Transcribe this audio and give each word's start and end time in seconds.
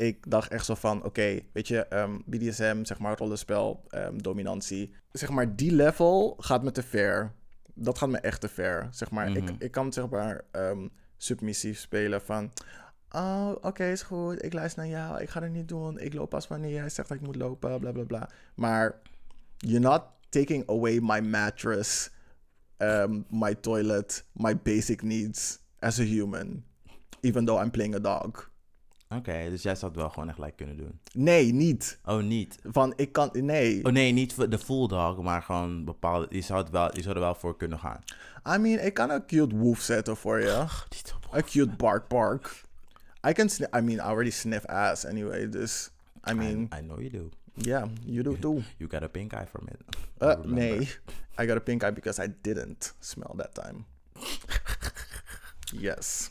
ik 0.00 0.30
dacht 0.30 0.50
echt 0.50 0.64
zo 0.64 0.74
van, 0.74 1.04
oké, 1.04 1.40
weet 1.52 1.68
je, 1.68 1.78
ehm, 1.86 2.18
BDSM, 2.26 2.84
zeg 2.84 2.98
maar, 2.98 3.16
rollenspel, 3.18 3.84
ehm, 3.88 4.18
dominantie. 4.18 4.94
Zeg 5.12 5.28
maar, 5.30 5.56
die 5.56 5.72
level 5.72 6.34
gaat 6.38 6.62
me 6.62 6.70
te 6.72 6.82
ver. 6.82 7.32
Dat 7.74 7.98
gaat 7.98 8.08
me 8.08 8.18
echt 8.18 8.40
te 8.40 8.48
ver. 8.48 8.88
Zeg 8.90 9.10
maar, 9.10 9.28
ik, 9.36 9.42
Mhm. 9.42 9.54
ik 9.58 9.70
kan 9.70 9.92
zeg 9.92 10.08
maar 10.08 10.44
ehm, 10.50 10.88
submissief 11.16 11.78
spelen 11.78 12.22
van... 12.22 12.52
Oh, 13.10 13.50
oké, 13.60 13.84
is 13.84 14.02
goed. 14.02 14.44
Ik 14.44 14.52
luister 14.52 14.82
naar 14.82 14.90
jou. 14.90 15.20
Ik 15.20 15.28
ga 15.30 15.42
het 15.42 15.52
niet 15.52 15.68
doen. 15.68 15.98
Ik 16.00 16.14
loop 16.14 16.30
pas 16.30 16.48
wanneer 16.48 16.70
jij 16.72 16.88
zegt 16.88 17.08
dat 17.08 17.16
ik 17.16 17.22
moet 17.26 17.36
lopen. 17.36 17.80
Bla 17.80 17.92
bla 17.92 18.04
bla. 18.04 18.28
Maar 18.54 19.00
you're 19.56 19.80
not 19.80 20.02
taking 20.28 20.68
away 20.68 20.98
my 21.02 21.20
mattress, 21.20 22.10
um, 22.78 23.24
my 23.30 23.54
toilet, 23.54 24.24
my 24.32 24.56
basic 24.56 25.02
needs 25.02 25.58
as 25.78 25.98
a 26.00 26.02
human. 26.02 26.64
Even 27.20 27.44
though 27.44 27.62
I'm 27.64 27.70
playing 27.70 27.94
a 27.94 27.98
dog. 27.98 28.50
Oké, 29.08 29.46
dus 29.50 29.62
jij 29.62 29.74
zou 29.74 29.90
het 29.92 30.00
wel 30.00 30.10
gewoon 30.10 30.26
echt 30.26 30.34
gelijk 30.36 30.56
kunnen 30.56 30.76
doen. 30.76 31.00
Nee, 31.12 31.52
niet. 31.52 31.98
Oh, 32.04 32.22
niet. 32.22 32.58
Van 32.64 32.92
ik 32.96 33.12
kan. 33.12 33.30
Nee. 33.32 33.84
Oh 33.84 33.92
nee, 33.92 34.12
niet 34.12 34.34
voor 34.34 34.48
de 34.48 34.58
full 34.58 34.86
dog, 34.86 35.22
maar 35.22 35.42
gewoon 35.42 35.84
bepaalde. 35.84 36.26
Je 36.30 36.40
zou, 36.40 36.62
het 36.62 36.70
wel, 36.70 36.96
je 36.96 37.02
zou 37.02 37.14
er 37.14 37.20
wel 37.20 37.34
voor 37.34 37.56
kunnen 37.56 37.78
gaan. 37.78 38.04
I 38.54 38.58
mean, 38.58 38.78
ik 38.84 38.94
kan 38.94 39.10
een 39.10 39.26
cute 39.26 39.56
woof 39.56 39.80
zetten 39.80 40.16
voor 40.16 40.40
je. 40.40 40.66
A 41.34 41.40
cute 41.40 41.76
bark 41.76 42.08
bark. 42.08 42.62
I 43.28 43.32
can. 43.32 43.48
Sni- 43.48 43.66
I 43.76 43.80
mean, 43.80 43.98
I 43.98 44.00
already 44.00 44.30
sniff 44.30 44.64
ass 44.66 45.04
anyway. 45.06 45.48
Dus. 45.48 45.90
I 46.30 46.32
mean, 46.34 46.68
I, 46.74 46.78
I 46.78 46.80
know 46.80 47.00
you 47.00 47.10
do. 47.10 47.28
yeah, 47.54 47.84
you 48.04 48.22
do 48.22 48.36
too. 48.38 48.62
You 48.78 48.90
got 48.90 49.02
a 49.02 49.08
pink 49.08 49.32
eye 49.32 49.46
from 49.46 49.68
it. 49.68 49.96
Uh, 50.20 50.34
nee, 50.44 50.88
I 51.38 51.46
got 51.46 51.56
a 51.56 51.60
pink 51.60 51.82
eye 51.82 51.92
because 51.92 52.22
I 52.24 52.28
didn't 52.42 52.92
smell 53.00 53.34
that 53.36 53.54
time. 53.54 53.84
yes. 55.72 56.30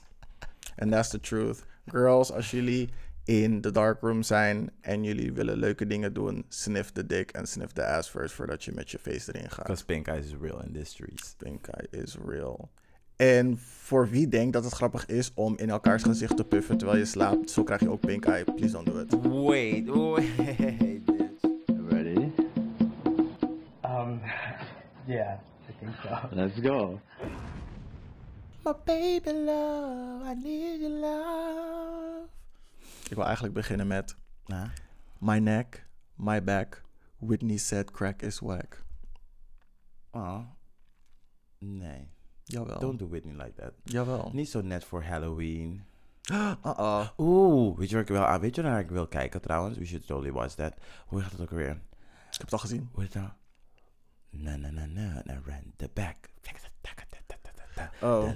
And 0.78 0.92
that's 0.94 1.09
the 1.09 1.20
truth. 1.20 1.66
Girls, 1.91 2.32
als 2.32 2.52
jullie 2.52 2.90
in 3.23 3.62
de 3.62 3.72
darkroom 3.72 4.23
zijn 4.23 4.70
en 4.82 5.04
jullie 5.04 5.34
willen 5.34 5.58
leuke 5.58 5.88
dingen 5.88 6.14
doen, 6.14 6.45
sniff 6.48 6.91
the 6.91 7.05
dick 7.05 7.32
en 7.32 7.48
sniff 7.48 7.72
the 7.73 7.86
ass 7.86 8.09
first 8.09 8.36
voordat 8.36 8.64
je 8.64 8.72
met 8.73 8.92
je 8.92 9.00
face 9.00 9.34
erin 9.34 9.50
gaat. 9.50 9.66
Because 9.66 9.86
pink 9.86 10.08
eye 10.08 10.20
is 10.20 10.36
real 10.42 10.62
in 10.64 10.73
these 10.73 10.86
streets. 10.92 11.36
Pink 11.38 11.67
eye 11.67 12.03
is 12.03 12.17
real. 12.25 12.70
En 13.16 13.58
voor 13.58 14.09
wie 14.09 14.28
denkt 14.28 14.53
dat 14.53 14.64
het 14.64 14.73
grappig 14.73 15.06
is 15.06 15.31
om 15.34 15.58
in 15.58 15.70
elkaars 15.70 16.03
gezicht 16.03 16.38
te 16.38 16.44
puffen 16.44 16.78
terwijl 16.78 17.00
je 17.00 17.06
slaapt, 17.06 17.50
zo 17.50 17.64
krijg 17.64 17.81
je 17.81 17.90
ook 17.90 18.00
pink 18.00 18.25
eye. 18.25 18.44
Please 18.44 18.73
don't 18.73 18.86
do 18.86 19.00
it. 19.00 19.14
Wait, 19.22 19.88
wait, 19.90 21.06
bitch. 21.06 21.42
Ready? 21.90 22.31
Um, 23.86 24.22
yeah, 25.06 25.40
I 25.69 25.73
think 25.80 25.92
so. 26.03 26.36
Let's 26.36 26.59
go. 26.59 27.00
My 28.68 28.73
baby 28.86 29.32
love, 29.32 30.28
I 30.28 30.34
need 30.34 30.82
your 30.82 31.00
love. 31.00 32.28
Ik 33.09 33.16
wil 33.16 33.24
eigenlijk 33.26 33.54
beginnen 33.54 33.88
met 33.88 34.16
Nah. 34.46 34.70
My 35.20 35.40
neck, 35.40 35.88
my 36.16 36.44
back. 36.44 36.84
Whitney 37.18 37.58
said 37.58 37.92
crack 37.92 38.22
is 38.22 38.40
whack. 38.40 38.84
Oh. 40.12 40.40
Nee. 41.58 42.08
Jawel. 42.44 42.80
Don't 42.80 43.00
do 43.00 43.08
Whitney 43.08 43.34
like 43.44 43.54
that. 43.54 43.74
Jawel. 43.84 44.30
Niet 44.34 44.50
zo 44.50 44.62
net 44.62 44.84
voor 44.84 45.04
Halloween. 45.04 45.84
Uh-uh. 46.31 47.08
Oeh, 47.18 47.78
weet 47.78 47.90
je 47.90 47.96
waar 47.96 48.04
ik, 48.04 48.09
wel, 48.09 48.26
ah, 48.26 48.42
weet 48.42 48.56
je 48.56 48.62
waar 48.62 48.80
ik 48.80 48.90
wil 48.90 49.08
kijken 49.08 49.42
trouwens? 49.42 49.78
We 49.78 49.86
should 49.86 50.08
totally 50.08 50.31
watch 50.31 50.54
that. 50.54 50.74
Hoe 51.06 51.22
gaat 51.22 51.31
het 51.31 51.42
ook 51.42 51.50
weer? 51.50 51.72
Ik 51.72 52.38
heb 52.38 52.42
het 52.42 52.54
al 52.54 52.59
gezien. 52.59 52.90
Hoe 52.92 53.04
heet 53.04 53.14
het 53.14 53.24
nou? 53.24 53.34
Na 54.30 54.56
na 54.56 54.70
na 54.70 54.86
na 54.86 55.22
na 55.26 55.42
ran 55.46 55.74
the 55.76 55.90
back. 55.94 56.16
Oh. 58.02 58.30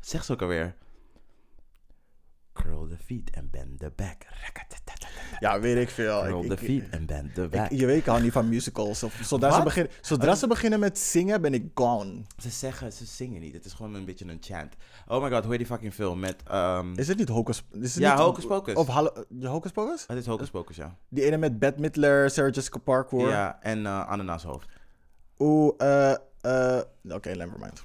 Zeg 0.00 0.24
ze 0.24 0.32
ook 0.32 0.42
alweer. 0.42 0.74
Curl 2.52 2.86
the 2.88 2.96
feet 3.04 3.30
and 3.36 3.50
bend 3.50 3.78
the 3.78 3.92
back. 3.96 4.22
Ja, 5.40 5.60
weet 5.60 5.76
ik 5.76 5.88
veel. 5.90 6.22
Curl 6.22 6.42
Ik- 6.42 6.48
the 6.48 6.52
ik- 6.52 6.58
feet 6.82 6.94
and 6.98 7.06
bend 7.06 7.34
the 7.34 7.48
back. 7.48 7.70
ik- 7.70 7.78
je 7.78 7.86
weet, 7.86 7.98
ik 7.98 8.04
hou 8.06 8.22
niet 8.22 8.32
van 8.32 8.48
musicals. 8.48 9.02
Of, 9.02 9.18
zodra 9.22 9.48
ze, 9.50 9.54
Wat? 9.56 9.64
begin, 9.64 9.88
zodra 10.00 10.34
ze 10.34 10.46
beginnen 10.46 10.80
met 10.80 10.98
zingen, 10.98 11.40
ben 11.40 11.54
ik 11.54 11.64
gone. 11.74 12.22
Ze 12.38 12.50
zeggen, 12.50 12.92
ze 12.92 13.04
zingen 13.04 13.40
niet. 13.40 13.52
Het 13.54 13.64
is 13.64 13.72
gewoon 13.72 13.94
een 13.94 14.04
beetje 14.04 14.24
een 14.28 14.38
chant. 14.40 14.74
Oh 15.06 15.22
my 15.22 15.30
god, 15.30 15.40
hoe 15.42 15.50
heet 15.50 15.58
die 15.58 15.66
fucking 15.66 15.94
film? 15.94 16.18
Met, 16.20 16.36
ehm 16.46 16.92
Is 16.98 17.08
het 17.08 17.18
niet 17.18 17.28
Hocus 17.28 17.64
Is 17.72 17.94
het 17.94 18.02
Ja, 18.02 18.14
niet, 18.14 18.22
Hocus 18.22 18.46
Pocus. 18.46 18.74
Of 18.74 18.86
Hallo, 18.86 19.12
Hocus 19.42 19.70
Pocus? 19.70 20.04
Het 20.06 20.18
is 20.18 20.26
Hocus 20.26 20.50
Pocus, 20.50 20.76
ja. 20.76 20.96
Die 21.08 21.24
ene 21.24 21.36
met 21.36 21.58
Bette 21.58 21.80
Midler, 21.80 22.30
Sarah 22.30 22.52
Jessica 22.54 22.78
Parker. 22.78 23.28
Ja, 23.28 23.58
en 23.62 23.86
eh 23.86 24.08
Ananashoofd. 24.08 24.68
Oeh, 25.38 25.74
eh, 25.78 26.10
eh, 26.40 26.82
oké, 27.08 27.30
nevermind. 27.34 27.84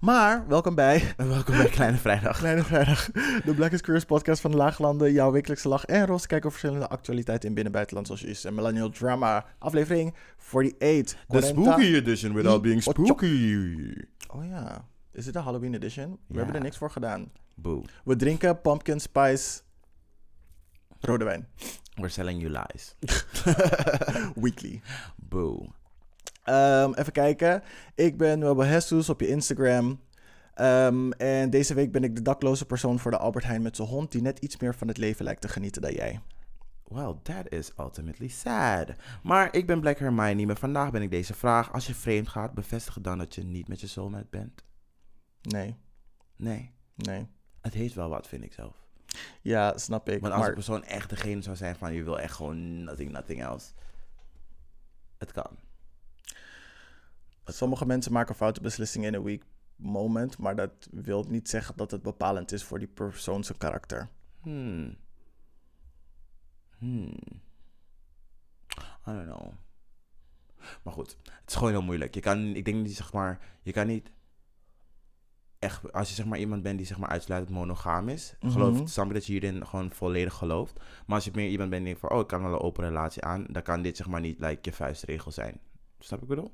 Maar, 0.00 0.46
welkom 0.48 0.74
bij 0.74 1.14
Welkom 1.16 1.56
bij 1.56 1.68
Kleine 1.68 1.96
Vrijdag. 1.96 2.38
Kleine 2.44 2.64
Vrijdag, 2.64 3.10
de 3.44 3.52
Black 3.56 3.72
is 3.72 3.80
Curious 3.80 4.04
podcast 4.04 4.40
van 4.40 4.50
de 4.50 4.56
Laaglanden. 4.56 5.12
Jouw 5.12 5.30
wekelijkse 5.30 5.68
lach 5.68 5.84
en 5.84 6.06
roze 6.06 6.26
kijk 6.26 6.44
over 6.46 6.58
verschillende 6.58 6.88
actualiteiten 6.88 7.48
in 7.48 7.54
binnen- 7.54 7.72
en 7.72 7.78
buitenland, 7.78 8.06
zoals 8.06 8.22
is 8.22 8.44
en 8.44 8.54
millennial 8.54 8.90
drama. 8.90 9.46
Aflevering 9.58 10.14
48. 10.52 11.18
The 11.28 11.40
40. 11.42 11.48
spooky 11.48 11.94
edition 11.94 12.32
without 12.34 12.62
being 12.62 12.86
Ocho. 12.86 13.04
spooky. 13.04 13.94
Oh 14.34 14.44
ja, 14.46 14.84
is 15.12 15.24
dit 15.24 15.32
de 15.32 15.40
Halloween 15.40 15.74
edition? 15.74 16.10
We 16.10 16.18
Ja. 16.28 16.36
hebben 16.36 16.54
er 16.54 16.62
niks 16.62 16.76
voor 16.76 16.90
gedaan. 16.90 17.32
Boo. 17.54 17.82
We 18.04 18.16
drinken 18.16 18.60
pumpkin 18.60 19.00
spice 19.00 19.60
rode 21.00 21.24
wijn. 21.24 21.48
We're 21.94 22.08
selling 22.08 22.40
you 22.42 22.50
lies. 22.72 22.94
Weekly. 24.44 24.80
Boo. 25.16 25.66
Ehm, 26.48 26.92
even 26.92 27.12
kijken. 27.12 27.62
Ik 27.94 28.16
ben 28.16 28.40
Webbe 28.40 28.66
Jesus 28.66 29.08
op 29.08 29.20
je 29.20 29.28
Instagram. 29.28 30.00
Ehm, 30.54 31.10
en 31.10 31.50
deze 31.50 31.74
week 31.74 31.92
ben 31.92 32.04
ik 32.04 32.16
de 32.16 32.22
dakloze 32.22 32.66
persoon 32.66 32.98
voor 32.98 33.10
de 33.10 33.18
Albert 33.18 33.44
Heijn 33.44 33.62
met 33.62 33.76
zijn 33.76 33.88
hond... 33.88 34.12
die 34.12 34.22
net 34.22 34.38
iets 34.38 34.56
meer 34.58 34.74
van 34.74 34.88
het 34.88 34.96
leven 34.96 35.24
lijkt 35.24 35.40
te 35.40 35.48
genieten 35.48 35.82
dan 35.82 35.92
jij. 35.92 36.20
Well, 36.84 37.14
that 37.22 37.48
is 37.52 37.72
ultimately 37.78 38.28
sad. 38.28 38.92
Maar 39.22 39.54
ik 39.54 39.66
ben 39.66 39.80
Black 39.80 39.98
Hermione, 39.98 40.46
maar 40.46 40.56
vandaag 40.56 40.90
ben 40.90 41.02
ik 41.02 41.10
deze 41.10 41.34
vraag. 41.34 41.72
Als 41.72 41.86
je 41.86 41.94
vreemd 41.94 42.28
gaat, 42.28 42.54
bevestig 42.54 42.98
dan 43.00 43.18
dat 43.18 43.34
je 43.34 43.44
niet 43.44 43.68
met 43.68 43.80
je 43.80 43.86
soulmate 43.86 44.26
bent. 44.30 44.64
Nee, 45.42 45.76
Nee, 46.36 46.72
nee. 46.94 47.26
het 47.60 47.74
heeft 47.74 47.94
wel 47.94 48.08
wat, 48.08 48.26
vind 48.26 48.44
ik 48.44 48.52
zelf. 48.52 48.86
Ja, 49.42 49.78
snap 49.78 50.08
ik. 50.08 50.20
Want 50.20 50.32
als 50.32 50.40
maar 50.40 50.48
een 50.48 50.54
persoon 50.54 50.84
echt 50.84 51.10
degene 51.10 51.42
zou 51.42 51.56
zijn 51.56 51.76
van 51.76 51.92
je 51.92 52.02
wil 52.02 52.20
echt 52.20 52.34
gewoon 52.34 52.84
nothing, 52.84 53.10
nothing 53.10 53.42
else. 53.42 53.72
Het 55.18 55.32
kan. 55.32 55.67
Sommige 57.54 57.86
mensen 57.86 58.12
maken 58.12 58.34
foute 58.34 58.60
beslissingen 58.60 59.08
in 59.08 59.14
een 59.14 59.22
weak 59.22 59.42
moment... 59.76 60.38
maar 60.38 60.56
dat 60.56 60.88
wil 60.90 61.24
niet 61.28 61.48
zeggen 61.48 61.76
dat 61.76 61.90
het 61.90 62.02
bepalend 62.02 62.52
is 62.52 62.64
voor 62.64 62.78
die 62.78 62.88
persoon 62.88 63.44
zijn 63.44 63.58
karakter. 63.58 64.08
Hmm. 64.42 64.96
Hmm. 66.78 67.12
I 69.06 69.12
don't 69.12 69.24
know. 69.24 69.52
Maar 70.82 70.92
goed, 70.92 71.16
het 71.22 71.42
is 71.50 71.54
gewoon 71.54 71.70
heel 71.72 71.82
moeilijk. 71.82 72.14
Je 72.14 72.20
kan, 72.20 72.38
ik 72.38 72.64
denk 72.64 72.76
niet, 72.86 72.96
zeg 72.96 73.12
maar, 73.12 73.38
je 73.62 73.72
kan 73.72 73.86
niet 73.86 74.10
echt, 75.58 75.92
als 75.92 76.08
je 76.08 76.14
zeg 76.14 76.26
maar 76.26 76.38
iemand 76.38 76.62
bent 76.62 76.78
die 76.78 76.86
zeg 76.86 76.98
maar 76.98 77.08
uitsluitend 77.08 77.54
monogaam 77.56 78.08
is, 78.08 78.34
Mhm. 78.40 78.52
geloof 78.52 78.88
snap 78.88 79.06
ik 79.06 79.12
dat 79.12 79.26
je 79.26 79.32
hierin 79.32 79.66
gewoon 79.66 79.90
volledig 79.92 80.34
gelooft. 80.34 80.76
Maar 81.06 81.16
als 81.16 81.24
je 81.24 81.30
meer 81.34 81.48
iemand 81.48 81.70
bent 81.70 81.84
die 81.84 81.92
denkt 81.94 82.08
van, 82.08 82.16
oh, 82.18 82.22
ik 82.22 82.26
kan 82.28 82.42
wel 82.42 82.52
een 82.52 82.58
open 82.60 82.84
relatie 82.84 83.22
aan, 83.24 83.46
dan 83.50 83.62
kan 83.62 83.82
dit 83.82 83.96
zeg 83.96 84.06
maar 84.08 84.20
niet 84.20 84.38
like, 84.38 84.58
je 84.62 84.72
vuistregel 84.72 85.30
zijn. 85.30 85.60
Snap 85.98 86.22
ik 86.22 86.28
bedoel? 86.28 86.52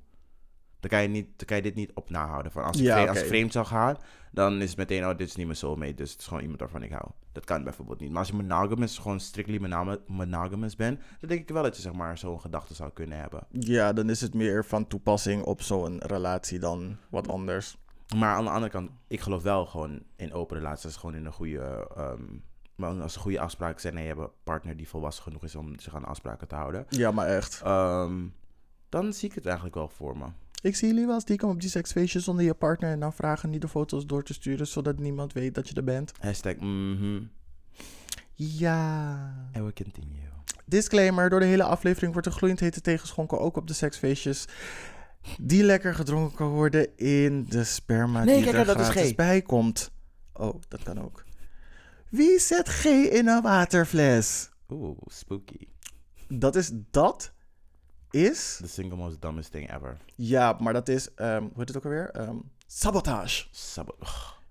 Dan 0.85 0.93
kan 0.93 1.03
je, 1.03 1.09
niet, 1.09 1.27
dan 1.37 1.47
kan 1.47 1.57
je 1.57 1.63
dit 1.63 1.75
niet 1.75 1.91
op 1.95 2.11
nahouden. 2.11 2.53
Van 2.53 2.65
als, 2.65 2.77
ik 2.77 2.83
Ja, 2.85 2.93
vreemd, 2.95 3.09
als 3.09 3.19
ik 3.21 3.27
vreemd 3.27 3.53
zou 3.53 3.67
gaan, 3.67 3.97
dan 4.33 4.61
is 4.63 4.69
het 4.69 4.79
meteen, 4.79 5.03
oh, 5.09 5.17
dit 5.17 5.29
is 5.29 5.37
niet 5.37 5.47
mijn 5.47 5.59
soulmate. 5.59 5.95
Dus 5.95 6.11
het 6.11 6.21
is 6.21 6.27
gewoon 6.27 6.43
iemand 6.43 6.61
waarvan 6.61 6.83
ik 6.83 6.91
hou. 6.93 7.05
Dat 7.33 7.45
kan 7.45 7.65
bijvoorbeeld 7.65 8.01
niet. 8.01 8.11
Maar 8.11 8.19
als 8.19 8.29
je 8.29 8.35
monogamous, 8.35 8.99
gewoon 8.99 9.21
strictly 9.21 9.59
monogam- 9.59 9.99
monogamous 10.07 10.77
bent, 10.77 11.01
dan 11.21 11.29
denk 11.29 11.41
ik 11.41 11.49
wel 11.49 11.63
dat 11.63 11.77
je 11.77 11.83
zeg 11.83 11.93
maar 11.93 12.19
zo'n 12.19 12.41
gedachte 12.41 12.75
zou 12.75 12.91
kunnen 12.93 13.19
hebben. 13.21 13.47
Ja, 13.51 13.93
dan 13.93 14.11
is 14.11 14.21
het 14.21 14.35
meer 14.35 14.65
van 14.65 14.87
toepassing 14.87 15.43
op 15.43 15.63
zo'n 15.63 15.99
relatie 15.99 16.59
dan 16.59 16.97
wat 17.11 17.29
anders. 17.29 17.77
Maar 18.17 18.35
aan 18.37 18.45
de 18.45 18.51
andere 18.51 18.73
kant, 18.73 18.91
ik 19.09 19.21
geloof 19.21 19.43
wel 19.43 19.67
gewoon 19.67 20.03
in 20.17 20.33
open 20.33 20.57
relaties, 20.57 20.97
gewoon 20.97 21.15
in 21.15 21.25
een 21.27 21.33
goede, 21.33 21.89
ehm, 21.97 22.23
maar 22.77 23.01
als 23.03 23.15
er 23.15 23.21
goede 23.21 23.41
afspraken 23.41 23.81
zijn 23.81 23.97
en 23.97 24.03
je 24.03 24.09
hebt 24.09 24.21
een 24.21 24.31
partner 24.45 24.77
die 24.77 24.89
volwassen 24.89 25.23
genoeg 25.25 25.43
is 25.45 25.55
om 25.55 25.79
zich 25.79 25.95
aan 25.95 26.05
afspraken 26.05 26.49
te 26.49 26.55
houden, 26.55 26.87
Ja, 26.89 27.11
maar 27.11 27.27
echt. 27.27 27.61
ehm, 27.65 28.23
dan 28.89 29.13
zie 29.13 29.29
ik 29.29 29.35
het 29.35 29.47
eigenlijk 29.47 29.75
wel 29.75 29.89
voor 29.89 30.17
me. 30.19 30.25
Ik 30.65 30.77
zie 30.77 30.89
jullie 30.89 31.07
wel 31.07 31.21
stiekem 31.21 31.49
op 31.49 31.61
die 31.61 31.71
seksfeestjes 31.71 32.25
zonder 32.25 32.45
je 32.45 32.55
partner... 32.55 32.91
en 32.91 33.01
dan 33.01 33.13
vragen 33.13 33.51
niet 33.51 33.61
de 33.61 33.69
foto's 33.69 34.07
door 34.07 34.23
te 34.23 34.33
sturen... 34.33 34.67
zodat 34.67 34.99
niemand 34.99 35.33
weet 35.33 35.55
dat 35.55 35.69
je 35.69 35.75
er 35.75 35.85
bent. 35.85 36.13
Hashtag, 36.19 36.57
mhm. 36.57 37.23
Ja. 38.35 39.49
En 39.53 39.67
we 39.67 39.73
continue. 39.73 40.29
Disclaimer, 40.65 41.31
door 41.31 41.41
de 41.41 41.47
hele 41.47 41.63
aflevering 41.63 42.13
wordt 42.13 42.27
er 42.27 42.33
gloeiend 42.33 42.61
hete 42.61 42.81
tegenschonken... 42.81 43.41
ook 43.41 43.57
op 43.57 43.67
de 43.67 43.73
seksfeestjes... 43.73 44.45
die 45.41 45.63
lekker 45.63 45.95
gedronken 45.95 46.47
worden 46.47 46.97
in 46.97 47.47
de 47.49 47.65
sperma 47.65 48.25
Nee, 48.25 48.35
die 48.35 48.45
kijk, 48.45 48.57
er 48.57 48.65
dat 48.65 48.81
is 48.81 48.89
gratis 48.89 49.11
G. 49.11 49.15
bij 49.15 49.43
komt. 49.43 49.91
Oh, 50.33 50.63
dat 50.69 50.83
kan 50.83 51.01
ook. 51.01 51.25
Wie 52.09 52.39
zet 52.39 52.69
G 52.69 52.85
in 52.85 53.29
een 53.29 53.43
waterfles? 53.43 54.51
Oeh, 54.69 54.99
spooky. 55.07 55.67
Dat 56.29 56.57
is... 56.57 56.71
Dat 56.91 57.34
is... 58.15 58.57
The 58.63 58.69
single 58.69 58.97
most 58.97 59.23
dumbest 59.23 59.51
thing 59.51 59.73
ever. 59.75 59.97
Ja, 60.15 60.57
maar 60.61 60.73
dat 60.73 60.89
is... 60.89 61.15
ehm, 61.15 61.43
hoe 61.43 61.51
heet 61.57 61.69
het 61.69 61.77
ook 61.77 61.85
alweer? 61.85 62.11
Ehm, 62.11 62.37
sabotage. 62.67 63.45
Sabo-. 63.51 63.97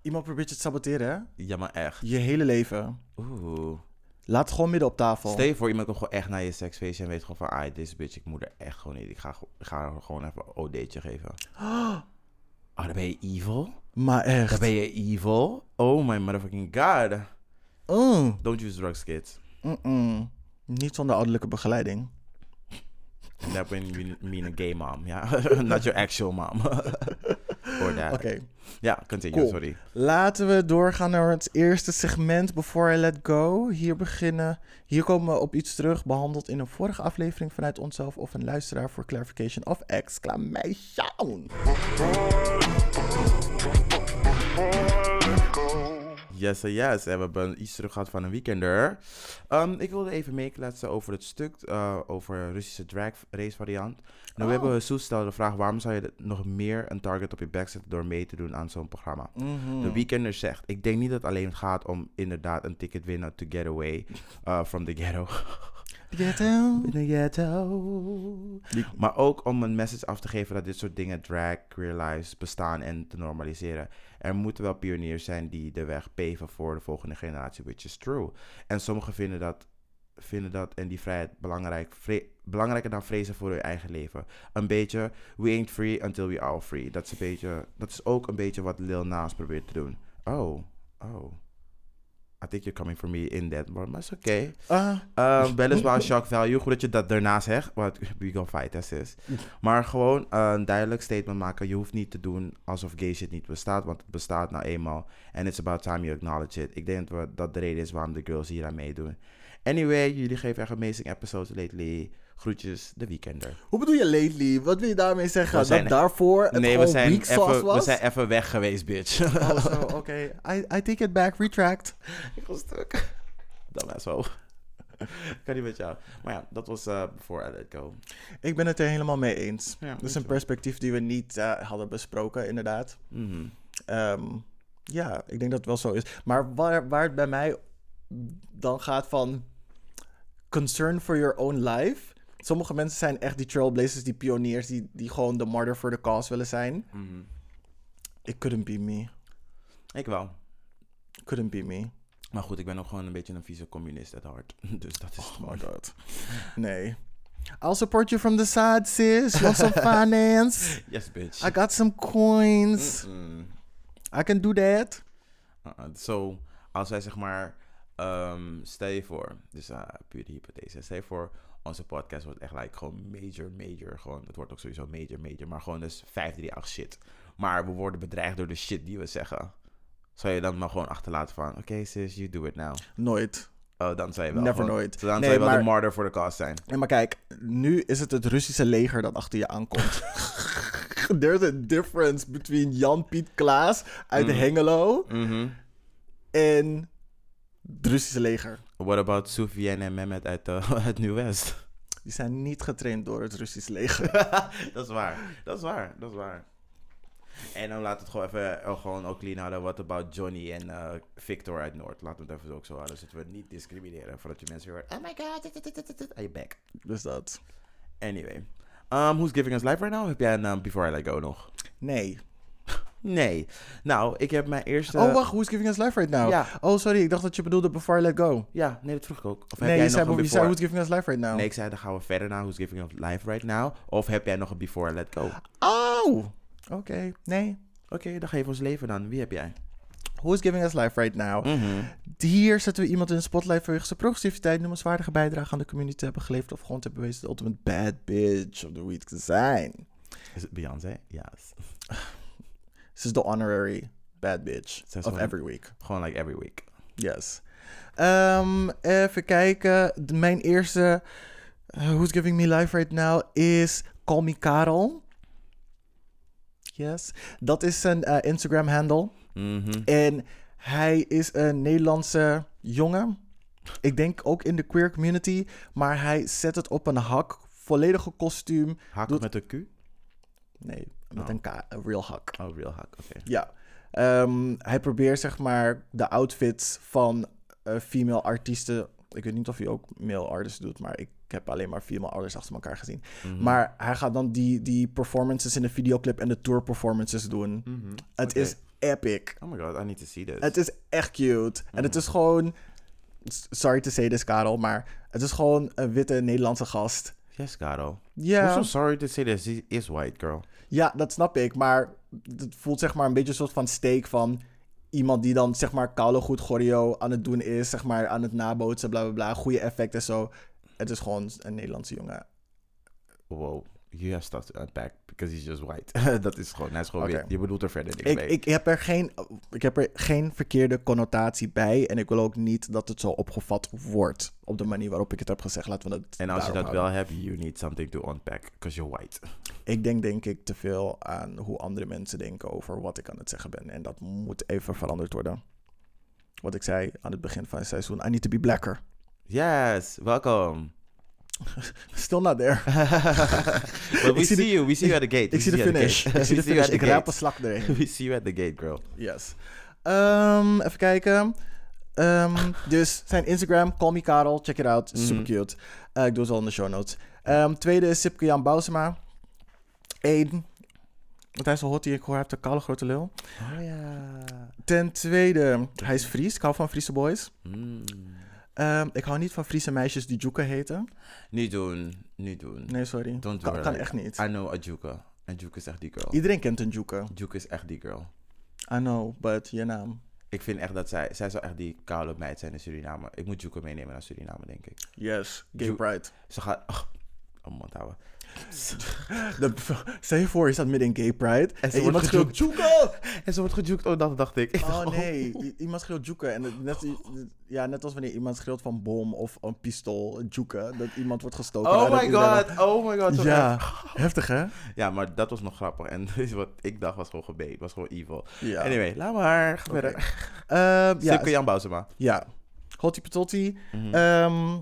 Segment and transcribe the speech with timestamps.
[0.01, 1.43] Iemand probeert je te saboteren, hè?
[1.45, 1.99] Ja, maar echt.
[2.01, 2.99] Je hele leven.
[3.17, 3.79] Oeh.
[4.25, 5.29] Laat het gewoon midden op tafel.
[5.31, 7.73] Stel je voor, iemand komt gewoon echt naar je seksfeestje en weet gewoon van, ah,
[7.73, 9.09] deze bitch, ik moet er echt gewoon niet.
[9.09, 9.29] Ik ga,
[9.59, 11.33] ik ga haar gewoon even een OD'tje geven.
[12.75, 13.73] Oh, dan ben je evil?
[13.93, 14.59] Maar Dan echt.
[14.59, 15.65] ben je evil?
[15.75, 17.19] Oh my motherfucking god.
[17.87, 19.39] Mm, Don't use drugs, kids.
[19.61, 20.29] mm-mm.
[20.65, 22.07] Niet zonder ouderlijke begeleiding.
[23.53, 25.23] That when you mean a gay mom, ja.
[25.61, 26.61] Not your actual mom.
[27.81, 28.13] Or that.
[28.13, 28.39] Oké.
[28.81, 29.49] Ja, continue, Cool.
[29.49, 29.75] sorry.
[29.91, 33.69] Laten we doorgaan naar het eerste segment, Before I Let Go.
[33.69, 34.59] Hier beginnen.
[34.85, 38.43] Hier komen we op iets terug, behandeld in een vorige aflevering vanuit onszelf of een
[38.43, 41.49] luisteraar voor clarification of exclamation.
[46.35, 47.05] Yes, eh, yes.
[47.05, 48.97] En we hebben iets terug gehad van een weekender.
[49.47, 53.95] Ehm, ik wilde even meekletsen over het stuk uh, over Russische drag race variant.
[54.35, 54.61] Nou, we Oh.
[54.61, 57.67] hebben Soes stelde de vraag, waarom zou je nog meer een target op je back
[57.69, 59.29] zetten door mee te doen aan zo'n programma?
[59.35, 59.81] Mhm.
[59.81, 63.35] De weekender zegt, ik denk niet dat het alleen gaat om inderdaad een ticket winnen
[63.35, 64.05] to get away
[64.47, 65.27] uh, from the ghetto.
[66.09, 66.43] Ghetto.
[66.85, 68.61] In the ghetto.
[68.97, 72.37] Maar ook om een message af te geven dat dit soort dingen drag, queer lives
[72.37, 73.89] bestaan en te normaliseren.
[74.23, 77.97] Er moeten wel pioniers zijn die de weg paven voor de volgende generatie, which is
[77.97, 78.31] true.
[78.67, 79.67] En sommigen vinden dat,
[80.15, 81.95] vinden dat en die vrijheid belangrijk,
[82.43, 84.25] belangrijker dan vrezen voor hun eigen leven.
[84.53, 86.89] Een beetje, we ain't free until we are free.
[86.89, 89.97] Dat is, een beetje, dat is ook een beetje wat Lil Nas probeert te doen.
[90.23, 90.63] Oh,
[90.99, 91.42] oh.
[92.43, 94.53] I think you're coming for me in that, but that's okay.
[94.69, 96.59] Uh, weliswaar shock value.
[96.59, 97.71] Goed dat je dat daarna zegt.
[97.73, 99.15] Want we go fight, as is.
[99.61, 101.67] Maar gewoon uh, een duidelijk statement maken.
[101.67, 103.85] Je hoeft niet te doen alsof gay shit niet bestaat.
[103.85, 105.07] Want het bestaat nou eenmaal.
[105.33, 106.71] And it's about time you acknowledge it.
[106.73, 109.15] Ik denk dat dat de reden is waarom de girls hier aan meedoen.
[109.63, 112.11] Anyway, jullie geven echt amazing episodes lately.
[112.43, 113.57] Groetjes, de weekender.
[113.69, 114.61] hoe bedoel je lately?
[114.61, 115.59] Wat wil je daarmee zeggen?
[115.59, 117.83] We zijn- dat daarvoor het nee, we zijn, even, we was?
[117.83, 119.21] zijn even weg geweest, bitch.
[119.21, 120.31] Oh, zo, oké.
[120.49, 121.95] I, I take it back, retract.
[122.35, 123.13] Ik was stuk.
[123.71, 124.23] Dat was zo.
[125.45, 125.95] kan niet met jou.
[126.23, 127.93] Maar ja, dat was uh, before I let go.
[128.41, 129.77] Ik ben het er helemaal mee eens.
[129.79, 132.97] Ja, dat is een perspectief die we niet eh, hadden besproken, inderdaad.
[133.07, 133.45] Mhm.
[133.85, 134.23] Ehm,
[134.83, 136.03] ja, ik denk dat het wel zo is.
[136.25, 137.55] Maar waar, waar het bij mij
[138.51, 139.43] dan gaat van
[140.49, 142.12] concern for your own life.
[142.45, 146.01] Sommige mensen zijn echt die trailblazers, die pioniers, die, die gewoon de martyr for the
[146.01, 146.87] cause willen zijn.
[146.91, 147.21] Mhm.
[148.23, 149.07] It couldn't be me.
[149.93, 150.29] Ik wel.
[151.23, 151.89] Couldn't be me.
[152.31, 154.55] Maar goed, ik ben ook gewoon een beetje een vieze communist at heart.
[154.83, 155.51] Dus dat is het Oh gewoon.
[155.51, 155.93] my god.
[156.55, 156.95] Nee.
[157.63, 159.31] I'll support you from the side, sis.
[159.33, 160.81] You want some finance?
[160.89, 161.47] Yes, bitch.
[161.47, 163.05] I got some coins.
[164.19, 165.03] I can do that.
[165.67, 165.95] Uh-uh.
[165.95, 166.39] Zo,
[166.71, 167.55] als wij zeg maar,
[167.95, 171.31] ehm, stel je voor, dus uh, puur de hypothese, stel je voor,
[171.63, 175.47] onze podcast wordt echt like, gewoon major, major, gewoon, het wordt ook sowieso major, major,
[175.47, 176.97] maar gewoon dus 538 shit.
[177.35, 179.51] Maar we worden bedreigd door de shit die we zeggen.
[180.13, 182.75] Zou je dan maar gewoon achterlaten van, oké sis, you do it now.
[182.95, 183.49] Nooit.
[183.77, 184.99] Oh, dan zou je wel Never gewoon- nooit.
[184.99, 186.55] Dan Nee, zou je wel maar- de martyr voor de cause zijn.
[186.65, 190.01] Nee, maar kijk, nu is het het Russische leger dat achter je aankomt.
[191.19, 194.33] There's a difference between Jan-Piet Klaas uit Mm.
[194.33, 195.47] Hengelo Mhm.
[196.31, 196.89] en
[197.77, 198.59] het Russische leger.
[198.83, 201.67] What about Soufiane en Mehmet uit, uh, uit Nieuw-West?
[202.03, 204.11] Die zijn niet getraind door het Russische leger.
[204.73, 205.17] dat is waar.
[205.43, 205.95] Dat is waar.
[205.99, 206.45] Dat is waar.
[207.53, 209.61] En dan laat het gewoon even eh, gewoon ook clean houden.
[209.61, 212.01] What about Johnny en eh, Victor uit Noord?
[212.01, 212.97] Laten we het even ook zo houden.
[212.97, 214.19] Zodat we niet discrimineren.
[214.19, 214.91] Voordat je mensen hoort.
[214.91, 215.51] Oh my god.
[216.15, 216.57] Aan je back.
[216.71, 217.41] dus dat.
[217.99, 218.35] Anyway.
[218.89, 220.07] Um, who's giving us life right now?
[220.07, 221.51] Heb jij een um, Before I Let Go nog?
[221.77, 222.19] Nee.
[223.03, 223.47] Nee.
[223.83, 224.97] Nou, ik heb mijn eerste...
[224.97, 225.31] oh, wacht.
[225.31, 226.29] Who's giving us life right now?
[226.29, 226.47] Ja.
[226.61, 227.01] Oh, sorry.
[227.01, 228.47] Ik dacht dat je bedoelde Before I Let Go.
[228.51, 229.43] Ja, nee, dat vroeg ik ook.
[229.43, 230.45] Of heb nee, jij je nog zei, een je zei before...
[230.45, 231.35] Who's giving us life right now.
[231.35, 233.75] Nee, ik zei dan gaan we verder naar Who's giving us life right now.
[233.85, 235.29] Of heb jij nog een Before I Let Go?
[235.59, 236.25] Oh!
[236.71, 237.11] Oké.
[237.23, 237.57] Nee.
[237.89, 239.09] Oké, dan geef ons leven dan.
[239.09, 239.53] Wie heb jij?
[240.21, 241.45] Who's giving us life right now?
[241.45, 241.81] Mhm.
[242.17, 245.97] Hier zetten we iemand in de spotlight vanwege zijn progressiviteit, noemenswaardige bijdrage aan de community
[245.97, 249.03] te hebben geleverd of gewoon te hebben bewezen de ultimate bad bitch of the week
[249.03, 249.73] te zijn.
[250.35, 250.97] Is het Beyoncé?
[251.07, 251.53] Yes.
[252.93, 255.71] This is the honorary bad bitch of every week.
[255.83, 256.63] Gewoon like every week.
[256.95, 257.41] Yes.
[257.95, 259.91] Ehm, even kijken.
[260.05, 261.01] De- Mijn eerste
[261.77, 265.03] uh, Who's Giving Me Life Right Now is Call Me Karel.
[266.61, 267.13] Yes.
[267.39, 269.09] Dat is zijn eh, Instagram handle.
[269.33, 269.81] Mhm.
[269.85, 270.25] En
[270.57, 273.17] hij is een Nederlandse jongen.
[273.81, 275.45] Ik denk ook in de queer community.
[275.73, 277.39] Maar hij zet het op een hak.
[277.49, 278.77] Volledige kostuum.
[278.91, 279.53] Hak Doet- met een Q?
[280.57, 281.29] Nee, met Oh.
[281.29, 281.65] een K.
[281.85, 282.33] Real hak.
[282.41, 282.87] Oh, real hak.
[283.03, 283.19] Oké.
[283.23, 283.51] Ja.
[283.91, 287.25] Ehm, hij probeert zeg maar de outfits van
[287.63, 288.87] eh, female artiesten.
[289.11, 290.79] Ik weet niet of hij ook male artists doet.
[290.79, 293.01] Maar ik heb alleen maar female artists achter elkaar gezien.
[293.23, 293.43] Mhm.
[293.43, 297.61] Maar hij gaat dan die, die performances in de videoclip en de tour performances doen.
[297.65, 297.93] Mhm.
[298.15, 299.35] Het is epic.
[299.39, 300.35] Oh my god, I need to see this.
[300.39, 301.61] Het is echt cute.
[301.71, 302.53] En het is gewoon...
[303.49, 307.15] Sorry to say this, Karel, maar het is gewoon een witte Nederlandse gast.
[307.29, 307.99] Yes, Caro.
[308.13, 308.47] Ja.
[308.47, 309.45] I'm so sorry to say this.
[309.45, 310.43] He is white, girl.
[310.73, 311.55] Ja, dat snap ik.
[311.55, 311.93] Maar
[312.37, 314.41] het voelt zeg maar een beetje een soort van steek van
[314.89, 316.41] iemand die dan zeg maar koude goed
[316.99, 317.69] aan het doen is.
[317.69, 319.33] Zeg maar aan het nabootsen, bla bla bla.
[319.33, 320.31] Goede effecten en zo.
[320.77, 322.25] Het is gewoon een Nederlandse jongen.
[323.27, 323.65] Wow.
[323.97, 326.19] You have stuff to unpack because he's just white.
[326.27, 327.25] dat is gewoon, hij is gewoon wit.
[327.27, 328.27] Je bedoelt er verder niks Ik, mee.
[328.27, 329.11] ik, heb er geen,
[329.51, 331.87] ik heb er geen verkeerde connotatie bij.
[331.87, 334.33] En ik wil ook niet dat het zo opgevat wordt.
[334.43, 335.67] Op de manier waarop ik het heb gezegd.
[335.67, 338.77] Laten we dat en als je dat wel hebt, you need something to unpack because
[338.77, 339.19] you're white.
[339.63, 343.17] Ik denk denk ik te veel aan hoe andere mensen denken over wat ik aan
[343.17, 343.69] het zeggen ben.
[343.69, 345.43] En dat moet even veranderd worden.
[346.41, 348.01] Wat ik zei aan het begin van het seizoen.
[348.05, 348.81] I need to be blacker.
[349.25, 350.69] Yes, welcome.
[351.93, 352.61] Still not there.
[354.03, 354.65] But we see de- you.
[354.65, 355.35] We see you at the gate.
[355.35, 356.05] Ik zie de finish.
[356.05, 356.67] Ik zie de finish.
[356.67, 357.75] Ik raap een slak erin.
[357.75, 358.81] We see you at the gate, girl.
[358.95, 359.35] Yes.
[359.81, 361.35] Ehm, even kijken.
[361.93, 364.39] Ehm, dus zijn Instagram, call me Karel.
[364.43, 364.91] Check it out.
[364.93, 365.23] Super Mhm.
[365.23, 365.55] cute.
[365.93, 366.97] Eh, ik doe ze al in de show notes.
[367.23, 368.97] Ehm, tweede is Sipke Jan Bousema.
[370.01, 370.29] Eén.
[371.31, 371.93] Want hij is een hottie.
[371.93, 373.11] Ik hoor hij heeft een koude grote lul.
[373.57, 374.17] Oh ja.
[374.65, 376.35] Ten tweede, hij is Fries.
[376.35, 377.31] Ik hou van Friese boys.
[377.43, 377.83] Mm.
[378.53, 380.87] Ehm, ik hou niet van Friese meisjes die Juke heten.
[381.29, 382.05] Niet doen.
[382.15, 382.65] Niet doen.
[382.65, 383.19] Nee, sorry.
[383.19, 384.17] Don't do kan, kan echt niet.
[384.17, 385.05] I know Ajuka.
[385.25, 386.13] Ajuka is echt die girl.
[386.13, 387.05] Iedereen kent een Juke.
[387.13, 388.07] Juke is echt die girl.
[388.73, 390.01] I know, but je naam.
[390.29, 391.09] Ik vind echt dat zij...
[391.13, 393.09] Zij zou echt die koude meid zijn in Suriname.
[393.13, 394.87] Ik moet Juke meenemen naar Suriname, denk ik.
[394.91, 396.03] Yes, gay Ju- pride.
[396.27, 396.63] Ze gaat...
[396.67, 396.81] Oh,
[397.41, 397.97] oh mond houden.
[399.39, 399.51] Dat,
[399.99, 401.49] stel je voor, je staat midden in gay pride.
[401.61, 402.59] En, ze iemand wordt gejukt.
[403.25, 403.85] En ze wordt gejukt.
[403.85, 404.61] Oh, dat dacht ik.
[404.63, 406.27] Oh nee, I- iemand schreeuwt Juke.
[406.27, 406.85] En het- net,
[407.47, 410.71] ja, net als wanneer iemand schreeuwt van bom of een pistool, Juke.
[410.77, 411.71] Dat iemand wordt gestoken.
[411.71, 412.67] Oh en my iedereen- god.
[412.67, 413.21] Oh my god.
[413.23, 413.57] Ja,
[413.93, 414.45] heftig hè?
[414.75, 415.85] Ja, maar dat was nog grappig.
[415.85, 417.59] En wat ik dacht was gewoon gebeten.
[417.59, 418.25] was gewoon evil.
[418.39, 418.61] Ja.
[418.63, 419.51] Anyway, laat maar.
[419.69, 419.79] Oké.
[419.79, 420.15] verder.
[420.47, 421.87] Ehm, ja, Jan Bousema.
[421.97, 422.25] ja.
[422.77, 423.57] Hottie Patotti.
[423.71, 423.93] Mhm.
[423.93, 424.59] Ehm,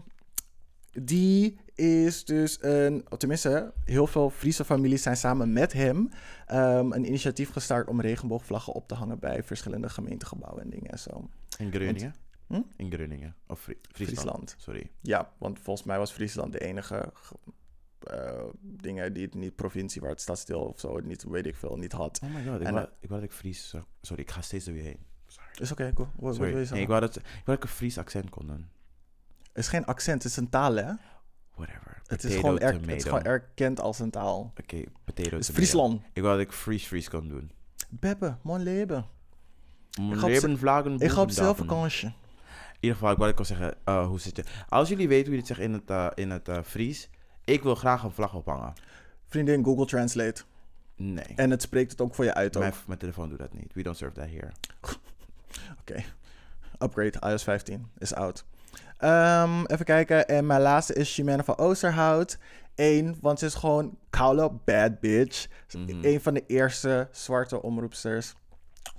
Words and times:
die 0.92 1.60
is 1.76 2.26
dus 2.26 2.58
een, 2.62 3.06
tenminste, 3.18 3.74
heel 3.86 4.08
veel 4.08 4.30
Friese 4.30 4.66
families 4.66 5.04
zijn 5.04 5.18
samen 5.18 5.54
met 5.54 5.74
hem 5.74 6.10
ehm, 6.46 6.92
een 6.92 7.06
initiatief 7.06 7.50
gestart 7.50 7.88
om 7.88 8.02
regenboogvlaggen 8.02 8.74
op 8.74 8.88
te 8.88 8.96
hangen 8.96 9.20
bij 9.20 9.44
verschillende 9.44 9.90
gemeentegebouwen 9.90 10.64
en 10.64 10.70
dingen 10.70 10.92
en 10.92 11.00
zo. 11.00 11.30
In 11.58 11.72
Groningen? 11.72 12.16
Hm? 12.48 12.62
In 12.76 12.92
Groningen. 12.92 13.36
Of 13.48 13.60
Fri- 13.62 13.78
Friesland. 13.82 14.20
Friesland. 14.20 14.56
Sorry. 14.58 14.90
Ja, 15.02 15.32
want 15.38 15.60
volgens 15.60 15.88
mij 15.88 15.98
was 15.98 16.12
Friesland 16.12 16.52
de 16.52 16.60
enige 16.60 17.10
ge- 17.14 17.36
eh, 18.00 18.44
dingen 18.62 19.14
die 19.14 19.24
het 19.26 19.34
niet 19.34 19.56
provincie 19.56 20.02
waar 20.02 20.10
het 20.10 20.22
stadsdeel 20.22 20.62
of 20.62 20.80
zo 20.80 21.00
niet 21.00 21.24
weet 21.24 21.46
ik 21.46 21.56
veel 21.56 21.78
niet 21.78 21.92
had. 21.92 22.20
Oh 22.24 22.34
my 22.34 22.44
god. 22.46 22.60
Ik 22.62 22.68
En, 22.68 22.74
wou, 22.74 22.86
eh, 22.86 22.92
ik 23.00 23.10
wou 23.10 23.22
dat 23.22 23.30
ik 23.30 23.36
Fries... 23.36 23.76
Sorry, 24.02 24.22
ik 24.22 24.32
ga 24.32 24.42
steeds 24.42 24.68
er 24.68 24.74
weer 24.74 24.84
heen. 24.84 25.00
Is 25.56 25.72
oké, 25.72 25.92
cool. 25.94 26.34
Sorry. 26.34 26.58
je 26.60 26.66
Nee, 26.72 26.82
ik, 26.82 26.88
wou 26.88 27.00
dat, 27.02 27.16
ik 27.16 27.24
wou 27.24 27.42
dat 27.46 27.56
ik 27.56 27.64
een 27.64 27.70
Fries 27.70 27.98
accent 27.98 28.30
kon 28.30 28.48
doen. 28.48 28.70
Het 29.48 29.58
is 29.64 29.68
geen 29.68 29.86
accent, 29.86 30.24
het 30.24 30.32
is 30.32 30.38
een 30.38 30.50
taal 30.50 30.76
hè. 30.76 30.92
Whatever. 31.66 32.02
Het 32.08 32.24
is, 32.24 32.36
Potato, 32.36 32.40
gewoon 32.40 32.60
er- 32.60 32.74
het 32.74 32.82
is 32.82 33.04
tomato. 33.04 33.04
gewoon 33.08 33.24
erkend 33.24 33.80
als 33.80 34.00
een 34.00 34.10
taal. 34.10 34.52
Oké, 34.60 34.84
potato, 34.84 34.90
Het 35.06 35.16
is 35.16 35.24
tomato. 35.30 35.54
Friesland. 35.54 36.02
Ik 36.14 36.22
wou 36.22 36.38
dat 36.38 36.46
ik 36.46 36.52
Fries 36.52 36.86
Fries 36.86 37.10
kon 37.10 37.28
doen. 37.28 37.52
Beppe, 37.90 38.36
mon 38.42 38.60
leven. 38.64 39.06
Mijn 40.02 40.20
leven 40.26 40.58
vlagen 40.58 41.00
Ik 41.00 41.10
ga 41.10 41.22
op 41.22 41.30
zelf 41.32 41.48
bovendappen. 41.58 41.66
vakantie. 41.66 42.08
In 42.08 42.88
ieder 42.88 42.98
geval, 42.98 43.12
ik 43.12 43.18
wou 43.18 43.30
ik 43.32 43.40
al 43.40 43.46
zeggen, 43.46 43.76
eh, 43.84 44.08
hoe 44.08 44.20
zit 44.20 44.36
je? 44.36 44.44
Als 44.70 44.90
jullie 44.90 45.08
weten 45.08 45.26
hoe 45.26 45.34
je 45.36 45.40
dit 45.40 45.48
zegt 45.48 45.60
in 45.60 45.74
het, 45.74 45.90
eh, 45.90 46.08
in 46.16 46.30
het 46.30 46.48
eh, 46.48 46.62
Fries, 46.64 47.10
ik 47.46 47.64
wil 47.64 47.76
graag 47.76 48.04
een 48.04 48.12
vlag 48.12 48.34
ophangen. 48.34 48.74
Vriendin, 49.28 49.64
Google 49.64 49.86
Translate. 49.86 50.44
Nee. 50.96 51.24
En 51.36 51.50
het 51.52 51.62
spreekt 51.62 51.92
het 51.92 52.02
ook 52.02 52.16
voor 52.16 52.26
je 52.26 52.34
uit 52.34 52.56
ook. 52.56 52.62
Mijn, 52.62 52.74
mijn 52.88 53.00
telefoon 53.00 53.30
doet 53.30 53.38
dat 53.40 53.54
niet. 53.54 53.74
We 53.74 53.84
don't 53.84 53.98
serve 53.98 54.14
that 54.14 54.28
here. 54.30 54.52
Upgrade, 56.80 57.20
iOS 57.30 57.44
15 57.44 57.88
is 57.98 58.14
out. 58.14 58.46
Ehm, 59.02 59.66
even 59.66 59.86
kijken. 59.86 60.28
En 60.28 60.46
mijn 60.46 60.62
laatste 60.62 60.94
is 60.94 61.14
Chimène 61.14 61.44
van 61.44 61.58
Oosterhout. 61.58 62.38
Eén, 62.76 63.18
want 63.22 63.40
ze 63.40 63.46
is 63.46 63.54
gewoon 63.54 63.98
koude 64.10 64.52
bad 64.66 65.00
bitch. 65.00 65.48
Mhm. 65.78 66.06
Een 66.06 66.22
van 66.22 66.34
de 66.34 66.44
eerste 66.48 67.08
zwarte 67.12 67.62
omroepsters 67.62 68.34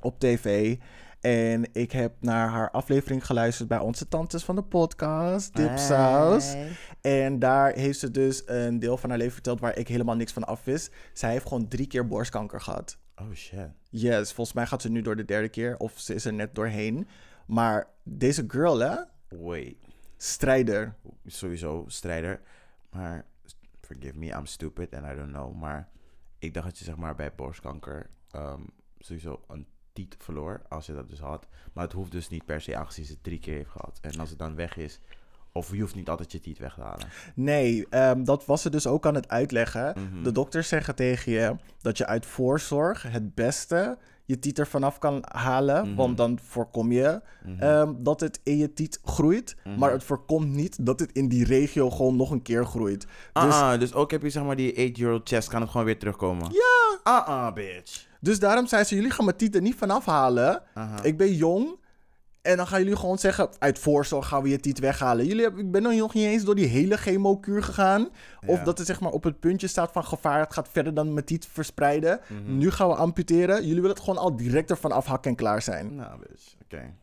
op 0.01 0.19
tv. 0.19 0.77
En 1.21 1.69
ik 1.73 1.93
heb 1.93 2.13
naar 2.21 2.49
haar 2.49 2.71
aflevering 2.71 3.27
geluisterd 3.27 3.69
bij 3.69 3.79
onze 3.79 4.09
tantes 4.09 4.45
van 4.45 4.55
de 4.55 4.63
podcast, 4.63 5.57
Dipsaus. 5.57 6.55
En 7.01 7.39
daar 7.39 7.73
heeft 7.73 7.99
ze 7.99 8.11
dus 8.11 8.43
een 8.47 8.79
deel 8.79 8.97
van 8.97 9.09
haar 9.09 9.19
leven 9.19 9.33
verteld 9.33 9.61
waar 9.61 9.79
ik 9.79 9.89
helemaal 9.89 10.17
niks 10.17 10.33
van 10.33 10.45
af 10.45 10.65
wist. 10.65 10.91
Zij 11.13 11.31
heeft 11.31 11.49
gewoon 11.49 11.69
drie 11.69 11.87
keer 11.87 12.07
borstkanker 12.07 12.61
gehad. 12.61 12.97
Oh 13.17 13.33
shit. 13.35 13.69
Yes, 13.91 14.33
volgens 14.33 14.57
mij 14.57 14.67
gaat 14.67 14.83
ze 14.83 14.91
nu 14.91 15.03
door 15.03 15.17
de 15.17 15.25
derde 15.25 15.49
keer 15.49 15.77
of 15.77 15.93
ze 15.97 16.15
is 16.15 16.25
er 16.25 16.33
net 16.33 16.55
doorheen. 16.55 17.09
Maar 17.47 17.87
deze 18.03 18.45
girl, 18.49 18.79
hè? 18.79 18.97
Wait. 19.29 19.77
Strijder. 20.23 20.95
Sowieso 21.27 21.85
strijder. 21.87 22.41
Maar, 22.91 23.27
forgive 23.81 24.19
me, 24.19 24.27
I'm 24.27 24.47
stupid 24.47 24.95
and 24.95 25.05
I 25.05 25.15
don't 25.15 25.33
know. 25.33 25.55
Maar 25.55 25.89
ik 26.39 26.55
dacht 26.55 26.67
dat 26.67 26.79
je 26.79 26.85
zeg 26.85 26.97
maar 26.97 27.15
bij 27.15 27.35
borstkanker 27.35 28.11
ehm, 28.31 28.63
sowieso 28.99 29.45
een 29.49 29.67
tiet 29.93 30.17
verloor. 30.19 30.63
Als 30.69 30.87
je 30.87 30.93
dat 30.93 31.09
dus 31.09 31.19
had. 31.19 31.47
Maar 31.73 31.85
het 31.85 31.93
hoeft 31.93 32.11
dus 32.13 32.29
niet 32.29 32.45
per 32.45 32.61
se 32.61 32.77
aangezien 32.77 33.05
ze 33.05 33.13
het 33.13 33.23
drie 33.23 33.39
keer 33.39 33.55
heeft 33.55 33.71
gehad. 33.71 33.99
En 34.01 34.21
als 34.21 34.31
het 34.31 34.39
dan 34.39 34.55
weg 34.55 34.77
is. 34.77 35.01
Of 35.53 35.73
je 35.73 35.81
hoeft 35.81 35.95
niet 35.95 36.09
altijd 36.09 36.33
je 36.33 36.41
tiet 36.41 36.59
weg 36.59 36.75
te 36.75 36.81
halen. 36.81 37.07
Nee, 37.35 37.87
ehm, 37.91 38.25
dat 38.25 38.45
was 38.47 38.63
ze 38.63 38.71
dus 38.71 38.87
ook 38.87 39.07
aan 39.07 39.15
het 39.15 39.29
uitleggen. 39.29 39.95
Mhm. 40.13 40.23
De 40.23 40.33
dokters 40.33 40.69
zeggen 40.69 40.95
tegen 40.95 41.33
je 41.33 41.57
dat 41.81 41.99
je 41.99 42.07
uit 42.07 42.27
voorzorg 42.27 43.03
het 43.03 43.35
beste 43.35 43.99
je 44.25 44.39
tiet 44.39 44.59
er 44.59 44.67
vanaf 44.67 44.99
kan 44.99 45.25
halen. 45.29 45.87
Mhm. 45.87 45.95
Want 45.97 46.17
dan 46.17 46.39
voorkom 46.43 46.93
je 46.93 47.21
Mhm. 47.45 47.63
ehm, 47.63 47.93
dat 47.99 48.21
het 48.21 48.41
in 48.43 48.57
je 48.57 48.73
tiet 48.73 49.01
groeit. 49.05 49.57
Maar 49.79 49.91
het 49.93 50.05
voorkomt 50.05 50.49
niet 50.49 50.87
dat 50.87 51.01
het 51.01 51.13
in 51.13 51.29
die 51.29 51.45
regio 51.45 51.91
gewoon 51.91 52.17
nog 52.17 52.31
een 52.31 52.43
keer 52.43 52.65
groeit. 52.67 53.07
Ah, 53.33 53.45
Dus, 53.45 53.55
ah, 53.55 53.79
dus 53.81 53.95
ook 53.95 54.11
heb 54.11 54.23
je 54.23 54.31
zeg 54.31 54.43
maar 54.45 54.57
die 54.57 54.73
8-year-old 54.93 55.29
chest, 55.29 55.49
kan 55.49 55.61
het 55.61 55.71
gewoon 55.71 55.87
weer 55.87 55.99
terugkomen? 55.99 56.51
Ja. 56.53 56.99
Ah, 57.03 57.27
ah, 57.29 57.53
bitch. 57.55 58.07
dus 58.21 58.39
daarom 58.39 58.67
zei 58.67 58.85
ze, 58.85 58.95
jullie 58.95 59.11
gaan 59.11 59.25
mijn 59.25 59.37
tiet 59.37 59.55
er 59.55 59.61
niet 59.63 59.75
vanaf 59.75 60.05
halen. 60.07 60.63
Ik 61.03 61.17
ben 61.17 61.35
jong. 61.35 61.81
En 62.43 62.57
dan 62.57 62.67
gaan 62.67 62.79
jullie 62.83 62.97
gewoon 62.97 63.19
zeggen, 63.19 63.49
uit 63.59 63.79
voorzorg 63.79 64.29
gaan 64.29 64.43
we 64.43 64.49
je 64.49 64.61
tiet 64.61 64.79
weghalen. 64.79 65.27
Jullie 65.27 65.43
hebben, 65.43 65.65
ik 65.65 65.71
ben 65.71 65.83
nog 65.83 66.15
niet 66.15 66.25
eens 66.25 66.45
door 66.45 66.55
die 66.55 66.67
hele 66.67 66.97
chemokuur 66.97 67.63
gegaan. 67.63 68.09
Of 68.47 68.59
Ja. 68.59 68.65
dat 68.65 68.79
het 68.79 68.87
zeg 68.87 69.01
maar 69.01 69.11
op 69.13 69.25
het 69.25 69.41
puntje 69.41 69.67
staat 69.67 69.93
van 69.93 70.05
gevaar. 70.05 70.41
Het 70.41 70.53
gaat 70.53 70.69
verder 70.69 70.95
dan 70.95 71.13
mijn 71.13 71.25
tiet 71.27 71.47
verspreiden. 71.47 72.21
Mhm. 72.29 72.57
Nu 72.59 72.71
gaan 72.71 72.89
we 72.89 72.95
amputeren. 72.95 73.57
Jullie 73.61 73.75
willen 73.75 73.91
het 73.97 74.01
gewoon 74.01 74.19
al 74.19 74.37
direct 74.37 74.71
ervan 74.71 74.93
afhakken 74.93 75.31
en 75.31 75.37
klaar 75.37 75.63
zijn. 75.63 75.95
Nou, 75.95 76.19
bitch. 76.29 76.55
Oké. 76.65 76.95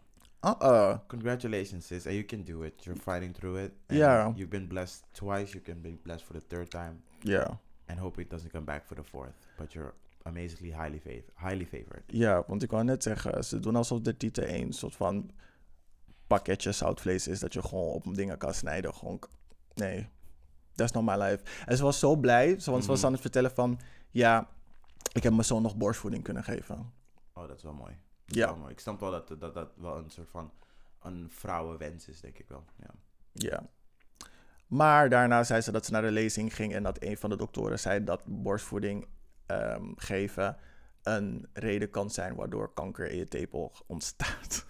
Uh-uh. 0.45 0.95
Congratulations, 1.07 1.87
sis. 1.87 2.05
And 2.05 2.15
you 2.15 2.25
can 2.25 2.43
do 2.43 2.61
it. 2.61 2.83
You're 2.83 2.99
fighting 3.01 3.33
through 3.35 3.59
it. 3.63 3.71
And 3.87 3.99
Ja. 3.99 4.23
You've 4.35 4.47
been 4.47 4.67
blessed 4.67 5.03
twice. 5.11 5.51
You 5.51 5.63
can 5.63 5.81
be 5.81 5.97
blessed 6.03 6.25
for 6.25 6.35
the 6.35 6.45
third 6.47 6.69
time. 6.69 6.93
Ja. 7.19 7.59
And 7.87 7.99
hope 7.99 8.21
it 8.21 8.29
doesn't 8.29 8.51
come 8.51 8.63
back 8.65 8.85
for 8.85 8.95
the 8.95 9.03
fourth. 9.03 9.33
But 9.57 9.73
you're 9.73 9.93
amazingly 10.21 10.73
highly, 10.73 11.23
highly 11.35 11.65
favored. 11.65 12.03
Ja, 12.07 12.43
want 12.47 12.63
ik 12.63 12.71
wou 12.71 12.83
net 12.83 13.03
zeggen, 13.03 13.43
ze 13.43 13.59
doen 13.59 13.75
alsof 13.75 13.99
de 13.99 14.17
tieten 14.17 14.47
één 14.47 14.73
soort 14.73 14.95
van 14.95 15.31
pakketje 16.27 16.71
zoutvlees 16.71 17.27
is. 17.27 17.39
Dat 17.39 17.53
je 17.53 17.61
gewoon 17.61 17.93
op 17.93 18.15
dingen 18.15 18.37
kan 18.37 18.53
snijden. 18.53 18.93
Gewoon, 18.93 19.19
nee, 19.73 20.09
that's 20.75 20.91
not 20.91 21.05
my 21.05 21.15
life. 21.15 21.43
En 21.65 21.77
ze 21.77 21.83
was 21.83 21.99
zo 21.99 22.15
blij, 22.15 22.47
want 22.49 22.61
ze 22.63 22.71
was 22.71 22.97
Mhm. 22.97 23.05
aan 23.05 23.11
het 23.11 23.21
vertellen 23.21 23.51
van... 23.51 23.79
Ja, 24.11 24.47
ik 25.13 25.23
heb 25.23 25.31
mijn 25.31 25.45
zoon 25.45 25.61
nog 25.61 25.77
borstvoeding 25.77 26.23
kunnen 26.23 26.43
geven. 26.43 26.93
Oh, 27.33 27.47
dat 27.47 27.57
is 27.57 27.63
wel 27.63 27.73
mooi. 27.73 27.93
Ja. 28.25 28.59
Wel, 28.59 28.69
ik 28.69 28.79
snap 28.79 28.99
wel 28.99 29.11
dat, 29.11 29.27
dat 29.39 29.53
dat 29.53 29.69
wel 29.75 29.97
een 29.97 30.09
soort 30.09 30.29
van 30.29 30.51
een 31.01 31.27
vrouwenwens 31.29 32.07
is, 32.07 32.21
denk 32.21 32.37
ik 32.37 32.47
wel. 32.47 32.63
Ja. 32.75 32.89
Ja. 33.33 33.69
Maar 34.67 35.09
daarna 35.09 35.43
zei 35.43 35.61
ze 35.61 35.71
dat 35.71 35.85
ze 35.85 35.91
naar 35.91 36.01
de 36.01 36.11
lezing 36.11 36.55
ging 36.55 36.73
en 36.73 36.83
dat 36.83 37.03
een 37.03 37.17
van 37.17 37.29
de 37.29 37.35
doktoren 37.35 37.79
zei 37.79 38.03
dat 38.03 38.21
borstvoeding 38.25 39.07
ehm, 39.49 39.83
geven 39.95 40.57
een 41.03 41.47
reden 41.53 41.89
kan 41.89 42.09
zijn 42.09 42.35
waardoor 42.35 42.73
kanker 42.73 43.09
in 43.09 43.17
je 43.17 43.27
tepel 43.27 43.71
ontstaat. 43.85 44.65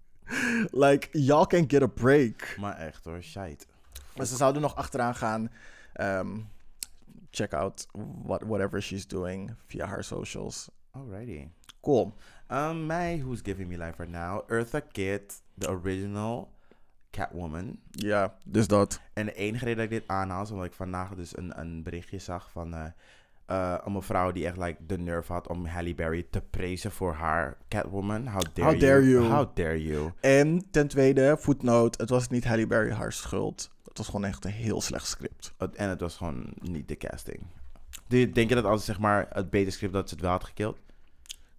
like, 0.84 1.08
y'all 1.12 1.46
can 1.46 1.70
get 1.70 1.82
a 1.82 1.86
break. 1.86 2.56
Maar 2.60 2.76
echt 2.76 3.04
hoor, 3.04 3.22
shite. 3.22 3.66
Maar 4.16 4.26
ze 4.26 4.36
zouden 4.36 4.62
nog 4.62 4.74
achteraan 4.74 5.14
gaan. 5.14 5.50
ehm, 5.92 6.40
check 7.30 7.52
out 7.52 7.86
what, 8.22 8.42
whatever 8.42 8.82
she's 8.82 9.06
doing 9.06 9.54
via 9.66 9.86
haar 9.86 10.04
socials. 10.04 10.68
Alrighty. 10.90 11.48
Cool. 11.80 12.14
Um, 12.48 12.86
mij, 12.86 13.18
who's 13.18 13.40
giving 13.42 13.68
me 13.68 13.78
life 13.78 14.02
right 14.02 14.12
now? 14.12 14.50
Eartha 14.50 14.80
Kitt, 14.80 15.42
the 15.58 15.68
original 15.68 16.48
Catwoman. 17.10 17.78
Ja, 17.90 18.34
dus 18.44 18.66
dat. 18.66 19.00
En 19.12 19.26
de 19.26 19.34
enige 19.34 19.64
reden 19.64 19.76
dat 19.76 19.92
ik 19.92 20.00
dit 20.00 20.08
aanhaal 20.08 20.42
is 20.42 20.50
omdat 20.50 20.66
ik 20.66 20.72
vandaag 20.72 21.14
dus 21.14 21.36
een, 21.36 21.60
een 21.60 21.82
berichtje 21.82 22.18
zag 22.18 22.50
van 22.50 22.74
eh, 23.48 23.72
eh, 23.72 23.78
een 23.84 23.92
mevrouw 23.92 24.32
die 24.32 24.46
echt 24.46 24.56
like, 24.56 24.86
de 24.86 24.98
nerve 24.98 25.32
had 25.32 25.48
om 25.48 25.66
Halle 25.66 25.94
Berry 25.94 26.26
te 26.30 26.40
prezen 26.40 26.90
voor 26.90 27.12
haar 27.12 27.56
Catwoman. 27.68 28.28
How 28.28 28.42
dare, 28.52 28.70
How 28.70 28.80
dare 28.80 29.08
you. 29.08 29.24
How 29.24 29.56
dare 29.56 29.82
you? 29.82 30.12
En 30.20 30.70
ten 30.70 30.88
tweede, 30.88 31.36
voetnoot, 31.38 31.98
het 31.98 32.08
was 32.08 32.28
niet 32.28 32.44
Halle 32.44 32.66
Berry 32.66 32.90
haar 32.90 33.12
schuld. 33.12 33.70
Het 33.84 33.98
was 33.98 34.06
gewoon 34.06 34.24
echt 34.24 34.44
een 34.44 34.50
heel 34.50 34.80
slecht 34.80 35.06
script. 35.06 35.54
En 35.74 35.88
het 35.88 36.00
was 36.00 36.16
gewoon 36.16 36.52
niet 36.60 36.88
de 36.88 36.96
casting. 36.96 37.40
Denk 38.06 38.48
je 38.48 38.54
dat 38.54 38.64
als 38.64 38.84
zeg 38.84 38.98
maar 38.98 39.26
het 39.32 39.50
beter 39.50 39.72
script 39.72 39.92
dat 39.92 40.08
ze 40.08 40.14
het 40.14 40.24
wel 40.24 40.32
had 40.32 40.44
gekild? 40.44 40.78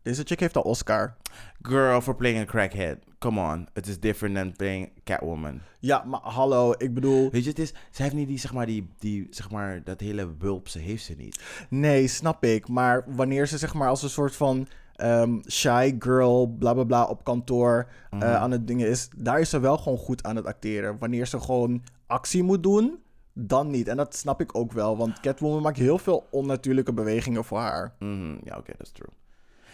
Deze 0.01 0.23
chick 0.23 0.39
heeft 0.39 0.55
al 0.55 0.61
Oscar. 0.61 1.15
Girl, 1.61 2.01
for 2.01 2.15
playing 2.15 2.41
a 2.41 2.45
crackhead. 2.45 2.97
Come 3.19 3.39
on. 3.53 3.67
It 3.73 3.87
is 3.87 3.99
different 3.99 4.35
than 4.35 4.51
playing 4.55 4.91
Catwoman. 5.03 5.59
Ja, 5.79 6.03
maar 6.03 6.19
hallo, 6.23 6.73
ik 6.77 6.93
bedoel... 6.93 7.29
Weet 7.31 7.43
je, 7.43 7.49
het 7.49 7.59
is, 7.59 7.73
ze 7.91 8.01
heeft 8.01 8.13
niet 8.13 8.27
die, 8.27 8.37
zeg 8.39 8.53
maar, 8.53 8.65
die, 8.65 8.89
die, 8.99 9.27
zeg 9.29 9.51
maar, 9.51 9.83
dat 9.83 9.99
hele 9.99 10.27
wulpse 10.37 10.79
heeft 10.79 11.03
ze 11.03 11.13
niet. 11.17 11.41
Nee, 11.69 12.07
snap 12.07 12.43
ik. 12.43 12.67
Maar 12.67 13.03
wanneer 13.07 13.47
ze 13.47 13.57
zeg 13.57 13.73
maar 13.73 13.89
als 13.89 14.03
een 14.03 14.09
soort 14.09 14.35
van 14.35 14.67
ehm, 14.95 15.39
shy 15.49 15.95
girl, 15.99 16.47
bla 16.59 16.73
bla 16.73 16.83
bla, 16.83 17.03
op 17.05 17.23
kantoor 17.23 17.87
eh, 18.11 18.19
Mhm. 18.19 18.25
aan 18.29 18.51
het 18.51 18.67
dingen 18.67 18.87
is, 18.87 19.09
daar 19.17 19.39
is 19.39 19.49
ze 19.49 19.59
wel 19.59 19.77
gewoon 19.77 19.97
goed 19.97 20.23
aan 20.23 20.35
het 20.35 20.45
acteren. 20.45 20.97
Wanneer 20.99 21.27
ze 21.27 21.39
gewoon 21.39 21.83
actie 22.07 22.43
moet 22.43 22.63
doen, 22.63 22.99
dan 23.33 23.69
niet. 23.69 23.87
En 23.87 23.97
dat 23.97 24.15
snap 24.15 24.41
ik 24.41 24.55
ook 24.55 24.71
wel, 24.71 24.97
want 24.97 25.19
Catwoman 25.19 25.61
maakt 25.61 25.77
heel 25.77 25.97
veel 25.97 26.27
onnatuurlijke 26.31 26.93
bewegingen 26.93 27.43
voor 27.43 27.57
haar. 27.59 27.93
Mhm, 27.99 28.37
Ja, 28.43 28.57
oké, 28.57 28.71
dat 28.77 28.87
is 28.87 28.91
true. 28.91 29.09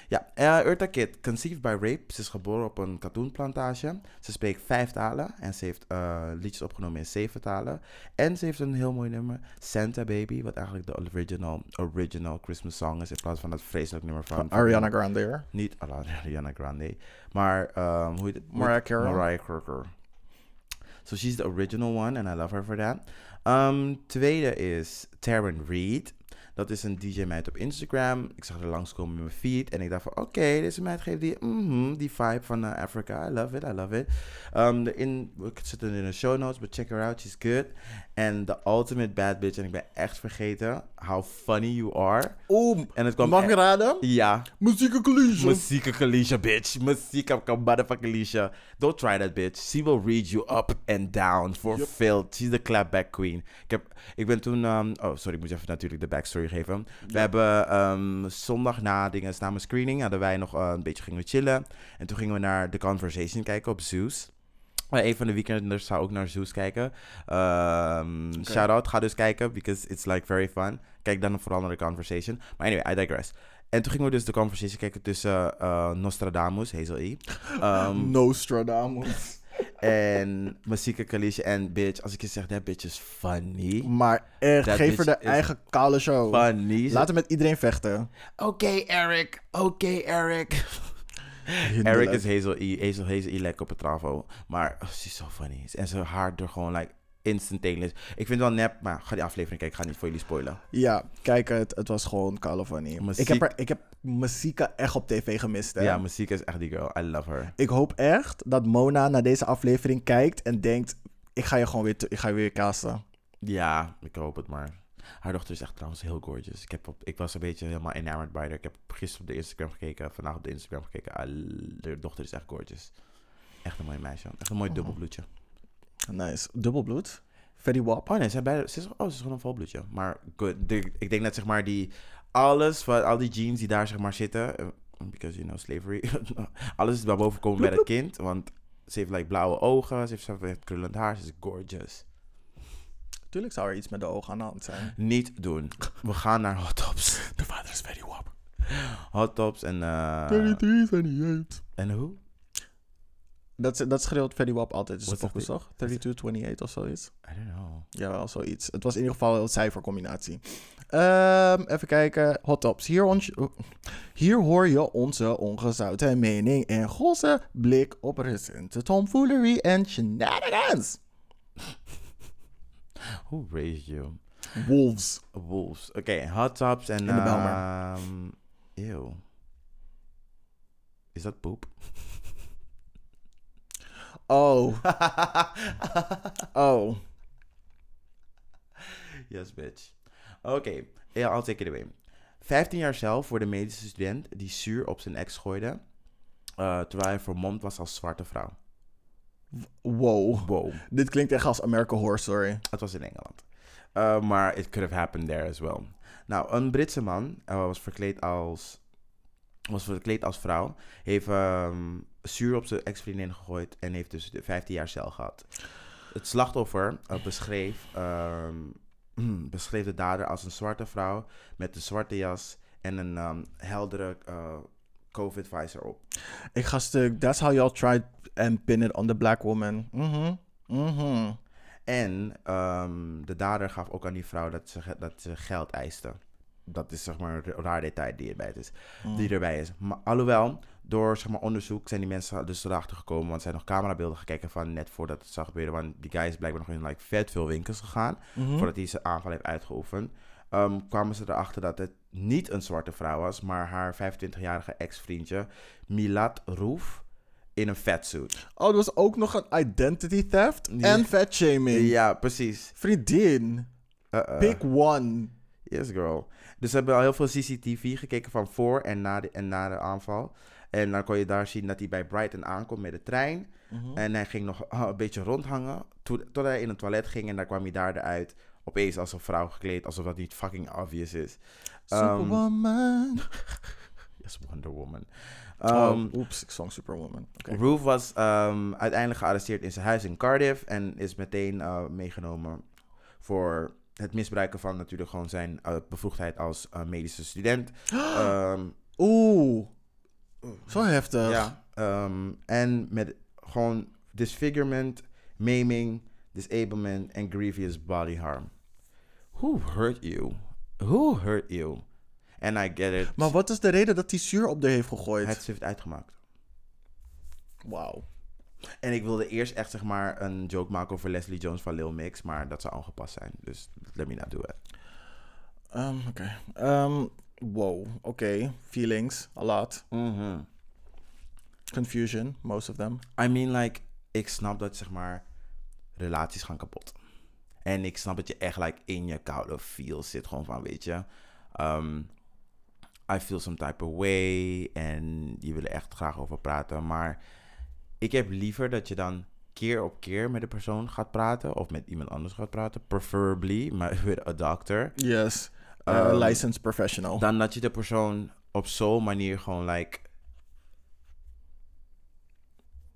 Ja, 0.07 0.27
uh, 0.35 0.65
Urta 0.65 0.85
Kitt, 0.85 1.21
conceived 1.21 1.61
by 1.61 1.67
rape. 1.79 2.03
Ze 2.07 2.21
is 2.21 2.27
geboren 2.27 2.65
op 2.65 2.77
een 2.77 2.97
katoenplantage. 2.97 3.99
Ze 4.19 4.31
spreekt 4.31 4.61
vijf 4.65 4.91
talen 4.91 5.33
en 5.39 5.53
ze 5.53 5.65
heeft 5.65 5.85
eh, 5.87 6.23
liedjes 6.33 6.61
opgenomen 6.61 6.99
in 6.99 7.05
zeven 7.05 7.41
talen. 7.41 7.81
En 8.15 8.37
ze 8.37 8.45
heeft 8.45 8.59
een 8.59 8.73
heel 8.73 8.93
mooi 8.93 9.09
nummer, 9.09 9.39
Santa 9.59 10.03
Baby, 10.03 10.43
wat 10.43 10.55
eigenlijk 10.55 10.85
de 10.85 10.97
original, 10.97 11.63
original 11.75 12.39
Christmas 12.41 12.77
song 12.77 13.01
is 13.01 13.09
in 13.09 13.17
plaats 13.21 13.39
van 13.39 13.49
dat 13.49 13.61
vreselijk 13.61 14.05
nummer 14.05 14.23
van... 14.23 14.51
Ariana 14.51 14.89
Grande. 14.89 15.43
Niet 15.51 15.75
Ariana 16.23 16.51
Grande, 16.53 16.97
maar 17.31 17.61
um, 17.77 18.17
hoe 18.17 18.25
heet 18.25 18.35
het? 18.35 18.51
Mariah 18.51 18.83
Carey. 18.83 19.11
Mariah 19.11 19.39
Carey. 19.45 19.83
So 21.03 21.15
she's 21.15 21.35
the 21.35 21.45
original 21.45 21.95
one 21.95 22.19
and 22.19 22.27
I 22.27 22.33
love 22.33 22.55
her 22.55 22.63
for 22.63 22.75
that. 22.75 22.97
Um, 23.43 23.99
tweede 24.07 24.55
is 24.55 25.07
Taryn 25.19 25.65
Reed. 25.67 26.13
Dat 26.55 26.69
is 26.69 26.83
een 26.83 26.99
DJ-meid 26.99 27.47
op 27.47 27.57
Instagram. 27.57 28.29
Ik 28.35 28.43
zag 28.43 28.61
er 28.61 28.67
langskomen 28.67 29.15
in 29.15 29.23
mijn 29.23 29.35
feed. 29.35 29.69
En 29.69 29.81
ik 29.81 29.89
dacht 29.89 30.03
van, 30.03 30.17
oké, 30.17 30.39
deze 30.41 30.81
meid 30.81 31.01
geeft 31.01 31.21
die, 31.21 31.35
mhm, 31.39 31.95
die 31.95 32.11
vibe 32.11 32.41
van 32.41 32.65
eh, 32.65 32.83
Africa. 32.83 33.27
I 33.27 33.31
love 33.31 33.55
it, 33.55 33.63
I 33.63 33.71
love 33.71 33.97
it. 33.97 34.07
Um, 34.57 34.87
in, 34.87 35.31
ik 35.43 35.61
in 35.81 36.05
de 36.05 36.11
show 36.11 36.37
notes, 36.37 36.59
but 36.59 36.75
check 36.75 36.89
her 36.89 37.01
out, 37.01 37.19
she's 37.21 37.35
good. 37.39 37.65
En 38.15 38.45
the 38.45 38.57
ultimate 38.65 39.09
bad 39.13 39.39
bitch. 39.39 39.57
En 39.57 39.63
ik 39.65 39.71
ben 39.71 39.83
echt 39.93 40.19
vergeten 40.19 40.83
how 40.95 41.23
funny 41.43 41.67
you 41.67 41.95
are. 41.97 42.31
Oeh, 42.47 42.79
En 42.93 43.05
het 43.05 43.15
kwam 43.15 43.29
mag 43.29 43.43
ik 43.43 43.49
echt- 43.49 43.57
raden? 43.57 43.97
Ja, 43.99 44.41
Muzieke 44.57 45.01
collision. 45.01 45.49
Musieke 45.51 45.91
Kalisha, 45.91 46.37
bitch. 46.37 46.79
Musieke 46.79 47.41
motherfucking 47.45 47.99
Kalisha. 48.01 48.51
Don't 48.77 48.97
try 48.97 49.17
that, 49.17 49.33
bitch. 49.33 49.57
She 49.61 49.83
will 49.83 50.01
read 50.05 50.29
you 50.29 50.43
up 50.57 50.73
and 50.85 51.13
down 51.13 51.53
for 51.59 51.77
Yep. 51.77 51.87
filth. 51.87 52.35
She's 52.35 52.49
the 52.49 52.61
clapback 52.61 53.11
queen. 53.11 53.37
Ik, 53.63 53.71
heb, 53.71 53.93
ik 54.15 54.25
ben 54.25 54.41
toen... 54.41 54.65
ehm, 54.65 54.91
oh, 55.01 55.15
sorry, 55.15 55.33
ik 55.33 55.39
moet 55.39 55.49
je 55.49 55.55
even 55.55 55.67
natuurlijk 55.67 56.01
de 56.01 56.07
backstory 56.07 56.47
geven. 56.47 56.87
We 57.07 57.19
hebben 57.19 57.69
ehm, 57.69 58.29
zondag 58.29 58.81
na 58.81 59.09
dingen, 59.09 59.33
na 59.39 59.47
mijn 59.49 59.61
screening, 59.61 60.01
hadden 60.01 60.19
wij 60.19 60.37
nog 60.37 60.55
eh, 60.55 60.71
een 60.75 60.83
beetje 60.83 61.03
gingen 61.03 61.19
we 61.21 61.27
chillen. 61.27 61.65
En 61.97 62.07
toen 62.07 62.17
gingen 62.17 62.33
we 62.33 62.39
naar 62.39 62.69
The 62.69 62.77
Conversation 62.77 63.43
kijken 63.43 63.71
op 63.71 63.81
Zeus. 63.81 64.29
Een 64.89 65.15
van 65.15 65.27
de 65.27 65.33
weekenders 65.33 65.85
zou 65.85 66.01
ook 66.01 66.11
naar 66.11 66.27
Zeus 66.27 66.51
kijken. 66.51 66.93
Ehm 67.25 68.43
Shout 68.43 68.69
out, 68.69 68.87
ga 68.87 68.99
dus 68.99 69.15
kijken, 69.15 69.53
because 69.53 69.87
it's 69.87 70.05
like 70.05 70.25
very 70.25 70.49
fun. 70.49 70.79
Kijk 71.01 71.21
dan 71.21 71.39
vooral 71.39 71.61
naar 71.61 71.77
The 71.77 71.83
Conversation. 71.83 72.41
Maar 72.57 72.67
anyway, 72.67 72.91
I 72.91 72.95
digress. 72.95 73.33
En 73.69 73.81
toen 73.81 73.91
gingen 73.91 74.05
we 74.05 74.11
dus 74.11 74.23
The 74.23 74.31
Conversation 74.31 74.77
kijken 74.77 75.01
tussen 75.01 75.59
eh, 75.59 75.91
Nostradamus, 75.91 76.71
Hazel 76.71 76.97
E. 76.97 77.17
Ehm, 77.61 78.11
Nostradamus. 78.11 79.39
en 79.79 80.57
Masika 80.63 81.03
Kalisha 81.03 81.43
en 81.43 81.73
bitch. 81.73 82.01
Als 82.01 82.13
ik 82.13 82.21
je 82.21 82.27
zeg, 82.27 82.45
that 82.45 82.63
bitch 82.63 82.85
is 82.85 82.97
funny. 82.97 83.83
Maar 83.85 84.23
echt, 84.39 84.65
That 84.65 84.75
geef 84.75 84.95
haar 84.97 85.05
de 85.05 85.15
eigen 85.15 85.59
kale 85.69 85.99
show. 85.99 86.35
Funny. 86.35 86.91
Laat 86.91 87.07
hem 87.07 87.15
met 87.15 87.25
iedereen 87.27 87.57
vechten. 87.57 88.09
Oké, 88.35 88.83
Eric. 88.87 89.41
Oké, 89.51 89.97
Eric. 90.05 90.65
Eric 91.83 92.09
is 92.11 92.25
Hazel 92.25 92.55
E. 92.57 92.85
Hazel, 92.85 93.05
Hazel 93.07 93.31
E. 93.31 93.37
lekker 93.39 93.61
op 93.61 93.69
het 93.69 93.77
travo. 93.77 94.25
Maar 94.47 94.77
oh, 94.83 94.89
ze 94.89 95.05
is 95.07 95.15
zo 95.15 95.25
funny. 95.29 95.67
En 95.73 95.87
ze 95.87 95.97
haar 95.97 96.33
er 96.35 96.49
gewoon 96.49 96.73
like 96.75 96.91
instantaneous. 97.21 97.91
Ik 97.91 98.27
vind 98.27 98.29
het 98.29 98.39
wel 98.39 98.51
nep, 98.51 98.75
maar 98.81 99.01
ga 99.01 99.15
die 99.15 99.23
aflevering 99.23 99.59
kijken. 99.59 99.77
Ik 99.77 99.83
ga 99.83 99.89
niet 99.89 99.97
voor 99.99 100.07
jullie 100.07 100.23
spoilen. 100.23 100.59
Ja, 100.69 101.03
kijk, 101.21 101.47
het, 101.49 101.75
het 101.75 101.87
was 101.87 102.05
gewoon 102.05 102.37
kale 102.39 102.65
funny. 102.65 102.97
Muziek- 103.01 103.27
Ik 103.29 103.33
heb, 103.39 103.41
er, 103.51 103.59
ik 103.59 103.67
heb 103.67 103.79
Masika 104.01 104.73
echt 104.75 104.95
op 104.95 105.07
tv 105.07 105.39
gemist, 105.39 105.73
hè. 105.75 105.81
Ja, 105.81 105.97
muziek 105.97 106.29
is 106.29 106.43
echt 106.43 106.59
die 106.59 106.69
girl. 106.69 106.91
I 106.97 107.01
love 107.01 107.29
her. 107.29 107.53
Ik 107.55 107.69
hoop 107.69 107.93
echt 107.93 108.43
dat 108.45 108.65
Mona 108.65 109.07
naar 109.09 109.23
deze 109.23 109.45
aflevering 109.45 110.03
kijkt 110.03 110.41
en 110.41 110.61
denkt... 110.61 110.97
Ik 111.33 111.45
ga 111.45 111.55
je 111.55 111.67
gewoon 111.67 111.83
weer, 111.85 111.95
ik 112.09 112.17
ga 112.17 112.27
je 112.27 112.33
weer 112.33 112.51
casten. 112.51 113.03
Ja, 113.39 113.95
ik 114.01 114.15
hoop 114.15 114.35
het 114.35 114.47
maar. 114.47 114.69
Haar 115.19 115.31
dochter 115.33 115.53
is 115.53 115.61
echt 115.61 115.75
trouwens 115.75 116.01
heel 116.01 116.19
gorgeous. 116.21 116.63
Ik, 116.63 116.71
heb 116.71 116.87
op, 116.87 117.03
ik 117.03 117.17
was 117.17 117.33
een 117.33 117.39
beetje 117.39 117.65
helemaal 117.65 117.91
enamored 117.91 118.31
by 118.31 118.39
haar. 118.39 118.51
Ik 118.51 118.63
heb 118.63 118.77
gisteren 118.87 119.21
op 119.21 119.31
de 119.31 119.35
Instagram 119.37 119.69
gekeken, 119.71 120.11
vandaag 120.11 120.35
op 120.35 120.43
de 120.43 120.49
Instagram 120.49 120.83
gekeken. 120.83 121.11
Ah, 121.13 121.25
De 121.81 121.99
dochter 121.99 122.23
is 122.23 122.31
echt 122.31 122.43
gorgeous. 122.47 122.91
Echt 123.63 123.79
een 123.79 123.85
mooi 123.85 123.97
meisje. 123.97 124.29
Echt 124.37 124.49
een 124.49 124.57
mooi 124.57 124.69
Oh. 124.69 124.75
dubbelbloedje. 124.75 125.23
Nice. 126.11 126.49
Dubbelbloed. 126.53 127.21
Fetty 127.55 127.81
Wap. 127.81 128.09
Oh 128.09 128.17
nee, 128.17 128.29
ze, 128.29 128.41
ze, 128.65 128.79
is, 128.79 128.87
oh, 128.87 128.93
ze 128.97 129.05
is 129.13 129.17
gewoon 129.17 129.31
een 129.33 129.39
volbloedje. 129.39 129.83
Maar 129.89 130.17
good. 130.37 130.55
De- 130.59 130.91
ik 130.99 131.09
denk 131.09 131.23
dat 131.23 131.35
zeg 131.35 131.45
maar 131.45 131.63
die... 131.63 131.91
Alles, 132.31 132.85
wat, 132.85 133.03
al 133.03 133.17
die 133.17 133.29
jeans 133.29 133.59
die 133.59 133.67
daar 133.67 133.87
zeg 133.87 133.97
maar 133.97 134.13
zitten... 134.13 134.57
eh, 134.57 134.67
Because, 134.97 135.35
you 135.35 135.47
know, 135.47 135.57
slavery. 135.59 136.03
alles 136.75 136.95
is 136.95 137.03
bij 137.03 137.15
boven 137.15 137.39
komen 137.39 137.61
bij 137.61 137.69
dat 137.69 137.83
kind. 137.85 138.17
Want 138.17 138.51
ze 138.87 138.99
heeft 138.99 139.11
like 139.11 139.25
blauwe 139.25 139.59
ogen. 139.59 140.07
Ze 140.07 140.13
heeft 140.13 140.25
zo 140.25 140.37
echt 140.41 140.63
krullend 140.63 140.95
haar. 140.95 141.17
Ze 141.17 141.23
is 141.23 141.31
gorgeous. 141.39 142.05
Tuurlijk 143.35 143.55
zou 143.55 143.69
er 143.69 143.75
iets 143.75 143.89
met 143.89 143.99
de 143.99 144.05
ogen 144.05 144.31
aan 144.31 144.37
de 144.37 144.43
hand 144.43 144.63
zijn. 144.63 144.93
Niet 144.97 145.43
doen. 145.43 145.71
We 146.01 146.13
gaan 146.13 146.41
naar 146.41 146.57
hot 146.57 146.75
tops. 146.75 147.19
De 147.35 147.45
vader 147.45 147.71
is 147.71 147.81
Fetty 147.81 148.01
Wap. 148.01 148.33
Hot 149.11 149.35
tops 149.35 149.63
en... 149.63 149.79
33, 150.27 150.81
28. 150.81 151.63
en 151.75 151.91
hoe? 151.91 152.11
Dat, 153.55 153.85
dat 153.87 154.01
schreeuwt 154.01 154.33
Fetty 154.33 154.51
Wap 154.51 154.73
altijd. 154.73 155.01
Is 155.01 155.07
zegt 155.07 155.19
focus 155.19 155.45
toch? 155.45 155.71
32, 155.75 156.23
28 156.23 156.65
of 156.65 156.71
zoiets. 156.71 157.11
I 157.31 157.33
don't 157.35 157.55
know. 157.55 157.83
Jawel, 157.89 158.27
zoiets. 158.27 158.67
Het 158.71 158.83
was 158.83 158.93
in 158.93 158.99
ieder 158.99 159.13
geval 159.13 159.41
een 159.41 159.47
cijfercombinatie. 159.47 160.39
Ehm, 160.87 161.61
even 161.61 161.87
kijken. 161.87 162.39
Hot 162.41 162.61
tops. 162.61 162.87
Hier, 162.87 163.03
ons, 163.03 163.31
hier 164.13 164.41
hoor 164.41 164.67
je 164.67 164.91
onze 164.91 165.37
ongezouten 165.37 166.19
mening 166.19 166.65
en 166.65 166.89
gosse 166.89 167.41
blik 167.51 167.95
op 168.01 168.17
recente 168.17 168.81
tomfoolery 168.81 169.57
en 169.57 169.85
shenanigans. 169.85 170.97
Who 173.29 173.47
raised 173.51 173.87
you? 173.87 174.17
Wolves. 174.67 175.21
Wolves. 175.31 175.91
Oké, 175.91 176.29
hot 176.29 176.55
tops 176.55 176.89
en... 176.89 176.99
In 176.99 177.05
de 177.05 177.11
ehm, 177.11 178.29
ew. 178.73 179.11
Is 181.11 181.21
dat 181.21 181.39
poep? 181.39 181.65
Oh, 184.27 184.77
oh. 186.53 186.95
yes, 189.27 189.53
bitch. 189.53 189.91
Oké, 190.41 190.83
ja, 191.11 191.35
I'll 191.35 191.41
take 191.41 191.63
it 191.63 191.67
away. 191.67 191.85
15 192.39 192.79
jaar 192.79 192.95
cel 192.95 193.23
voor 193.23 193.39
de 193.39 193.45
medische 193.45 193.87
student 193.87 194.27
die 194.29 194.49
zuur 194.49 194.87
op 194.87 194.99
zijn 194.99 195.15
ex 195.15 195.37
gooide. 195.37 195.79
eh, 196.55 196.79
terwijl 196.81 197.09
hij 197.09 197.19
vermomd 197.19 197.61
was 197.61 197.79
als 197.79 197.95
zwarte 197.95 198.23
vrouw. 198.25 198.57
Wow. 199.81 200.47
Wow. 200.47 200.73
Dit 200.89 201.09
klinkt 201.09 201.31
echt 201.31 201.45
als 201.45 201.61
American 201.61 201.99
Horror 201.99 202.19
Story. 202.19 202.59
Het 202.69 202.79
was 202.79 202.93
in 202.93 203.01
Engeland. 203.01 203.43
Uh, 203.93 204.21
maar 204.21 204.57
it 204.57 204.69
could 204.69 204.89
have 204.89 205.01
happened 205.01 205.27
there 205.27 205.49
as 205.49 205.59
well. 205.59 205.79
Nou, 206.25 206.51
een 206.51 206.71
Britse 206.71 207.01
man 207.01 207.41
uh, 207.45 207.55
was 207.55 207.81
verkleed 207.81 208.21
als 208.21 208.83
was 209.69 209.83
verkleed 209.83 210.23
als 210.23 210.39
vrouw. 210.39 210.75
Heeft 211.03 211.27
ehm, 211.27 211.99
zuur 212.21 212.55
op 212.55 212.65
zijn 212.65 212.83
ex-vriendin 212.83 213.33
gegooid 213.33 213.77
en 213.79 213.93
heeft 213.93 214.11
dus 214.11 214.31
de 214.31 214.41
15 214.41 214.75
jaar 214.75 214.87
cel 214.87 215.09
gehad. 215.09 215.45
Het 216.13 216.27
slachtoffer 216.27 216.99
eh, 217.05 217.23
beschreef, 217.23 217.85
ehm, 217.93 218.55
beschreef 219.49 219.85
de 219.85 219.93
dader 219.93 220.25
als 220.25 220.43
een 220.43 220.51
zwarte 220.51 220.85
vrouw 220.85 221.25
met 221.55 221.75
een 221.75 221.81
zwarte 221.81 222.17
jas 222.17 222.57
en 222.81 222.97
een 222.97 223.17
ehm, 223.17 223.43
heldere 223.57 224.17
eh, 224.25 224.57
COVID-visor 225.11 225.81
op. 225.81 226.01
Ik 226.53 226.65
ga 226.65 226.79
stuk. 226.79 227.19
That's 227.19 227.39
how 227.39 227.53
y'all 227.53 227.71
tried 227.71 228.03
and 228.35 228.65
pin 228.65 228.81
it 228.81 228.93
on 228.93 229.07
the 229.07 229.15
black 229.15 229.41
woman. 229.41 229.87
Mhm. 229.91 230.33
Mhm. 230.67 231.31
En 231.83 232.33
ehm, 232.43 233.21
de 233.21 233.35
dader 233.35 233.69
gaf 233.69 233.89
ook 233.89 234.05
aan 234.05 234.13
die 234.13 234.25
vrouw 234.25 234.49
dat 234.49 234.69
ze, 234.69 234.95
dat 234.99 235.21
ze 235.21 235.35
geld 235.35 235.69
eiste. 235.69 236.13
Dat 236.63 236.91
is 236.91 237.03
zeg 237.03 237.19
maar 237.19 237.33
een 237.33 237.63
raar 237.63 237.81
detail 237.81 238.15
die 238.15 238.29
erbij 238.29 238.51
is. 238.55 238.71
Die 239.17 239.29
erbij 239.29 239.59
is. 239.59 239.71
Maar 239.77 239.97
alhoewel, 240.03 240.59
door 240.81 241.17
zeg 241.17 241.31
maar, 241.31 241.41
onderzoek 241.41 241.89
zijn 241.89 241.99
die 241.99 242.09
mensen 242.09 242.45
dus 242.45 242.63
erachter 242.63 242.97
gekomen. 242.97 243.25
Want 243.25 243.35
er 243.35 243.41
zijn 243.41 243.53
nog 243.53 243.63
camerabeelden 243.63 244.17
gekeken 244.17 244.49
van 244.49 244.73
net 244.73 244.89
voordat 244.89 245.21
het 245.21 245.27
zou 245.27 245.45
gebeuren. 245.45 245.73
Want 245.73 245.93
die 245.97 246.11
guy 246.11 246.27
is 246.27 246.35
blijkbaar 246.35 246.63
nog 246.67 246.75
in 246.75 246.85
like, 246.85 247.01
vet 247.01 247.31
veel 247.31 247.47
winkels 247.47 247.79
gegaan. 247.79 248.17
Mhm. 248.33 248.57
Voordat 248.57 248.75
hij 248.75 248.85
zijn 248.85 249.05
aanval 249.05 249.31
heeft 249.31 249.43
uitgeoefend. 249.43 250.11
Ehm, 250.49 250.79
kwamen 250.89 251.15
ze 251.15 251.23
erachter 251.27 251.61
dat 251.61 251.77
het 251.77 251.91
niet 252.09 252.49
een 252.49 252.61
zwarte 252.61 252.91
vrouw 252.91 253.19
was. 253.19 253.41
Maar 253.41 253.67
haar 253.67 253.95
25-jarige 253.95 254.73
ex-vriendje 254.73 255.47
Milad 255.85 256.41
Roef 256.45 257.03
in 257.55 257.67
een 257.67 257.75
fatsuit. 257.75 258.47
Oh, 258.55 258.67
er 258.69 258.75
was 258.75 258.95
ook 258.95 259.15
nog 259.17 259.33
een 259.33 259.59
identity 259.59 260.27
theft 260.27 260.67
en 260.79 261.05
fat 261.05 261.33
shaming. 261.33 261.87
Ja, 261.87 262.13
precies. 262.13 262.71
Vriendin. 262.73 263.67
Uh-uh. 264.11 264.37
Pick 264.37 264.63
one. 264.63 265.27
Yes, 265.63 265.89
girl. 265.89 266.27
Dus 266.59 266.69
we 266.71 266.77
hebben 266.77 266.95
al 266.95 267.01
heel 267.01 267.13
veel 267.13 267.25
CCTV 267.25 267.99
gekeken 267.99 268.31
van 268.31 268.47
voor 268.47 268.79
en 268.81 269.01
na 269.01 269.19
de, 269.19 269.29
en 269.31 269.47
na 269.47 269.69
de 269.69 269.79
aanval. 269.79 270.31
En 270.69 270.91
dan 270.91 271.03
kon 271.03 271.17
je 271.17 271.25
daar 271.25 271.47
zien 271.47 271.67
dat 271.67 271.79
hij 271.79 271.87
bij 271.87 272.05
Brighton 272.07 272.45
aankomt 272.45 272.81
met 272.81 272.91
de 272.91 273.03
trein. 273.03 273.47
Mhm. 273.69 273.97
En 273.97 274.13
hij 274.13 274.25
ging 274.25 274.45
nog 274.45 274.69
ah, 274.69 274.87
een 274.87 274.95
beetje 274.95 275.23
rondhangen. 275.23 275.83
To- 276.03 276.23
Tot 276.31 276.43
hij 276.43 276.61
in 276.61 276.69
het 276.69 276.77
toilet 276.77 277.07
ging 277.07 277.29
en 277.29 277.35
daar 277.35 277.45
kwam 277.45 277.61
hij 277.61 277.71
daar 277.71 277.95
eruit. 277.95 278.35
Opeens 278.63 278.97
als 278.97 279.13
een 279.13 279.19
vrouw 279.19 279.47
gekleed, 279.47 279.85
alsof 279.85 280.05
dat 280.05 280.17
niet 280.17 280.33
fucking 280.33 280.71
obvious 280.75 281.13
is. 281.13 281.37
Ehm, 281.87 282.01
Superwoman. 282.01 283.19
yes, 284.23 284.39
Wonder 284.49 284.71
Woman. 284.71 285.03
Oh, 285.59 285.69
Ehm, 285.69 286.07
oeps, 286.13 286.43
ik 286.43 286.51
zong 286.51 286.71
Superwoman. 286.71 287.27
Oké. 287.37 287.55
Roof 287.55 287.81
was 287.81 288.13
ehm, 288.13 288.73
uiteindelijk 288.73 289.19
gearresteerd 289.19 289.63
in 289.63 289.71
zijn 289.71 289.85
huis 289.85 290.03
in 290.03 290.17
Cardiff 290.17 290.63
en 290.63 290.97
is 290.97 291.15
meteen 291.15 291.61
eh, 291.61 291.87
meegenomen 291.87 292.61
voor 293.19 293.75
het 293.93 294.13
misbruiken 294.13 294.59
van 294.59 294.77
natuurlijk 294.77 295.09
gewoon 295.09 295.29
zijn 295.29 295.59
eh, 295.63 295.75
bevoegdheid 295.89 296.37
als 296.37 296.69
eh, 296.69 296.83
medische 296.83 297.25
student. 297.25 297.71
Ehm, 297.91 298.61
Oeh. 298.97 299.67
Zo 300.67 300.83
heftig. 300.83 301.29
ja, 301.29 301.63
en 302.45 302.87
met 302.89 303.15
gewoon 303.35 303.87
disfigurement, 304.11 305.01
maiming, 305.35 306.01
disablement 306.31 307.11
en 307.11 307.31
grievous 307.31 307.85
body 307.85 308.15
harm. 308.15 308.49
Who 309.31 309.59
hurt 309.59 310.03
you? 310.03 310.33
Who 310.77 311.17
hurt 311.17 311.49
you? 311.49 311.79
And 312.45 312.57
I 312.57 312.71
get 312.83 312.93
it. 313.07 313.15
Maar 313.15 313.29
wat 313.31 313.49
is 313.49 313.59
de 313.59 313.69
reden 313.69 313.95
dat 313.95 314.09
hij 314.11 314.19
zuur 314.19 314.47
op 314.47 314.61
de 314.61 314.69
heeft 314.69 314.87
gegooid? 314.87 315.27
Het 315.27 315.45
heeft 315.45 315.63
uitgemaakt. 315.63 316.11
Wauw. 317.65 318.03
En 318.79 318.93
ik 318.93 319.03
wilde 319.03 319.27
eerst 319.27 319.53
echt 319.53 319.71
zeg 319.71 319.83
maar 319.83 320.21
een 320.21 320.45
joke 320.45 320.71
maken 320.71 320.95
over 320.95 321.09
Leslie 321.09 321.39
Jones 321.39 321.61
van 321.61 321.73
Lil 321.73 321.91
Mix, 321.91 322.21
maar 322.21 322.47
dat 322.47 322.61
zou 322.61 322.75
ongepast 322.75 323.13
zijn. 323.13 323.31
Dus 323.39 323.69
let 323.93 324.07
me 324.07 324.13
not 324.13 324.31
do 324.31 324.39
it. 324.39 324.55
Ehm, 325.69 325.95
Oké. 326.07 326.37
Ehm, 326.53 327.05
wow. 327.39 327.87
Oké. 328.01 328.53
Feelings. 328.61 329.29
A 329.37 329.43
lot. 329.43 329.85
Confusion. 331.73 332.35
Most 332.41 332.69
of 332.69 332.75
them. 332.75 332.99
I 333.21 333.27
mean, 333.27 333.51
like, 333.51 333.79
ik 334.11 334.27
snap 334.27 334.59
dat 334.59 334.75
zeg 334.77 334.89
maar 334.89 335.25
relaties 335.95 336.43
gaan 336.43 336.57
kapot. 336.57 336.93
En 337.61 337.85
ik 337.85 337.97
snap 337.97 338.15
dat 338.15 338.27
je 338.27 338.37
echt 338.37 338.57
like 338.57 338.79
in 338.85 339.07
je 339.07 339.17
koude 339.17 339.59
feel 339.59 340.03
zit, 340.03 340.27
gewoon 340.27 340.45
van 340.45 340.61
weet 340.61 340.83
je. 340.83 341.03
um, 341.59 342.09
I 343.13 343.19
feel 343.19 343.39
some 343.39 343.55
type 343.55 343.85
of 343.85 343.95
way 343.95 344.69
en 344.73 345.35
die 345.39 345.53
willen 345.53 345.71
echt 345.71 345.93
graag 345.93 346.19
over 346.19 346.37
praten. 346.39 346.87
Maar 346.87 347.23
ik 347.97 348.11
heb 348.11 348.29
liever 348.29 348.69
dat 348.69 348.87
je 348.87 348.95
dan 348.95 349.25
keer 349.53 349.83
op 349.83 349.99
keer 349.99 350.31
met 350.31 350.41
de 350.41 350.47
persoon 350.47 350.89
gaat 350.89 351.11
praten 351.11 351.55
of 351.55 351.69
met 351.69 351.87
iemand 351.87 352.09
anders 352.09 352.33
gaat 352.33 352.49
praten, 352.49 352.81
preferably 352.87 353.71
maar 353.71 354.01
with 354.05 354.27
a 354.27 354.33
doctor. 354.33 354.91
Yes. 354.95 355.51
Uh, 355.85 355.97
Ehm, 355.97 356.15
licensed 356.15 356.61
professional. 356.61 357.19
Dan 357.19 357.37
dat 357.37 357.53
je 357.53 357.59
de 357.59 357.69
persoon 357.71 358.31
op 358.51 358.67
zo'n 358.67 359.03
manier 359.03 359.39
gewoon 359.39 359.65
like. 359.65 359.99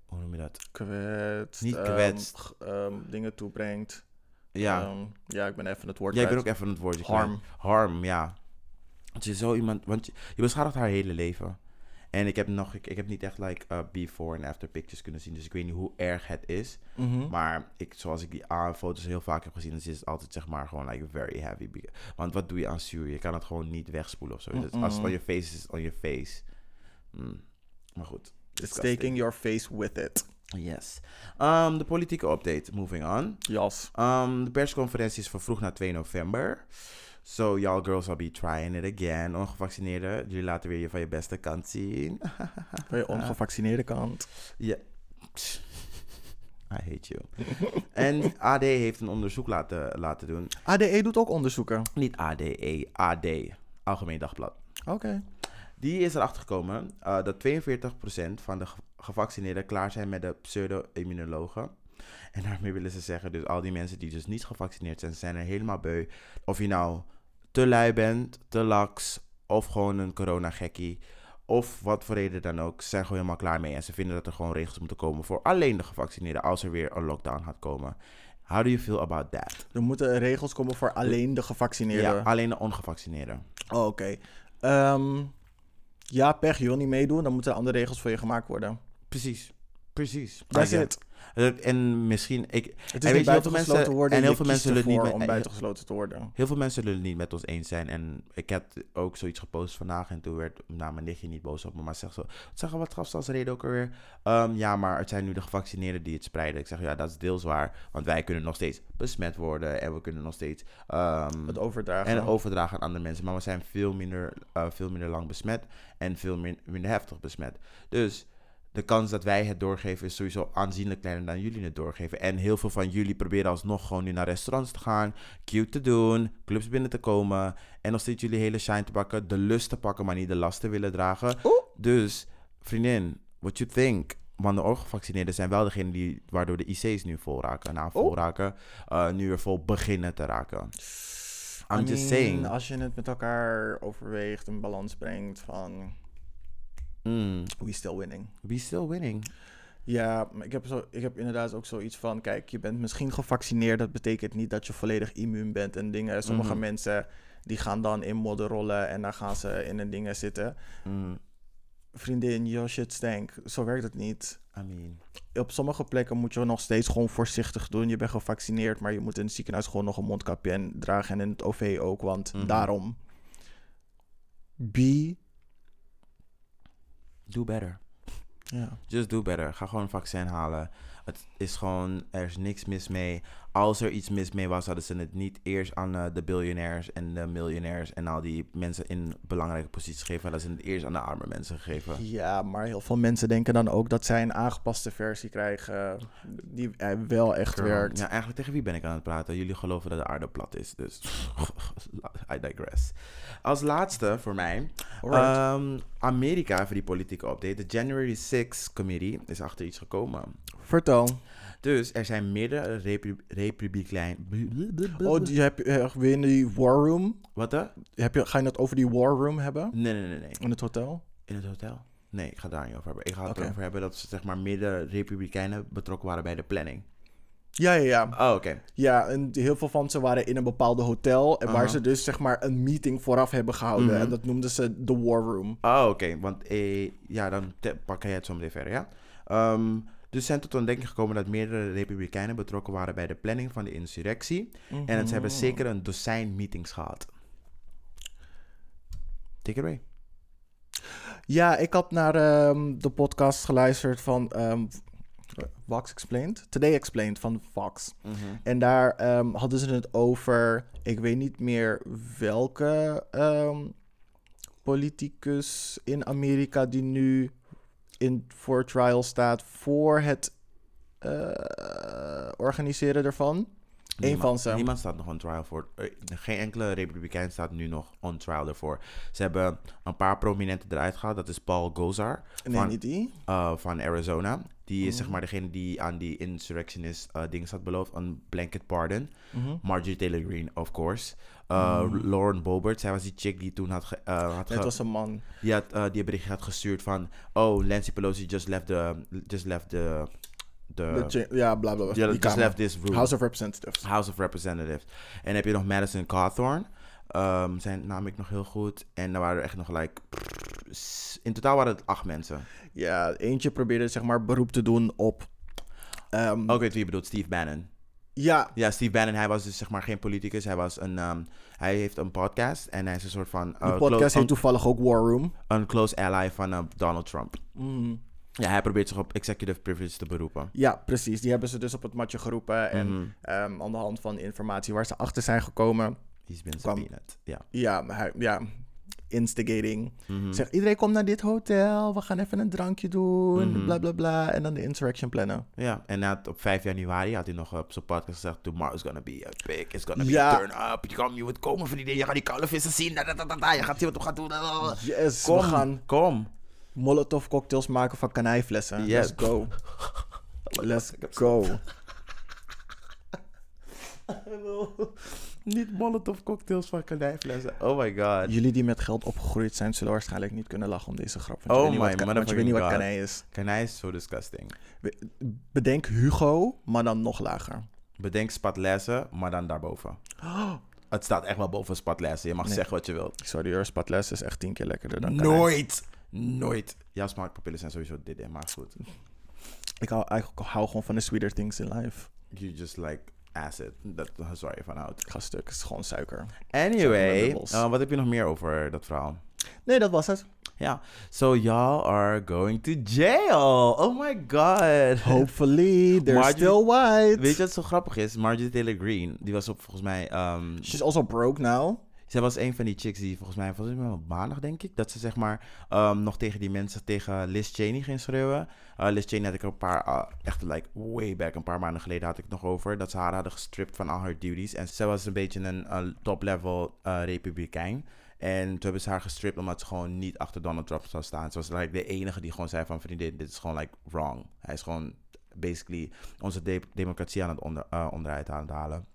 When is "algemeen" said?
53.82-54.18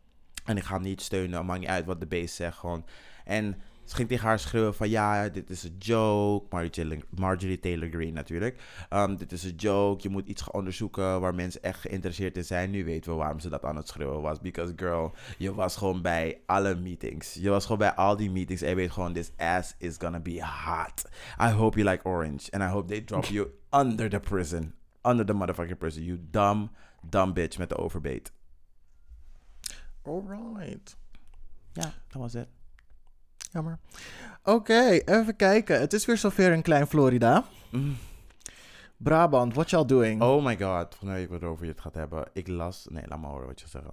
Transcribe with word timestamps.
En 0.46 0.58
ik 0.58 0.64
ga 0.64 0.74
hem 0.74 0.84
niet 0.84 1.02
steunen, 1.02 1.46
maakt 1.46 1.60
niet 1.60 1.70
uit 1.70 1.86
wat 1.86 2.00
de 2.00 2.06
base 2.06 2.34
zegt 2.36 2.58
gewoon. 2.58 2.86
En 3.24 3.56
Ze 3.86 3.96
ging 3.96 4.08
tegen 4.08 4.28
haar 4.28 4.40
schreeuwen 4.40 4.76
van 4.76 4.90
ja, 4.90 5.30
dit 5.30 5.50
is 5.50 5.64
een 5.64 5.76
joke. 5.78 6.46
Marjorie 6.50 6.72
Taylor, 6.72 6.98
Marjorie 7.10 7.60
Taylor 7.60 7.90
Greene 7.90 8.12
natuurlijk. 8.12 8.62
Um, 8.90 9.18
dit 9.18 9.32
is 9.32 9.44
een 9.44 9.56
joke. 9.56 10.04
Je 10.04 10.10
moet 10.10 10.28
iets 10.28 10.42
gaan 10.42 10.54
onderzoeken 10.54 11.22
waar 11.22 11.36
mensen 11.36 11.64
echt 11.64 11.80
geïnteresseerd 11.80 12.38
in 12.38 12.44
zijn. 12.44 12.72
Nu 12.72 12.86
weten 12.86 13.12
we 13.12 13.18
waarom 13.18 13.40
ze 13.40 13.50
dat 13.50 13.64
aan 13.66 13.76
het 13.76 13.88
schreeuwen 13.88 14.22
was. 14.22 14.40
Because 14.42 14.74
girl, 14.76 15.16
je 15.38 15.54
was 15.54 15.76
gewoon 15.76 16.02
bij 16.02 16.42
alle 16.46 16.76
meetings. 16.76 17.34
Je 17.34 17.50
was 17.50 17.64
gewoon 17.64 17.78
bij 17.78 17.94
al 17.94 18.16
die 18.16 18.32
meetings. 18.32 18.62
En 18.62 18.70
je 18.70 18.76
weet 18.76 18.92
gewoon, 18.92 19.14
this 19.14 19.32
ass 19.38 19.76
is 19.78 19.96
gonna 19.98 20.20
be 20.20 20.42
hot. 20.42 21.10
I 21.42 21.52
hope 21.52 21.80
you 21.80 21.90
like 21.90 22.06
orange. 22.06 22.52
And 22.52 22.64
I 22.64 22.68
hope 22.68 22.88
they 22.88 23.04
drop 23.04 23.26
you 23.26 23.48
under 23.82 24.10
the 24.10 24.20
prison. 24.20 24.74
Under 25.04 25.26
the 25.26 25.34
motherfucking 25.34 25.78
prison. 25.78 26.04
You 26.04 26.20
dumb, 26.32 26.70
dumb 27.10 27.34
bitch 27.34 27.58
met 27.58 27.70
de 27.70 27.78
overbeet. 27.78 28.32
Alright. 30.06 30.98
Ja, 31.74 31.94
dat 32.08 32.22
was 32.22 32.34
het. 32.34 32.48
Jammer. 33.52 33.80
Oké, 34.44 34.89
even 35.06 35.36
kijken. 35.36 35.80
Het 35.80 35.94
is 35.94 36.06
weer 36.06 36.18
zover 36.18 36.52
in 36.54 36.62
Klein 36.62 36.88
Florida. 36.88 37.46
Mm. 37.72 37.96
Brabant, 38.98 39.54
what 39.54 39.70
y'all 39.70 39.86
doing? 39.86 40.22
Oh 40.22 40.46
my 40.46 40.58
god, 40.58 40.80
volgens 40.96 41.02
mij 41.02 41.13
weet 41.13 41.24
ik 41.24 41.30
waarover 41.30 41.65
je 41.65 41.72
het 41.72 41.82
gaat 41.82 41.94
hebben. 41.96 42.28
Ik 42.34 42.48
las... 42.48 42.86
Nee, 42.89 43.08
laat 43.08 43.20
maar 43.20 43.30
horen 43.32 43.48
wat 43.48 43.62
je 43.62 43.68
zeggen. 43.68 43.91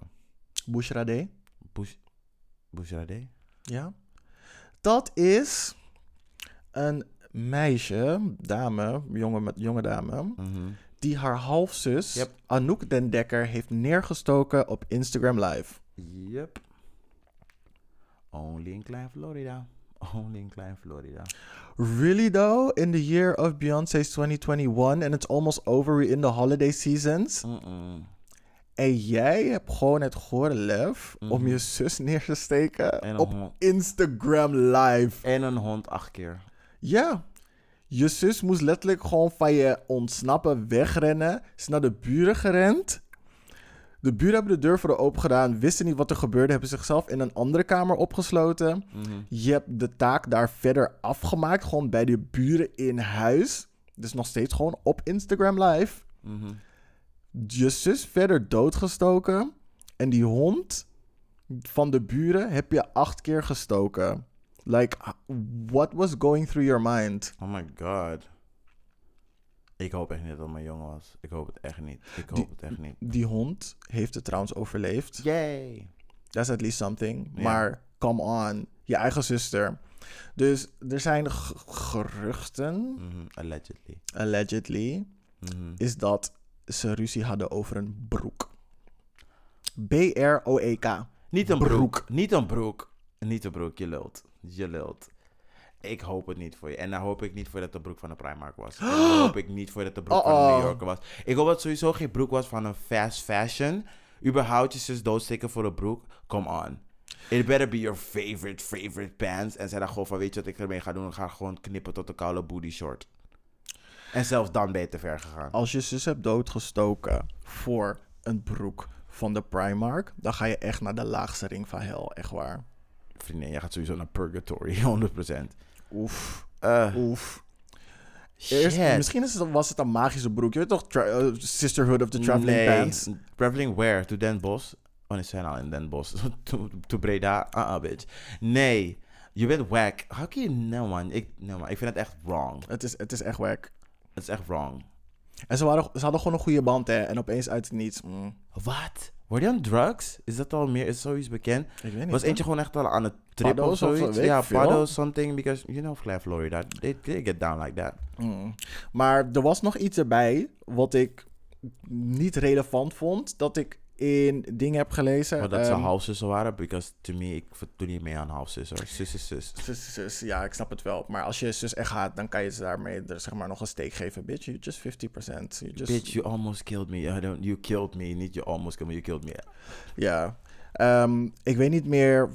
Bushra 0.65 1.03
Day. 1.03 1.31
Bush... 1.73 1.93
Ja. 3.61 3.93
Dat 4.81 5.11
is 5.17 5.75
een 6.71 7.05
meisje, 7.31 8.35
dame, 8.39 9.03
jonge, 9.13 9.39
met- 9.39 9.53
jonge 9.57 9.81
dame, 9.81 10.21
Mhm. 10.37 10.69
die 10.99 11.17
haar 11.17 11.35
halfzus 11.37 12.13
Yep. 12.13 12.29
Anouk 12.45 12.89
den 12.89 13.09
Dekker 13.09 13.45
heeft 13.47 13.69
neergestoken 13.69 14.67
op 14.67 14.85
Instagram 14.87 15.39
Live. 15.39 15.73
Yep. 15.95 16.59
Only 18.31 18.71
in 18.73 18.83
Klein 18.83 19.09
Florida. 19.11 19.65
Only 20.15 20.39
in 20.39 20.49
Klein 20.49 20.77
Florida. 20.81 21.21
Really 21.77 22.29
though, 22.29 22.71
in 22.75 22.91
the 22.91 23.01
year 23.05 23.33
of 23.33 23.53
Beyoncé's 23.59 24.09
2021 24.11 25.03
and 25.03 25.13
it's 25.13 25.25
almost 25.27 25.61
over, 25.65 25.95
we're 25.95 26.11
in 26.11 26.21
the 26.21 26.27
holiday 26.31 26.71
seasons. 26.71 27.43
En 28.73 28.95
jij 28.97 29.43
hebt 29.43 29.73
gewoon 29.73 30.01
het 30.01 30.15
gore 30.15 30.53
lef 30.53 31.15
om 31.19 31.27
Mhm. 31.41 31.47
je 31.47 31.57
zus 31.57 31.97
neer 31.97 32.23
te 32.23 32.35
steken 32.35 33.19
op 33.19 33.31
hond. 33.31 33.51
Instagram 33.57 34.55
Live. 34.55 35.27
En 35.27 35.41
een 35.41 35.57
hond 35.57 35.89
acht 35.89 36.11
keer. 36.11 36.41
Ja. 36.79 37.25
Je 37.87 38.07
zus 38.07 38.41
moest 38.41 38.61
letterlijk 38.61 39.03
gewoon 39.03 39.31
van 39.37 39.53
je 39.53 39.79
ontsnappen, 39.87 40.67
wegrennen. 40.67 41.31
Ze 41.43 41.51
is 41.57 41.67
naar 41.67 41.81
de 41.81 41.91
buren 41.91 42.35
gerend. 42.35 43.01
De 44.03 44.13
buren 44.13 44.33
hebben 44.35 44.53
de 44.53 44.67
deur 44.67 44.79
voor 44.79 44.89
haar 44.89 44.99
open 44.99 45.21
gedaan, 45.21 45.59
wisten 45.59 45.85
niet 45.85 45.95
wat 45.95 46.09
er 46.09 46.15
gebeurde, 46.15 46.51
hebben 46.51 46.69
zichzelf 46.69 47.09
in 47.09 47.19
een 47.19 47.33
andere 47.33 47.63
kamer 47.63 47.95
opgesloten. 47.95 48.83
Mhm. 48.93 49.21
Je 49.29 49.51
hebt 49.51 49.79
de 49.79 49.95
taak 49.95 50.29
daar 50.29 50.49
verder 50.49 50.95
afgemaakt, 51.01 51.63
gewoon 51.63 51.89
bij 51.89 52.05
de 52.05 52.17
buren 52.17 52.69
in 52.75 52.97
huis. 52.97 53.67
Dus 53.95 54.13
nog 54.13 54.25
steeds 54.25 54.53
gewoon 54.53 54.79
op 54.83 55.01
Instagram 55.03 55.63
Live. 55.63 56.01
Mhm. 56.19 56.53
Je 57.47 57.69
zus 57.69 58.05
verder 58.05 58.49
doodgestoken. 58.49 59.51
En 59.95 60.09
die 60.09 60.23
hond 60.23 60.87
van 61.59 61.89
de 61.89 62.01
buren 62.01 62.51
heb 62.51 62.71
je 62.71 62.93
acht 62.93 63.21
keer 63.21 63.43
gestoken. 63.43 64.25
Like, 64.63 64.97
what 65.65 65.93
was 65.93 66.15
going 66.19 66.47
through 66.47 66.67
your 66.67 66.81
mind? 66.81 67.33
Oh 67.39 67.53
my 67.53 67.65
god. 67.75 68.29
Ik 69.83 69.91
hoop 69.91 70.11
echt 70.11 70.23
niet 70.23 70.37
dat 70.37 70.49
mijn 70.49 70.63
jongen 70.63 70.87
was. 70.87 71.15
Ik 71.21 71.29
hoop 71.29 71.47
het 71.47 71.59
echt 71.59 71.81
niet. 71.81 72.03
Ik 72.15 72.29
hoop 72.29 72.35
Die- 72.35 72.47
het 72.49 72.61
echt 72.61 72.77
niet. 72.77 72.95
Die 72.99 73.25
hond 73.25 73.75
heeft 73.87 74.13
het 74.15 74.23
trouwens 74.23 74.53
overleefd. 74.55 75.19
Yay. 75.23 75.87
That's 76.29 76.49
at 76.49 76.61
least 76.61 76.77
something. 76.77 77.31
Ja. 77.35 77.41
Maar 77.41 77.81
come 77.97 78.21
on, 78.21 78.67
je 78.83 78.95
eigen 78.95 79.23
zuster. 79.23 79.77
Dus 80.35 80.67
er 80.89 80.99
zijn 80.99 81.31
geruchten, 81.31 82.93
Mhm. 82.93 83.25
Allegedly. 83.33 83.97
allegedly, 84.15 85.05
Mhm. 85.39 85.73
is 85.77 85.97
dat 85.97 86.33
ze 86.65 86.93
ruzie 86.93 87.23
hadden 87.23 87.51
over 87.51 87.77
een 87.77 88.05
broek. 88.09 88.51
B-R-O-E-K. 89.87 91.05
Niet 91.29 91.49
een 91.49 91.57
broek. 91.57 91.69
Broek. 91.69 92.05
Niet 92.09 92.31
een 92.31 92.45
broek. 92.45 92.93
Niet 93.19 93.43
een 93.45 93.51
broek. 93.51 93.77
Je 93.77 93.87
lult. 93.87 94.23
Je 94.39 94.67
lult. 94.67 95.09
Ik 95.83 96.01
hoop 96.01 96.27
het 96.27 96.37
niet 96.37 96.55
voor 96.55 96.69
je. 96.69 96.77
En 96.77 96.89
dan 96.89 97.01
hoop 97.01 97.23
ik 97.23 97.33
niet 97.33 97.49
voor 97.49 97.59
dat 97.59 97.71
de 97.71 97.81
broek 97.81 97.99
van 97.99 98.09
de 98.09 98.15
Primark 98.15 98.55
was. 98.55 98.77
En 98.79 98.87
dan 98.87 99.19
hoop 99.19 99.37
ik 99.37 99.47
niet 99.47 99.71
voor 99.71 99.83
dat 99.83 99.95
de 99.95 100.03
broek 100.03 100.21
van 100.23 100.47
de 100.47 100.51
New 100.53 100.61
Yorker 100.61 100.85
was. 100.85 100.97
Ik 101.25 101.35
hoop 101.35 101.45
dat 101.45 101.53
het 101.53 101.61
sowieso 101.61 101.93
geen 101.93 102.11
broek 102.11 102.29
was 102.29 102.47
van 102.47 102.65
een 102.65 102.73
fast 102.73 103.23
fashion. 103.23 103.85
Überhaupt 104.25 104.73
je 104.73 104.79
zus 104.79 105.03
doodsteken 105.03 105.49
voor 105.49 105.65
een 105.65 105.73
broek. 105.73 106.05
Come 106.27 106.49
on. 106.49 106.79
It 107.29 107.45
better 107.45 107.67
be 107.67 107.79
your 107.79 107.97
favorite, 107.97 108.63
favorite 108.63 109.13
pants. 109.17 109.57
En 109.57 109.69
zij 109.69 109.79
dan 109.79 109.87
gewoon 109.87 110.07
van, 110.07 110.17
weet 110.17 110.33
je 110.33 110.39
wat 110.39 110.49
ik 110.49 110.59
ermee 110.59 110.79
ga 110.79 110.93
doen? 110.93 111.07
Ik 111.07 111.13
ga 111.13 111.27
gewoon 111.27 111.59
knippen 111.61 111.93
tot 111.93 112.09
een 112.09 112.15
koude 112.15 112.41
booty 112.41 112.69
short. 112.69 113.07
En 114.13 114.25
zelfs 114.25 114.51
dan 114.51 114.71
ben 114.71 114.81
je 114.81 114.89
te 114.89 114.99
ver 114.99 115.19
gegaan. 115.19 115.51
Als 115.51 115.71
je 115.71 115.81
zus 115.81 116.05
hebt 116.05 116.23
doodgestoken 116.23 117.27
voor 117.39 117.99
een 118.21 118.43
broek 118.43 118.87
van 119.07 119.33
de 119.33 119.41
Primark, 119.41 120.13
dan 120.15 120.33
ga 120.33 120.45
je 120.45 120.57
echt 120.57 120.81
naar 120.81 120.95
de 120.95 121.05
laagste 121.05 121.47
ring 121.47 121.67
van 121.67 121.81
hel, 121.81 122.13
echt 122.13 122.31
waar. 122.31 122.63
Vriendin, 123.17 123.49
jij 123.49 123.59
gaat 123.59 123.73
sowieso 123.73 123.95
naar 123.95 124.07
purgatory, 124.07 124.75
100%. 124.81 125.47
Oef, 125.93 126.47
Eh 126.59 126.95
oef. 126.95 127.43
Eerst, 128.49 128.77
misschien 128.77 129.23
is 129.23 129.33
het, 129.33 129.51
was 129.51 129.69
het 129.69 129.79
een 129.79 129.91
magische 129.91 130.29
broek. 130.29 130.53
Je 130.53 130.59
weet 130.59 130.69
toch, 130.69 130.87
eh, 130.87 131.27
Sisterhood 131.37 132.01
of 132.01 132.09
the 132.09 132.19
Traveling 132.19 132.57
nee. 132.57 132.79
Pants? 132.79 133.09
Traveling 133.35 133.75
where? 133.75 134.05
To 134.05 134.17
Den 134.17 134.39
Bosch? 134.39 134.73
Oh, 135.07 135.17
nee, 135.17 135.23
zijn 135.23 135.45
al 135.45 135.57
in 135.57 135.69
Den 135.69 135.89
Bosch. 135.89 136.13
to, 136.43 136.69
to 136.87 136.97
Breda? 136.97 137.47
Uh-uh, 137.57 137.79
bitch. 137.79 138.05
Nee. 138.39 138.99
Je 139.33 139.47
bent 139.47 139.67
wack. 139.67 140.05
How 140.07 140.27
can 140.27 140.41
you... 140.41 140.53
No, 140.53 140.87
man. 140.87 141.11
Ik, 141.11 141.29
no, 141.37 141.57
man. 141.57 141.69
ik 141.69 141.77
vind 141.77 141.89
het 141.89 141.99
echt 141.99 142.15
wrong. 142.23 142.63
Het 142.67 142.83
is, 142.83 142.97
het 142.97 143.11
is 143.11 143.21
echt 143.21 143.37
wack. 143.37 143.71
Het 144.13 144.23
is 144.23 144.29
echt 144.29 144.41
wrong. 144.47 144.83
En 145.47 145.57
ze, 145.57 145.65
waren, 145.65 145.83
ze 145.93 145.99
hadden 145.99 146.19
gewoon 146.21 146.37
een 146.37 146.43
goede 146.43 146.61
band, 146.61 146.87
hè. 146.87 147.01
En 147.01 147.17
opeens 147.17 147.49
uit 147.49 147.63
het 147.65 147.73
niets. 147.73 148.01
mm, 148.01 148.35
Wat? 148.63 149.11
Word 149.27 149.41
je 149.41 149.47
aan 149.49 149.61
drugs? 149.61 150.19
Is 150.23 150.35
dat 150.35 150.53
al 150.53 150.67
meer? 150.67 150.87
Is 150.87 151.01
zoiets 151.01 151.29
bekend? 151.29 151.65
ik 151.83 151.91
weet 151.91 151.95
niet. 151.95 152.09
Was 152.11 152.21
eentje 152.21 152.43
gewoon 152.43 152.59
echt 152.59 152.75
al 152.75 152.87
aan 152.89 153.03
het 153.03 153.13
trippen 153.33 153.63
of 153.63 153.69
Paddo's 153.79 153.91
of 153.91 153.97
zoiets? 153.97 154.17
weet 154.17 154.25
Ja, 154.25 154.37
ik 154.37 154.43
veel. 154.43 154.87
something. 154.87 155.35
Because, 155.35 155.63
you 155.67 155.79
know, 155.81 155.95
Claire 156.01 156.21
Florida. 156.21 156.63
They, 156.79 156.93
they 157.01 157.21
get 157.23 157.39
down 157.39 157.61
like 157.63 157.73
that. 157.73 157.93
Mm. 158.17 158.55
Maar 158.91 159.29
er 159.33 159.41
was 159.41 159.61
nog 159.61 159.77
iets 159.77 159.97
erbij 159.97 160.49
wat 160.65 160.93
ik 160.93 161.25
niet 161.89 162.35
relevant 162.35 162.93
vond. 162.93 163.37
Dat 163.37 163.57
ik 163.57 163.79
in 163.95 164.45
dingen 164.53 164.77
heb 164.77 164.91
gelezen. 164.91 165.39
Maar 165.39 165.49
dat 165.49 165.65
ze 165.65 165.71
Ehm, 165.71 165.81
halfzussen 165.81 166.27
waren. 166.27 166.55
Because, 166.55 166.91
to 167.01 167.13
me, 167.13 167.35
ik 167.35 167.45
doe 167.75 167.87
niet 167.87 168.01
mee 168.01 168.17
aan 168.17 168.29
halfzussen. 168.29 168.77
Zus 168.87 169.13
is 169.13 169.27
zus. 169.27 169.53
zus, 169.63 169.93
zus, 169.93 170.19
ja, 170.19 170.43
ik 170.43 170.53
snap 170.53 170.69
het 170.69 170.81
wel. 170.81 171.05
Maar 171.07 171.23
als 171.23 171.39
je 171.39 171.51
zus 171.51 171.73
echt 171.73 171.89
gaat, 171.89 172.15
dan 172.15 172.27
kan 172.29 172.43
je 172.43 172.51
ze 172.51 172.61
daarmee 172.61 173.01
er, 173.07 173.19
zeg 173.19 173.33
maar, 173.33 173.47
nog 173.47 173.59
een 173.61 173.67
steek 173.67 173.93
geven. 173.93 174.25
Bitch, 174.25 174.45
you 174.45 174.57
just 174.59 174.79
50%. 174.79 175.59
You 175.59 175.71
just, 175.75 175.91
Bitch, 175.91 176.11
you 176.13 176.25
almost 176.25 176.63
killed 176.63 176.89
me. 176.89 176.97
I 176.97 177.19
don't, 177.19 177.43
you 177.43 177.57
killed 177.59 177.95
me. 177.95 178.03
Niet 178.05 178.33
you 178.33 178.45
almost 178.45 178.77
killed 178.77 178.93
me, 178.93 179.01
you 179.01 179.19
killed 179.19 179.23
me. 179.35 179.43
Ja. 179.95 180.37
Ehm, 180.73 181.27
ik 181.43 181.57
weet 181.57 181.69
niet 181.69 181.87
meer 181.87 182.29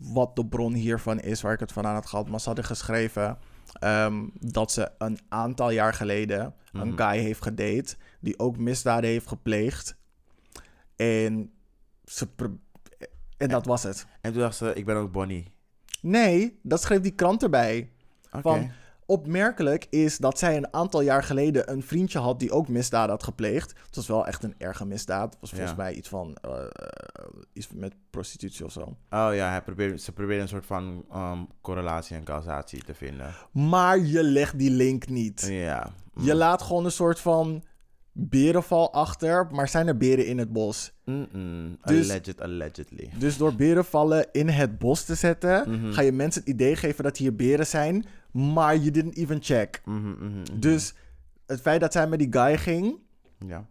wat 0.00 0.36
de 0.36 0.46
bron 0.46 0.72
hiervan 0.74 1.20
is, 1.20 1.40
waar 1.40 1.52
ik 1.52 1.60
het 1.60 1.72
van 1.72 1.86
aan 1.86 1.94
had 1.94 2.06
gehad. 2.06 2.28
Maar 2.28 2.40
ze 2.40 2.46
hadden 2.46 2.64
geschreven 2.64 3.38
ehm, 3.80 4.22
dat 4.40 4.72
ze 4.72 4.90
een 4.98 5.18
aantal 5.28 5.70
jaar 5.70 5.94
geleden 5.94 6.54
een 6.72 6.88
Mhm. 6.88 6.96
guy 7.02 7.18
heeft 7.18 7.42
gedate. 7.42 7.94
Die 8.20 8.38
ook 8.38 8.56
misdaden 8.58 9.10
heeft 9.10 9.26
gepleegd. 9.28 9.96
En, 10.96 11.52
ze 12.04 12.28
en 13.36 13.48
dat 13.48 13.66
was 13.66 13.82
het. 13.82 14.06
En 14.20 14.32
toen 14.32 14.40
dacht 14.40 14.56
ze, 14.56 14.74
ik 14.74 14.84
ben 14.84 14.96
ook 14.96 15.12
Bonnie. 15.12 15.52
Nee, 16.00 16.58
dat 16.62 16.82
schreef 16.82 17.00
die 17.00 17.14
krant 17.14 17.42
erbij. 17.42 17.92
Oké. 18.26 18.42
Van, 18.42 18.70
opmerkelijk 19.06 19.86
is 19.90 20.18
dat 20.18 20.38
zij 20.38 20.56
een 20.56 20.72
aantal 20.72 21.00
jaar 21.00 21.22
geleden 21.22 21.70
een 21.72 21.82
vriendje 21.82 22.18
had 22.18 22.38
die 22.38 22.52
ook 22.52 22.68
misdaden 22.68 23.10
had 23.10 23.22
gepleegd. 23.24 23.74
Het 23.86 23.96
was 23.96 24.06
wel 24.06 24.26
echt 24.26 24.42
een 24.42 24.54
erge 24.58 24.86
misdaad. 24.86 25.30
Het 25.32 25.40
was 25.40 25.50
volgens 25.50 25.70
Ja. 25.70 25.76
mij 25.76 25.92
iets 25.94 26.08
van 26.08 26.36
eh, 26.40 26.60
eh, 26.60 26.68
iets 27.52 27.68
met 27.72 27.94
prostitutie 28.10 28.64
of 28.64 28.72
zo. 28.72 28.80
Oh 29.10 29.28
ja, 29.32 29.50
hij 29.50 29.62
probeert, 29.62 30.02
ze 30.02 30.12
probeert 30.12 30.40
een 30.40 30.48
soort 30.48 30.66
van 30.66 31.04
ehm, 31.10 31.38
correlatie 31.60 32.16
en 32.16 32.24
causatie 32.24 32.84
te 32.84 32.94
vinden. 32.94 33.34
Maar 33.52 33.98
je 33.98 34.22
legt 34.22 34.58
die 34.58 34.70
link 34.70 35.08
niet. 35.08 35.46
Ja. 35.50 35.92
Mm. 36.14 36.24
Je 36.24 36.34
laat 36.34 36.62
gewoon 36.62 36.84
een 36.84 36.90
soort 36.90 37.20
van 37.20 37.64
berenval 38.16 38.92
achter, 38.92 39.46
maar 39.50 39.68
zijn 39.68 39.86
er 39.86 39.96
beren 39.96 40.26
in 40.26 40.38
het 40.38 40.52
bos? 40.52 40.92
Mm-mm. 41.04 41.76
Dus- 41.84 42.10
Alleged, 42.10 42.40
allegedly. 42.40 43.10
Dus 43.18 43.36
door 43.36 43.54
berenvallen 43.54 44.26
in 44.32 44.48
het 44.48 44.78
bos 44.78 45.04
te 45.04 45.14
zetten, 45.14 45.70
Mhm. 45.70 45.92
ga 45.92 46.00
je 46.00 46.12
mensen 46.12 46.40
het 46.40 46.50
idee 46.50 46.76
geven 46.76 47.04
dat 47.04 47.16
hier 47.16 47.36
beren 47.36 47.66
zijn, 47.66 48.04
maar 48.30 48.76
je 48.76 48.90
didn't 48.90 49.16
even 49.16 49.38
check. 49.42 49.82
Mhm, 49.84 50.08
mhm. 50.10 50.42
Dus 50.60 50.94
het 51.46 51.60
feit 51.60 51.80
dat 51.80 51.92
zij 51.92 52.06
met 52.08 52.18
die 52.18 52.32
guy 52.32 52.58
ging, 52.58 52.98
Ja. 53.46 53.66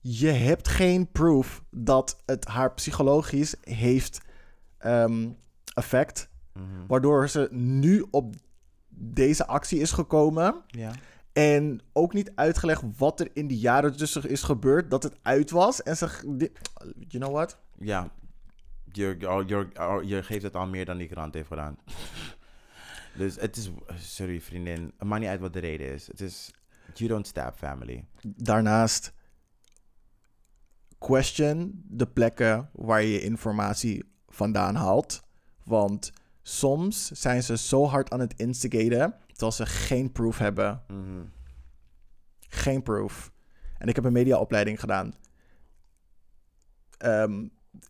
je 0.00 0.28
hebt 0.28 0.68
geen 0.68 1.10
proof 1.12 1.62
dat 1.70 2.22
het 2.26 2.44
haar 2.44 2.74
psychologisch 2.74 3.54
heeft 3.60 4.20
ehm, 4.78 5.28
effect. 5.74 6.28
Waardoor 6.88 7.28
ze 7.28 7.48
nu 7.50 8.06
op 8.10 8.34
deze 8.88 9.46
actie 9.46 9.78
is 9.80 9.92
gekomen. 9.92 10.54
Ja. 10.66 10.90
En 11.38 11.80
ook 11.92 12.12
niet 12.12 12.32
uitgelegd 12.34 12.82
wat 12.96 13.20
er 13.20 13.30
in 13.32 13.46
die 13.46 13.58
jaren 13.58 13.96
tussen 13.96 14.28
is 14.28 14.42
gebeurd. 14.42 14.90
Dat 14.90 15.02
het 15.02 15.18
uit 15.22 15.50
was. 15.50 15.82
En 15.82 15.96
ze. 15.96 16.08
You 17.08 17.24
know 17.24 17.32
what? 17.32 17.58
Ja. 17.78 18.10
Je, 18.92 19.16
je, 19.46 19.68
al- 19.74 20.02
je 20.02 20.22
geeft 20.22 20.42
het 20.42 20.56
al 20.56 20.66
meer 20.66 20.84
dan 20.84 20.96
die 20.96 21.08
krant 21.08 21.34
heeft 21.34 21.48
gedaan. 21.48 21.76
dus 23.18 23.36
het 23.36 23.56
is... 23.56 23.70
Sorry 23.96 24.40
vriendin, 24.40 24.92
het 24.98 25.08
maakt 25.08 25.20
niet 25.20 25.30
uit 25.30 25.40
wat 25.40 25.52
de 25.52 25.58
reden 25.58 25.92
is. 25.92 26.06
Het 26.06 26.20
is... 26.20 26.50
You 26.94 27.08
don't 27.08 27.26
stab 27.26 27.56
family. 27.56 28.04
Daarnaast, 28.22 29.12
question 30.98 31.82
de 31.88 32.06
plekken 32.06 32.70
waar 32.72 33.02
je 33.02 33.12
je 33.12 33.22
informatie 33.22 34.04
vandaan 34.28 34.74
haalt. 34.74 35.20
Want 35.64 36.12
soms 36.42 37.06
zijn 37.10 37.42
ze 37.42 37.56
zo 37.56 37.86
hard 37.86 38.10
aan 38.10 38.20
het 38.20 38.34
instigaten, 38.36 39.14
terwijl 39.38 39.52
ze 39.52 39.66
geen 39.66 40.12
proof 40.12 40.38
hebben. 40.38 40.82
Mhm. 40.88 41.24
Geen 42.48 42.82
proof. 42.82 43.32
En 43.78 43.88
ik 43.88 43.94
heb 43.94 44.04
een 44.04 44.12
mediaopleiding 44.12 44.80
gedaan. 44.80 45.14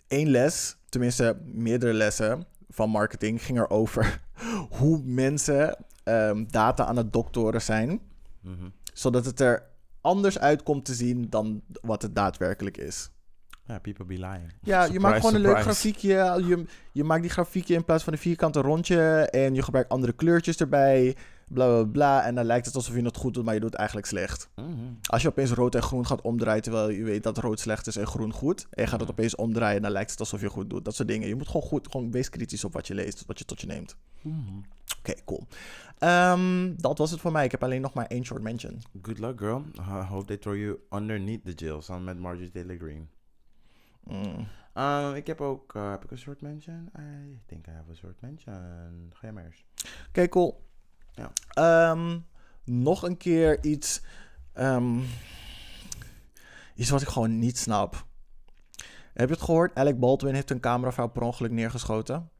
Eén 0.08 0.28
les, 0.28 0.76
tenminste 0.88 1.40
meerdere 1.44 1.92
lessen 1.92 2.46
van 2.68 2.90
marketing, 2.90 3.42
ging 3.42 3.58
erover 3.58 4.20
hoe 4.78 5.02
mensen 5.04 5.84
ehm, 6.04 6.44
data 6.48 6.84
aan 6.84 6.96
het 6.96 7.12
doctoren 7.12 7.62
zijn. 7.62 8.00
Mhm. 8.40 8.68
Zodat 8.92 9.24
het 9.24 9.40
er 9.40 9.62
anders 10.00 10.38
uit 10.38 10.62
komt 10.62 10.84
te 10.84 10.94
zien 10.94 11.26
dan 11.30 11.62
wat 11.80 12.02
het 12.02 12.14
daadwerkelijk 12.14 12.76
is. 12.76 13.10
Ja, 13.64 13.78
people 13.78 14.04
be 14.04 14.14
lying. 14.14 14.52
Ja, 14.62 14.84
je 14.84 15.00
maakt 15.00 15.16
gewoon 15.16 15.34
een 15.34 15.40
leuk 15.40 15.60
grafiekje. 15.60 16.42
Je, 16.46 16.64
je 16.92 17.04
maakt 17.04 17.22
die 17.22 17.30
grafiekje 17.30 17.74
in 17.74 17.84
plaats 17.84 18.04
van 18.04 18.12
een 18.12 18.18
vierkante 18.18 18.60
rondje. 18.60 19.28
En 19.30 19.54
je 19.54 19.62
gebruikt 19.62 19.88
andere 19.88 20.12
kleurtjes 20.12 20.56
erbij. 20.56 21.16
Bla 21.48 21.66
bla 21.66 21.84
bla. 21.84 22.24
En 22.24 22.34
dan 22.34 22.44
lijkt 22.44 22.66
het 22.66 22.74
alsof 22.74 22.94
je 22.94 23.02
het 23.02 23.16
goed 23.16 23.34
doet, 23.34 23.44
maar 23.44 23.54
je 23.54 23.60
doet 23.60 23.70
het 23.70 23.78
eigenlijk 23.78 24.08
slecht. 24.08 24.50
Mhm. 24.54 24.68
Als 25.02 25.22
je 25.22 25.28
opeens 25.28 25.50
rood 25.50 25.74
en 25.74 25.82
groen 25.82 26.06
gaat 26.06 26.20
omdraaien, 26.20 26.62
terwijl 26.62 26.88
je 26.88 27.04
weet 27.04 27.22
dat 27.22 27.38
rood 27.38 27.60
slecht 27.60 27.86
is 27.86 27.96
en 27.96 28.06
groen 28.06 28.32
goed. 28.32 28.66
En 28.70 28.82
je 28.82 28.88
gaat 28.88 29.00
het 29.00 29.10
opeens 29.10 29.34
omdraaien, 29.34 29.82
dan 29.82 29.90
lijkt 29.90 30.10
het 30.10 30.20
alsof 30.20 30.40
je 30.40 30.48
goed 30.50 30.70
doet. 30.70 30.84
Dat 30.84 30.94
soort 30.94 31.08
dingen. 31.08 31.28
Je 31.28 31.34
moet 31.34 31.46
gewoon 31.46 31.62
goed, 31.62 31.90
gewoon 31.90 32.10
wees 32.10 32.30
kritisch 32.30 32.64
op 32.64 32.72
wat 32.72 32.86
je 32.86 32.94
leest, 32.94 33.26
wat 33.26 33.38
je 33.38 33.44
tot 33.44 33.60
je 33.60 33.66
neemt. 33.66 33.96
Mhm. 34.22 34.58
Oké, 34.98 35.14
cool. 35.24 35.46
Ehm, 35.98 36.74
dat 36.76 36.98
was 36.98 37.10
het 37.10 37.20
voor 37.20 37.32
mij. 37.32 37.44
Ik 37.44 37.50
heb 37.50 37.62
alleen 37.62 37.80
nog 37.80 37.94
maar 37.94 38.06
één 38.06 38.24
short 38.24 38.42
mention. 38.42 38.82
Good 39.02 39.18
luck, 39.18 39.38
girl. 39.38 39.62
I 39.78 40.04
hope 40.04 40.26
they 40.26 40.36
throw 40.36 40.56
you 40.56 40.78
underneath 40.90 41.44
the 41.44 41.52
jail. 41.52 41.82
Samen 41.82 42.04
met 42.04 42.18
Marjorie 42.18 42.50
Taylor 42.50 42.76
Greene. 42.76 43.06
Mm. 44.04 44.46
Uh, 44.74 45.10
ik 45.14 45.26
heb 45.26 45.40
ook... 45.40 45.74
uh, 45.74 45.90
heb 45.90 46.04
ik 46.04 46.10
een 46.10 46.18
short 46.18 46.40
mention? 46.40 46.90
I 46.98 47.38
think 47.46 47.66
I 47.66 47.70
have 47.70 47.90
a 47.90 47.94
short 47.94 48.20
mention. 48.20 48.54
Ga 49.12 49.18
jij 49.20 49.32
maar 49.32 49.44
eerst. 49.44 49.64
Oké, 50.08 50.28
cool. 50.28 50.66
Ja. 51.18 51.32
Ehm, 51.52 52.18
nog 52.64 53.02
een 53.02 53.16
keer 53.16 53.64
iets. 53.64 54.02
ehm, 54.52 54.98
iets 56.74 56.90
wat 56.90 57.02
ik 57.02 57.08
gewoon 57.08 57.38
niet 57.38 57.58
snap. 57.58 58.06
Heb 59.12 59.28
je 59.28 59.34
het 59.34 59.44
gehoord? 59.44 59.74
Alec 59.74 59.98
Baldwin 59.98 60.34
heeft 60.34 60.50
een 60.50 60.60
cameravrouw 60.60 61.08
per 61.08 61.22
ongeluk 61.22 61.50
neergeschoten. 61.50 62.30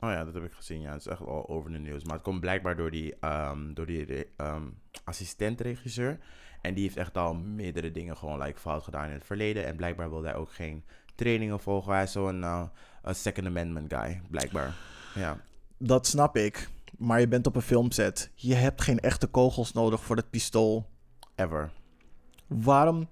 Oh 0.00 0.10
ja, 0.10 0.24
dat 0.24 0.34
heb 0.34 0.44
ik 0.44 0.52
gezien. 0.52 0.80
Ja, 0.80 0.92
het 0.92 1.00
is 1.00 1.06
echt 1.06 1.20
al 1.20 1.48
over 1.48 1.72
de 1.72 1.78
nieuws. 1.78 2.04
Maar 2.04 2.14
het 2.14 2.22
komt 2.22 2.40
blijkbaar 2.40 2.76
door 2.76 2.90
die, 2.90 3.14
ehm, 3.20 3.74
door 3.74 3.86
die 3.86 4.26
ehm, 4.36 4.62
assistent-regisseur. 5.04 6.18
En 6.60 6.74
die 6.74 6.82
heeft 6.82 6.96
echt 6.96 7.16
al 7.16 7.34
meerdere 7.34 7.90
dingen 7.90 8.16
gewoon 8.16 8.42
like, 8.42 8.58
fout 8.58 8.82
gedaan 8.82 9.06
in 9.06 9.12
het 9.12 9.24
verleden. 9.24 9.66
En 9.66 9.76
blijkbaar 9.76 10.10
wil 10.10 10.22
hij 10.22 10.34
ook 10.34 10.52
geen 10.52 10.84
trainingen 11.14 11.60
volgen. 11.60 11.92
Hij 11.92 12.02
is 12.02 12.12
zo'n 12.12 12.42
een 12.42 13.14
Second 13.14 13.46
Amendment 13.46 13.94
guy, 13.94 14.20
blijkbaar. 14.30 14.74
Ja. 15.14 15.40
Dat 15.78 16.06
snap 16.06 16.36
ik. 16.36 16.68
Maar 16.98 17.20
je 17.20 17.28
bent 17.28 17.46
op 17.46 17.56
een 17.56 17.62
filmset. 17.62 18.30
Je 18.34 18.54
hebt 18.54 18.82
geen 18.82 18.98
echte 19.00 19.26
kogels 19.26 19.72
nodig 19.72 20.04
voor 20.04 20.16
het 20.16 20.30
pistool. 20.30 20.86
Ever. 21.34 21.72
Waarom? 22.46 23.08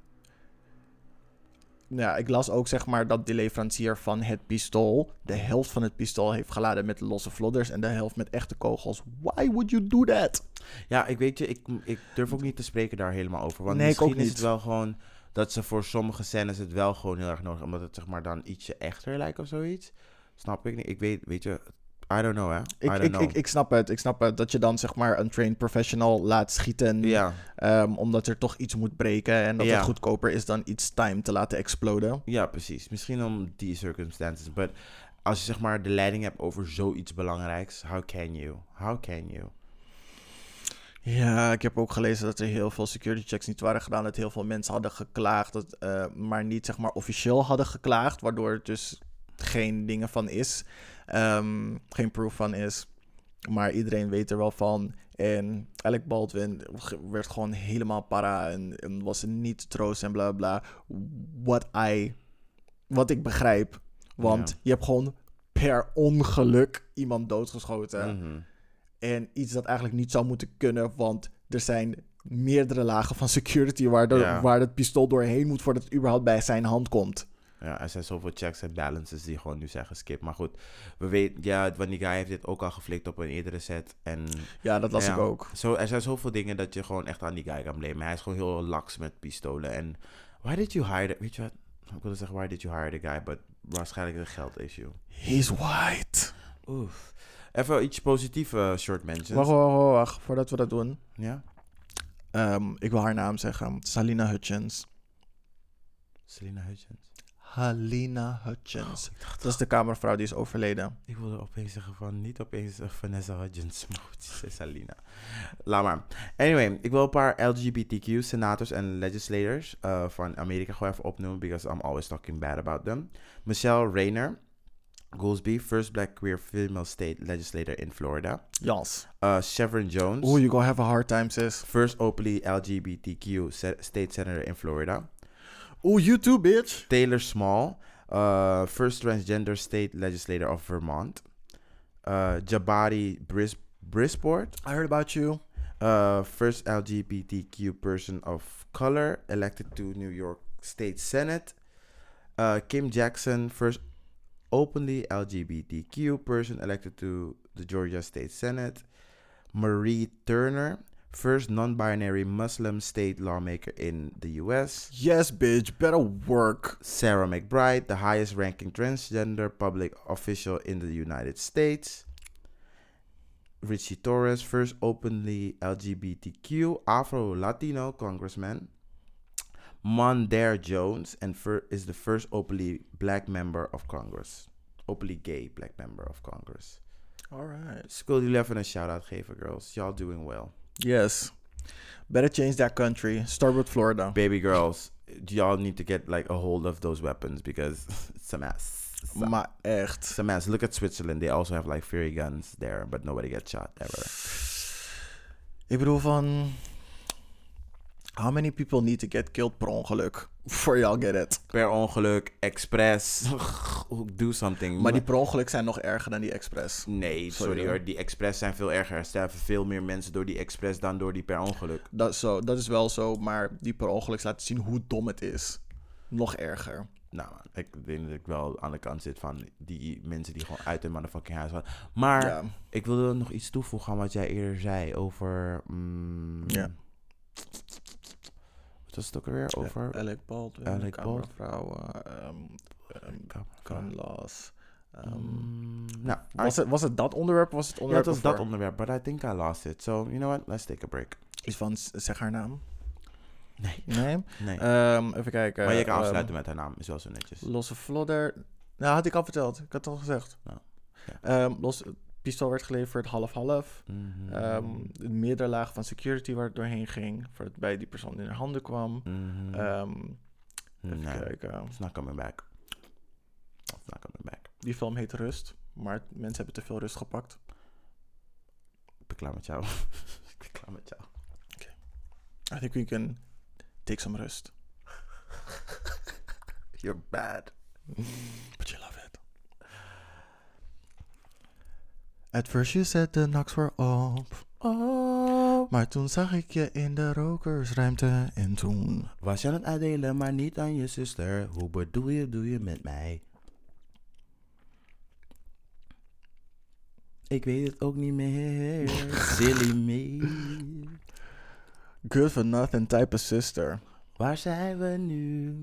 Ja, 1.89 2.17
ik 2.17 2.29
las 2.29 2.51
ook 2.51 2.69
zeg 2.69 2.87
maar 2.87 3.07
dat 3.07 3.27
de 3.27 3.35
leverancier 3.35 3.97
van 3.97 4.23
het 4.23 4.47
pistool 4.47 5.11
de 5.23 5.35
helft 5.35 5.71
van 5.71 5.83
het 5.83 5.97
pistool 5.97 6.33
heeft 6.33 6.51
geladen 6.51 6.87
met 6.87 7.01
losse 7.01 7.31
vlodders 7.31 7.71
en 7.71 7.81
de 7.81 7.87
helft 7.87 8.17
met 8.17 8.31
echte 8.31 8.55
kogels. 8.55 9.03
Why 9.21 9.51
would 9.51 9.71
you 9.71 9.87
do 9.87 10.05
that? 10.05 10.49
Ja, 10.89 11.07
ik 11.07 11.19
weet 11.19 11.39
je, 11.39 11.47
ik, 11.47 11.59
ik 11.85 11.99
durf 12.15 12.33
ook 12.33 12.43
niet 12.43 12.57
te 12.57 12.63
spreken 12.63 12.97
daar 12.97 13.13
helemaal 13.13 13.43
over. 13.43 13.65
Want 13.65 13.77
Nee, 13.77 13.91
ik 13.91 14.01
misschien 14.01 14.09
ook 14.13 14.17
is 14.21 14.23
niet. 14.23 14.33
het 14.33 14.41
wel 14.43 14.59
gewoon 14.59 14.97
dat 15.33 15.53
ze 15.53 15.63
voor 15.63 15.85
sommige 15.85 16.23
scènes 16.23 16.59
het 16.59 16.73
wel 16.73 16.95
gewoon 16.95 17.19
heel 17.19 17.29
erg 17.29 17.43
nodig 17.43 17.63
omdat 17.63 17.81
het 17.81 17.95
zeg 17.95 18.07
maar 18.07 18.23
dan 18.23 18.41
ietsje 18.45 18.77
echter 18.77 19.17
lijkt 19.19 19.39
of 19.39 19.47
zoiets. 19.47 19.93
Snap 20.35 20.67
ik 20.67 20.77
niet. 20.77 20.89
Ik 20.89 20.99
weet, 20.99 21.21
weet 21.25 21.43
je, 21.43 21.61
I 22.13 22.23
don't 22.23 22.35
know 22.35 22.51
hè. 22.51 22.59
Ik, 22.79 23.03
ik, 23.03 23.11
know. 23.11 23.23
ik, 23.23 23.33
ik 23.33 23.47
snap 23.47 23.71
het. 23.71 23.91
Ik 23.91 23.99
snap 23.99 24.21
het. 24.21 24.37
Dat 24.37 24.53
je 24.53 24.59
dan 24.59 24.79
zeg 24.79 24.95
maar 24.95 25.19
een 25.19 25.29
trained 25.31 25.59
professional 25.59 26.23
laat 26.23 26.53
schieten. 26.53 27.03
ja, 27.03 27.33
ehm, 27.57 27.93
omdat 27.93 28.27
er 28.27 28.39
toch 28.39 28.57
iets 28.57 28.75
moet 28.77 28.97
breken. 28.97 29.35
En 29.35 29.57
dat 29.57 29.67
Ja. 29.67 29.75
het 29.77 29.85
goedkoper 29.85 30.31
is 30.31 30.45
dan 30.45 30.63
iets 30.65 30.91
time 30.95 31.23
te 31.23 31.33
laten 31.33 31.59
exploden. 31.59 32.23
ja, 32.25 32.47
precies. 32.47 32.89
Misschien 32.89 33.25
om 33.25 33.53
die 33.57 33.75
circumstances. 33.77 34.51
Maar 34.55 34.71
als 35.23 35.39
je 35.39 35.45
zeg 35.45 35.61
maar 35.61 35.83
de 35.83 35.89
leiding 35.89 36.23
hebt 36.23 36.39
over 36.39 36.69
zoiets 36.69 37.15
belangrijks, 37.15 37.83
how 37.83 38.05
can 38.05 38.35
you? 38.35 38.55
How 38.73 39.01
can 39.01 39.27
you? 39.29 39.45
Ja, 41.01 41.53
ik 41.53 41.63
heb 41.63 41.79
ook 41.79 41.93
gelezen 41.93 42.25
dat 42.27 42.39
er 42.39 42.47
heel 42.47 42.71
veel 42.71 42.87
security 42.87 43.27
checks 43.27 43.47
niet 43.47 43.61
waren 43.61 43.83
gedaan. 43.83 44.05
Dat 44.05 44.17
heel 44.17 44.31
veel 44.31 44.45
mensen 44.45 44.73
hadden 44.73 44.91
geklaagd. 44.91 45.53
Dat, 45.53 45.77
eh, 45.79 46.05
maar 46.15 46.45
niet 46.45 46.67
zeg 46.67 46.79
maar 46.79 46.91
officieel 46.91 47.45
hadden 47.45 47.67
geklaagd. 47.67 48.21
Waardoor 48.21 48.53
het 48.53 48.65
dus 48.67 49.01
geen 49.37 49.87
dingen 49.87 50.09
van 50.09 50.29
is. 50.29 50.65
Ehm, 51.07 51.77
geen 51.89 52.11
proof 52.11 52.35
van 52.35 52.55
is. 52.55 52.87
Maar 53.51 53.73
iedereen 53.73 54.09
weet 54.09 54.31
er 54.31 54.37
wel 54.37 54.51
van. 54.51 54.95
En 55.15 55.69
Alec 55.83 56.07
Baldwin 56.07 56.63
werd 57.11 57.27
gewoon 57.27 57.53
helemaal 57.53 58.03
para. 58.03 58.51
En, 58.51 58.77
en 58.77 59.03
was 59.03 59.23
niet 59.25 59.59
te 59.59 59.69
troosten 59.69 60.07
en 60.07 60.13
bla 60.13 60.33
bla. 60.33 60.63
What 61.43 61.69
I... 61.77 62.15
Wat 62.87 63.11
ik 63.11 63.23
begrijp. 63.23 63.81
Want 64.17 64.49
Ja. 64.49 64.57
je 64.63 64.71
hebt 64.71 64.85
gewoon 64.85 65.15
per 65.53 65.91
ongeluk 65.95 66.89
iemand 66.95 67.29
doodgeschoten. 67.29 68.17
Mhm. 68.19 68.39
En 68.99 69.29
iets 69.33 69.53
dat 69.53 69.65
eigenlijk 69.65 69.97
niet 69.97 70.11
zou 70.11 70.25
moeten 70.25 70.49
kunnen, 70.57 70.93
want 70.97 71.31
er 71.49 71.61
zijn 71.61 71.95
meerdere 72.23 72.85
lagen 72.85 73.17
van 73.17 73.29
security 73.29 73.87
waar, 73.89 74.09
de, 74.09 74.15
Ja. 74.15 74.41
waar 74.41 74.61
het 74.61 74.75
pistool 74.75 75.09
doorheen 75.09 75.47
moet 75.47 75.63
voordat 75.63 75.85
het 75.85 75.95
überhaupt 75.95 76.25
bij 76.25 76.41
zijn 76.41 76.65
hand 76.65 76.89
komt. 76.89 77.27
Ja, 77.67 77.81
er 77.81 77.89
zijn 77.89 78.05
zoveel 78.05 78.31
checks 78.35 78.63
en 78.63 78.73
balances 78.75 79.23
die 79.23 79.39
gewoon 79.39 79.59
nu 79.59 79.69
zeggen 79.69 79.97
skip. 79.97 80.21
Maar 80.21 80.35
goed, 80.35 80.51
we 80.99 81.07
weten, 81.09 81.43
ja, 81.43 81.75
guy 81.77 82.15
heeft 82.15 82.29
dit 82.29 82.47
ook 82.47 82.63
al 82.63 82.71
geflikt 82.71 83.07
op 83.09 83.19
een 83.19 83.29
eerdere 83.29 83.59
set. 83.59 83.95
En 84.03 84.27
Ja, 84.61 84.79
dat 84.79 84.93
las 84.93 85.07
Ja. 85.07 85.13
ik 85.13 85.19
ook. 85.19 85.51
Zo, 85.55 85.75
er 85.75 85.89
zijn 85.89 86.01
zoveel 86.03 86.33
dingen 86.33 86.57
dat 86.57 86.75
je 86.75 86.83
gewoon 86.83 87.07
echt 87.07 87.23
aan 87.23 87.35
die 87.35 87.45
guy 87.45 87.63
kan 87.63 87.79
blamen. 87.79 88.03
Hij 88.03 88.13
is 88.13 88.21
gewoon 88.21 88.39
heel 88.39 88.63
laks 88.63 88.97
met 88.97 89.19
pistolen. 89.21 89.73
En 89.73 89.95
why 90.41 90.55
did 90.55 90.73
you 90.73 90.87
hire... 90.87 91.07
the- 91.07 91.17
Weet 91.21 91.35
je 91.35 91.43
wat? 91.43 91.53
Ik 91.97 92.03
wilde 92.03 92.17
zeggen, 92.17 92.37
why 92.37 92.47
did 92.47 92.63
you 92.63 92.75
hire 92.77 92.99
the 92.99 93.09
guy? 93.09 93.23
But 93.23 93.39
waarschijnlijk 93.61 94.19
een 94.19 94.27
geld 94.27 94.59
issue. 94.61 94.89
He's 95.09 95.49
white. 95.49 96.31
Oef. 96.67 97.15
Even 97.53 97.83
iets 97.85 97.99
positiefs, 98.01 98.53
eh, 98.53 98.77
short 98.77 99.05
mentions. 99.05 99.31
Wacht, 99.31 99.49
wacht, 99.49 99.75
wacht, 99.77 100.23
voordat 100.23 100.51
we 100.51 100.57
dat 100.57 100.71
doen. 100.71 100.99
Ja? 101.13 101.43
Ehm, 102.31 102.71
ik 102.79 102.91
wil 102.91 103.01
haar 103.03 103.15
naam 103.15 103.37
zeggen. 103.39 103.77
Salina 103.81 104.27
Hutchins. 104.29 104.87
Selena 106.25 106.61
Hutchins. 106.63 107.11
Halina 107.57 108.41
Hutchins. 108.45 109.11
Dacht, 109.19 109.43
Dat 109.43 109.53
is 109.53 109.59
de 109.59 109.67
kamervrouw 109.67 110.17
die 110.17 110.25
is 110.25 110.35
overleden. 110.35 110.99
ik 111.05 111.17
wilde 111.17 111.41
opeens 111.41 111.73
zeggen 111.73 111.95
van, 111.95 112.21
niet 112.21 112.41
opeens 112.41 112.79
eh, 112.81 112.89
Vanessa 112.89 113.37
Hudgens, 113.37 113.87
maar 113.89 114.01
goed, 114.09 114.23
ze 114.25 114.47
is. 114.47 114.59
Laat 115.65 115.83
maar. 115.83 116.05
Anyway, 116.37 116.79
ik 116.83 116.91
wil 116.91 117.03
een 117.03 117.11
paar 117.11 117.43
LGBTQ 117.49 118.19
senators 118.19 118.71
en 118.71 118.99
legislators 118.99 119.77
eh, 119.81 120.09
van 120.09 120.37
Amerika 120.37 120.73
gewoon 120.73 120.93
even 120.93 121.05
opnoemen, 121.05 121.39
because 121.39 121.69
I'm 121.69 121.81
always 121.81 122.07
talking 122.07 122.39
bad 122.41 122.59
about 122.59 122.85
them. 122.85 123.11
Michelle 123.43 123.91
Rayner, 123.91 124.39
Goolsby, 125.19 125.59
first 125.61 125.93
black 125.93 126.15
queer 126.15 126.39
female 126.39 126.85
state 126.85 127.17
legislator 127.19 127.79
in 127.79 127.93
Florida. 127.93 128.41
Yes. 128.51 129.07
Uh, 129.21 129.39
Chevron 129.41 129.87
Jones, 129.89 130.25
Oeh, 130.25 130.41
you 130.41 130.49
gonna 130.51 130.67
have 130.67 130.83
a 130.83 130.85
hard 130.87 131.07
time, 131.09 131.31
sis. 131.31 131.63
first 131.63 131.99
openly 132.01 132.41
LGBTQ 132.41 133.53
se- 133.53 133.77
state 133.81 134.13
senator 134.13 134.43
in 134.49 134.55
Florida. 134.55 135.09
Oeh, 135.87 136.01
you 136.03 136.19
too, 136.19 136.39
bitch. 136.39 136.89
Taylor 136.89 137.19
Small, 137.21 137.81
uh, 138.11 138.67
first 138.67 139.03
transgender 139.05 139.57
state 139.57 139.95
legislator 139.95 140.49
of 140.49 140.63
Vermont. 140.63 141.23
Uh, 142.05 142.41
Jabari 142.41 143.19
Bris- 143.21 143.57
Brisport, 143.89 144.49
I 144.65 144.73
heard 144.75 144.87
about 144.87 145.15
you. 145.17 145.41
uh, 145.79 146.23
first 146.23 146.65
LGBTQ 146.65 147.79
person 147.83 148.21
of 148.25 148.65
color 148.73 149.21
elected 149.29 149.77
to 149.77 149.93
New 149.95 150.09
York 150.09 150.41
State 150.63 150.99
Senate. 150.99 151.53
Uh, 152.39 152.61
Kim 152.67 152.89
Jackson, 152.91 153.51
first 153.51 153.81
openly 154.51 155.05
LGBTQ 155.11 156.25
person 156.25 156.59
elected 156.63 156.97
to 156.97 157.37
the 157.55 157.65
Georgia 157.65 158.01
State 158.01 158.31
Senate. 158.31 158.85
Marie 159.53 160.09
Turner, 160.25 160.79
first 161.17 161.51
non 161.51 161.75
binary 161.77 162.25
Muslim 162.25 162.81
state 162.81 163.21
lawmaker 163.21 163.73
in 163.77 164.13
the 164.21 164.29
US. 164.43 164.91
Yes, 164.93 165.31
bitch. 165.31 165.79
Better 165.79 165.99
work. 165.99 166.79
Sarah 166.83 167.27
McBride, 167.27 167.87
the 167.87 167.97
highest 167.97 168.35
ranking 168.37 168.71
transgender 168.73 169.51
public 169.59 169.93
official 170.09 170.59
in 170.59 170.79
the 170.79 170.93
United 170.93 171.39
States. 171.39 172.05
Richie 173.63 173.97
Torres, 173.97 174.43
first 174.43 174.75
openly 174.83 175.57
LGBTQ 175.61 176.83
Afro 176.87 177.35
Latino 177.35 177.93
congressman. 177.93 178.69
Mondaire 179.85 180.61
Jones 180.61 181.17
and 181.23 181.37
fir- 181.37 181.65
is 181.71 181.87
the 181.87 181.95
first 181.95 182.29
openly 182.33 182.81
black 182.99 183.29
member 183.29 183.69
of 183.73 183.87
Congress. 183.89 184.49
openly 184.89 185.17
gay 185.17 185.49
black 185.49 185.73
member 185.79 186.05
of 186.09 186.23
Congress. 186.23 186.81
Alright. 187.33 187.83
Dus 187.83 188.01
ik 188.01 188.07
wil 188.07 188.21
jullie 188.23 188.39
even 188.39 188.57
een 188.57 188.65
shout-out 188.65 189.05
geven, 189.05 189.35
girls. 189.37 189.75
Y'all 189.75 189.95
doing 189.95 190.25
well. 190.25 190.53
Yes. 190.85 191.33
Better 192.09 192.29
change 192.29 192.57
that 192.57 192.75
country. 192.75 193.25
Start 193.27 193.55
with 193.55 193.69
Florida. 193.69 194.11
Baby 194.15 194.41
girls, 194.41 194.91
y'all 195.29 195.57
need 195.57 195.77
to 195.77 195.85
get 195.85 196.09
like 196.09 196.31
a 196.31 196.39
hold 196.39 196.67
of 196.67 196.81
those 196.81 197.03
weapons 197.03 197.43
because 197.43 197.87
it's 198.15 198.33
a 198.33 198.39
mess. 198.39 198.93
It's 199.03 199.17
a, 199.17 199.27
Maar 199.27 199.49
echt. 199.65 199.99
it's 199.99 200.19
a 200.19 200.23
mess. 200.23 200.47
Look 200.49 200.63
at 200.63 200.75
Switzerland. 200.75 201.21
They 201.21 201.29
also 201.29 201.55
have 201.55 201.67
like 201.67 201.85
fury 201.85 202.11
guns 202.13 202.55
there, 202.59 202.87
but 202.91 203.05
nobody 203.05 203.29
gets 203.29 203.51
shot 203.51 203.71
ever. 203.81 204.03
Ik 205.69 205.79
bedoel 205.79 205.99
van... 205.99 206.53
How 208.21 208.33
many 208.33 208.51
people 208.53 208.81
need 208.83 208.99
to 208.99 209.07
get 209.09 209.31
killed 209.31 209.57
per 209.59 209.69
ongeluk? 209.69 210.29
For 210.47 210.79
y'all 210.79 210.97
get 211.01 211.15
it. 211.15 211.41
Per 211.47 211.69
ongeluk, 211.71 212.33
expres, 212.41 213.25
do 214.15 214.33
something. 214.33 214.81
Maar 214.83 214.93
die 214.93 215.03
per 215.03 215.15
ongeluk 215.15 215.49
zijn 215.49 215.65
nog 215.65 215.81
erger 215.81 216.11
dan 216.11 216.21
die 216.21 216.33
expres. 216.33 216.85
Nee, 216.87 217.31
sorry, 217.31 217.53
Sorry, 217.57 217.67
hoor. 217.69 217.85
Die 217.85 217.97
expres 217.97 218.39
zijn 218.39 218.55
veel 218.55 218.73
erger. 218.73 218.97
Er 218.97 219.05
sterven 219.05 219.39
veel 219.39 219.65
meer 219.65 219.83
mensen 219.83 220.13
door 220.13 220.25
die 220.25 220.39
expres 220.39 220.81
dan 220.81 220.99
door 220.99 221.13
die 221.13 221.23
per 221.23 221.39
ongeluk. 221.41 221.83
Dat, 221.91 222.15
zo, 222.15 222.41
dat 222.41 222.59
is 222.59 222.67
wel 222.69 222.89
zo, 222.89 223.17
maar 223.17 223.57
die 223.61 223.75
per 223.75 223.89
ongeluk 223.89 224.23
laten 224.23 224.47
zien 224.47 224.59
hoe 224.59 224.83
dom 224.87 225.07
het 225.07 225.23
is. 225.23 225.61
Nog 226.09 226.37
erger. 226.37 226.87
Nou, 227.11 227.29
ik 227.55 227.87
denk 227.87 228.05
dat 228.05 228.15
ik 228.15 228.27
wel 228.27 228.61
aan 228.61 228.71
de 228.73 228.79
kant 228.79 229.03
zit 229.03 229.19
van 229.19 229.49
die 229.59 230.01
mensen 230.05 230.33
die 230.35 230.45
gewoon 230.45 230.67
uit 230.67 230.83
hun 230.83 230.93
motherfucking 230.93 231.39
huis 231.39 231.51
gaan. 231.51 231.65
Maar 231.95 232.27
Ja. 232.27 232.43
ik 232.71 232.87
wilde 232.87 233.13
nog 233.15 233.31
iets 233.31 233.51
toevoegen 233.51 233.93
aan 233.93 233.99
wat 233.99 234.13
jij 234.13 234.29
eerder 234.29 234.61
zei 234.61 234.95
over... 234.95 235.61
mm, 235.67 236.45
Ja. 236.47 236.71
Wat 238.97 239.05
was 239.05 239.07
het 239.07 239.17
ook 239.17 239.27
alweer? 239.27 239.57
Over... 239.57 239.99
Alec 239.99 240.19
Baldwin, 240.27 240.69
Alec 240.69 240.97
laws. 243.95 244.53
ehm, 244.91 245.19
Mm, 245.19 245.87
nou, 246.01 246.19
was, 246.33 246.57
het, 246.57 246.69
was 246.69 246.83
het 246.83 246.97
dat 246.97 247.15
onderwerp? 247.15 247.51
Was 247.53 247.67
het 247.67 247.77
ja, 247.77 247.83
onderwerp 247.83 248.07
het 248.07 248.23
was 248.23 248.33
dat 248.33 248.41
onderwerp, 248.41 248.77
but 248.77 248.89
I 248.89 249.01
think 249.03 249.23
I 249.23 249.27
lost 249.33 249.65
it. 249.65 249.83
So, 249.83 249.93
you 249.93 250.17
know 250.17 250.29
what? 250.29 250.43
Let's 250.47 250.65
take 250.65 250.85
a 250.85 250.89
break. 250.89 251.17
Iets 251.45 251.57
van, 251.57 251.77
zeg 251.77 252.19
haar 252.19 252.31
naam. 252.31 252.61
Nee. 253.57 253.83
Nee? 253.85 254.19
Nee. 254.47 254.59
Ehm, 254.59 255.13
even 255.15 255.33
kijken. 255.33 255.65
maar 255.65 255.75
je 255.75 255.85
kan 255.85 255.93
ehm, 255.95 256.03
afsluiten 256.03 256.35
met 256.35 256.47
haar 256.47 256.55
naam, 256.55 256.75
is 256.79 256.87
wel 256.87 256.99
zo 256.99 257.11
netjes. 257.11 257.41
Losse 257.41 257.75
Flodder. 257.75 258.35
Nou, 258.77 258.95
had 258.95 259.07
ik 259.07 259.15
al 259.15 259.25
verteld. 259.25 259.57
Ik 259.59 259.73
had 259.73 259.85
het 259.85 259.87
al 259.87 259.97
gezegd. 259.97 260.37
Nou, 260.43 260.59
Ehm, 261.23 261.55
los, 261.61 261.83
pistool 262.27 262.51
werd 262.51 262.63
geleverd 262.63 263.07
half-half. 263.07 263.83
De 263.87 265.09
meerdere 265.09 265.49
laag 265.49 265.73
van 265.73 265.85
security 265.85 266.35
waar 266.35 266.45
het 266.45 266.55
doorheen 266.55 266.87
ging. 266.87 267.27
Voordat 267.33 267.55
het 267.55 267.57
bij 267.61 267.77
die 267.77 267.87
persoon 267.87 268.21
in 268.21 268.27
haar 268.27 268.37
handen 268.37 268.63
kwam. 268.63 269.01
Mhm. 269.05 269.55
Ehm, 269.55 269.91
even 270.83 271.01
nee, 271.01 271.19
kijken. 271.19 271.65
it's 271.65 271.79
not 271.79 271.93
coming 271.93 272.17
back. 272.17 272.49
It's 273.59 273.87
not 273.87 273.99
coming 273.99 274.23
back. 274.31 274.51
Die 274.59 274.75
film 274.75 274.97
heet 274.97 275.13
Rust. 275.13 275.55
Maar 275.73 276.03
mensen 276.09 276.37
hebben 276.37 276.55
te 276.55 276.63
veel 276.63 276.79
rust 276.79 276.97
gepakt. 276.97 277.39
Ik 278.99 279.07
ben 279.07 279.17
klaar 279.17 279.35
met 279.35 279.47
jou. 279.47 279.65
ik 280.33 280.37
ben 280.39 280.51
klaar 280.53 280.73
met 280.73 280.89
jou. 280.89 281.03
I 282.55 282.59
think 282.59 282.73
we 282.73 282.85
can 282.85 283.19
take 283.85 284.01
some 284.01 284.19
rust. 284.19 284.53
You're 286.83 287.01
bad. 287.11 287.53
But 288.59 288.71
you 288.71 288.81
love 288.81 288.97
it. 289.05 289.19
At 292.37 292.49
first 292.49 292.75
you 292.75 292.85
said 292.85 293.13
the 293.13 293.27
knocks 293.27 293.55
were 293.55 293.73
op. 293.77 294.47
Oh. 294.59 295.71
Maar 295.71 295.89
toen 295.89 296.09
zag 296.09 296.33
ik 296.33 296.51
je 296.51 296.71
in 296.73 296.95
de 296.95 297.13
rokersruimte 297.13 298.31
en 298.35 298.55
toen... 298.55 299.09
Was 299.21 299.43
je 299.43 299.49
aan 299.49 299.55
het 299.55 299.65
uitdelen, 299.65 300.17
maar 300.17 300.33
niet 300.33 300.59
aan 300.59 300.77
je 300.77 300.87
zuster? 300.87 301.47
Hoe 301.47 301.69
bedoel 301.69 302.09
je, 302.09 302.29
doe 302.29 302.51
je 302.51 302.59
met 302.59 302.83
mij? 302.83 303.23
Ik 307.27 307.45
weet 307.45 307.67
het 307.67 307.81
ook 307.81 307.95
niet 307.95 308.13
meer. 308.13 308.89
Silly 309.11 309.75
me. 309.75 310.29
Good 312.09 312.33
for 312.33 312.45
nothing 312.45 312.89
type 312.89 313.15
of 313.15 313.21
sister. 313.21 313.81
Waar 314.17 314.37
zijn 314.37 314.79
we 314.79 314.97
nu? 314.97 315.55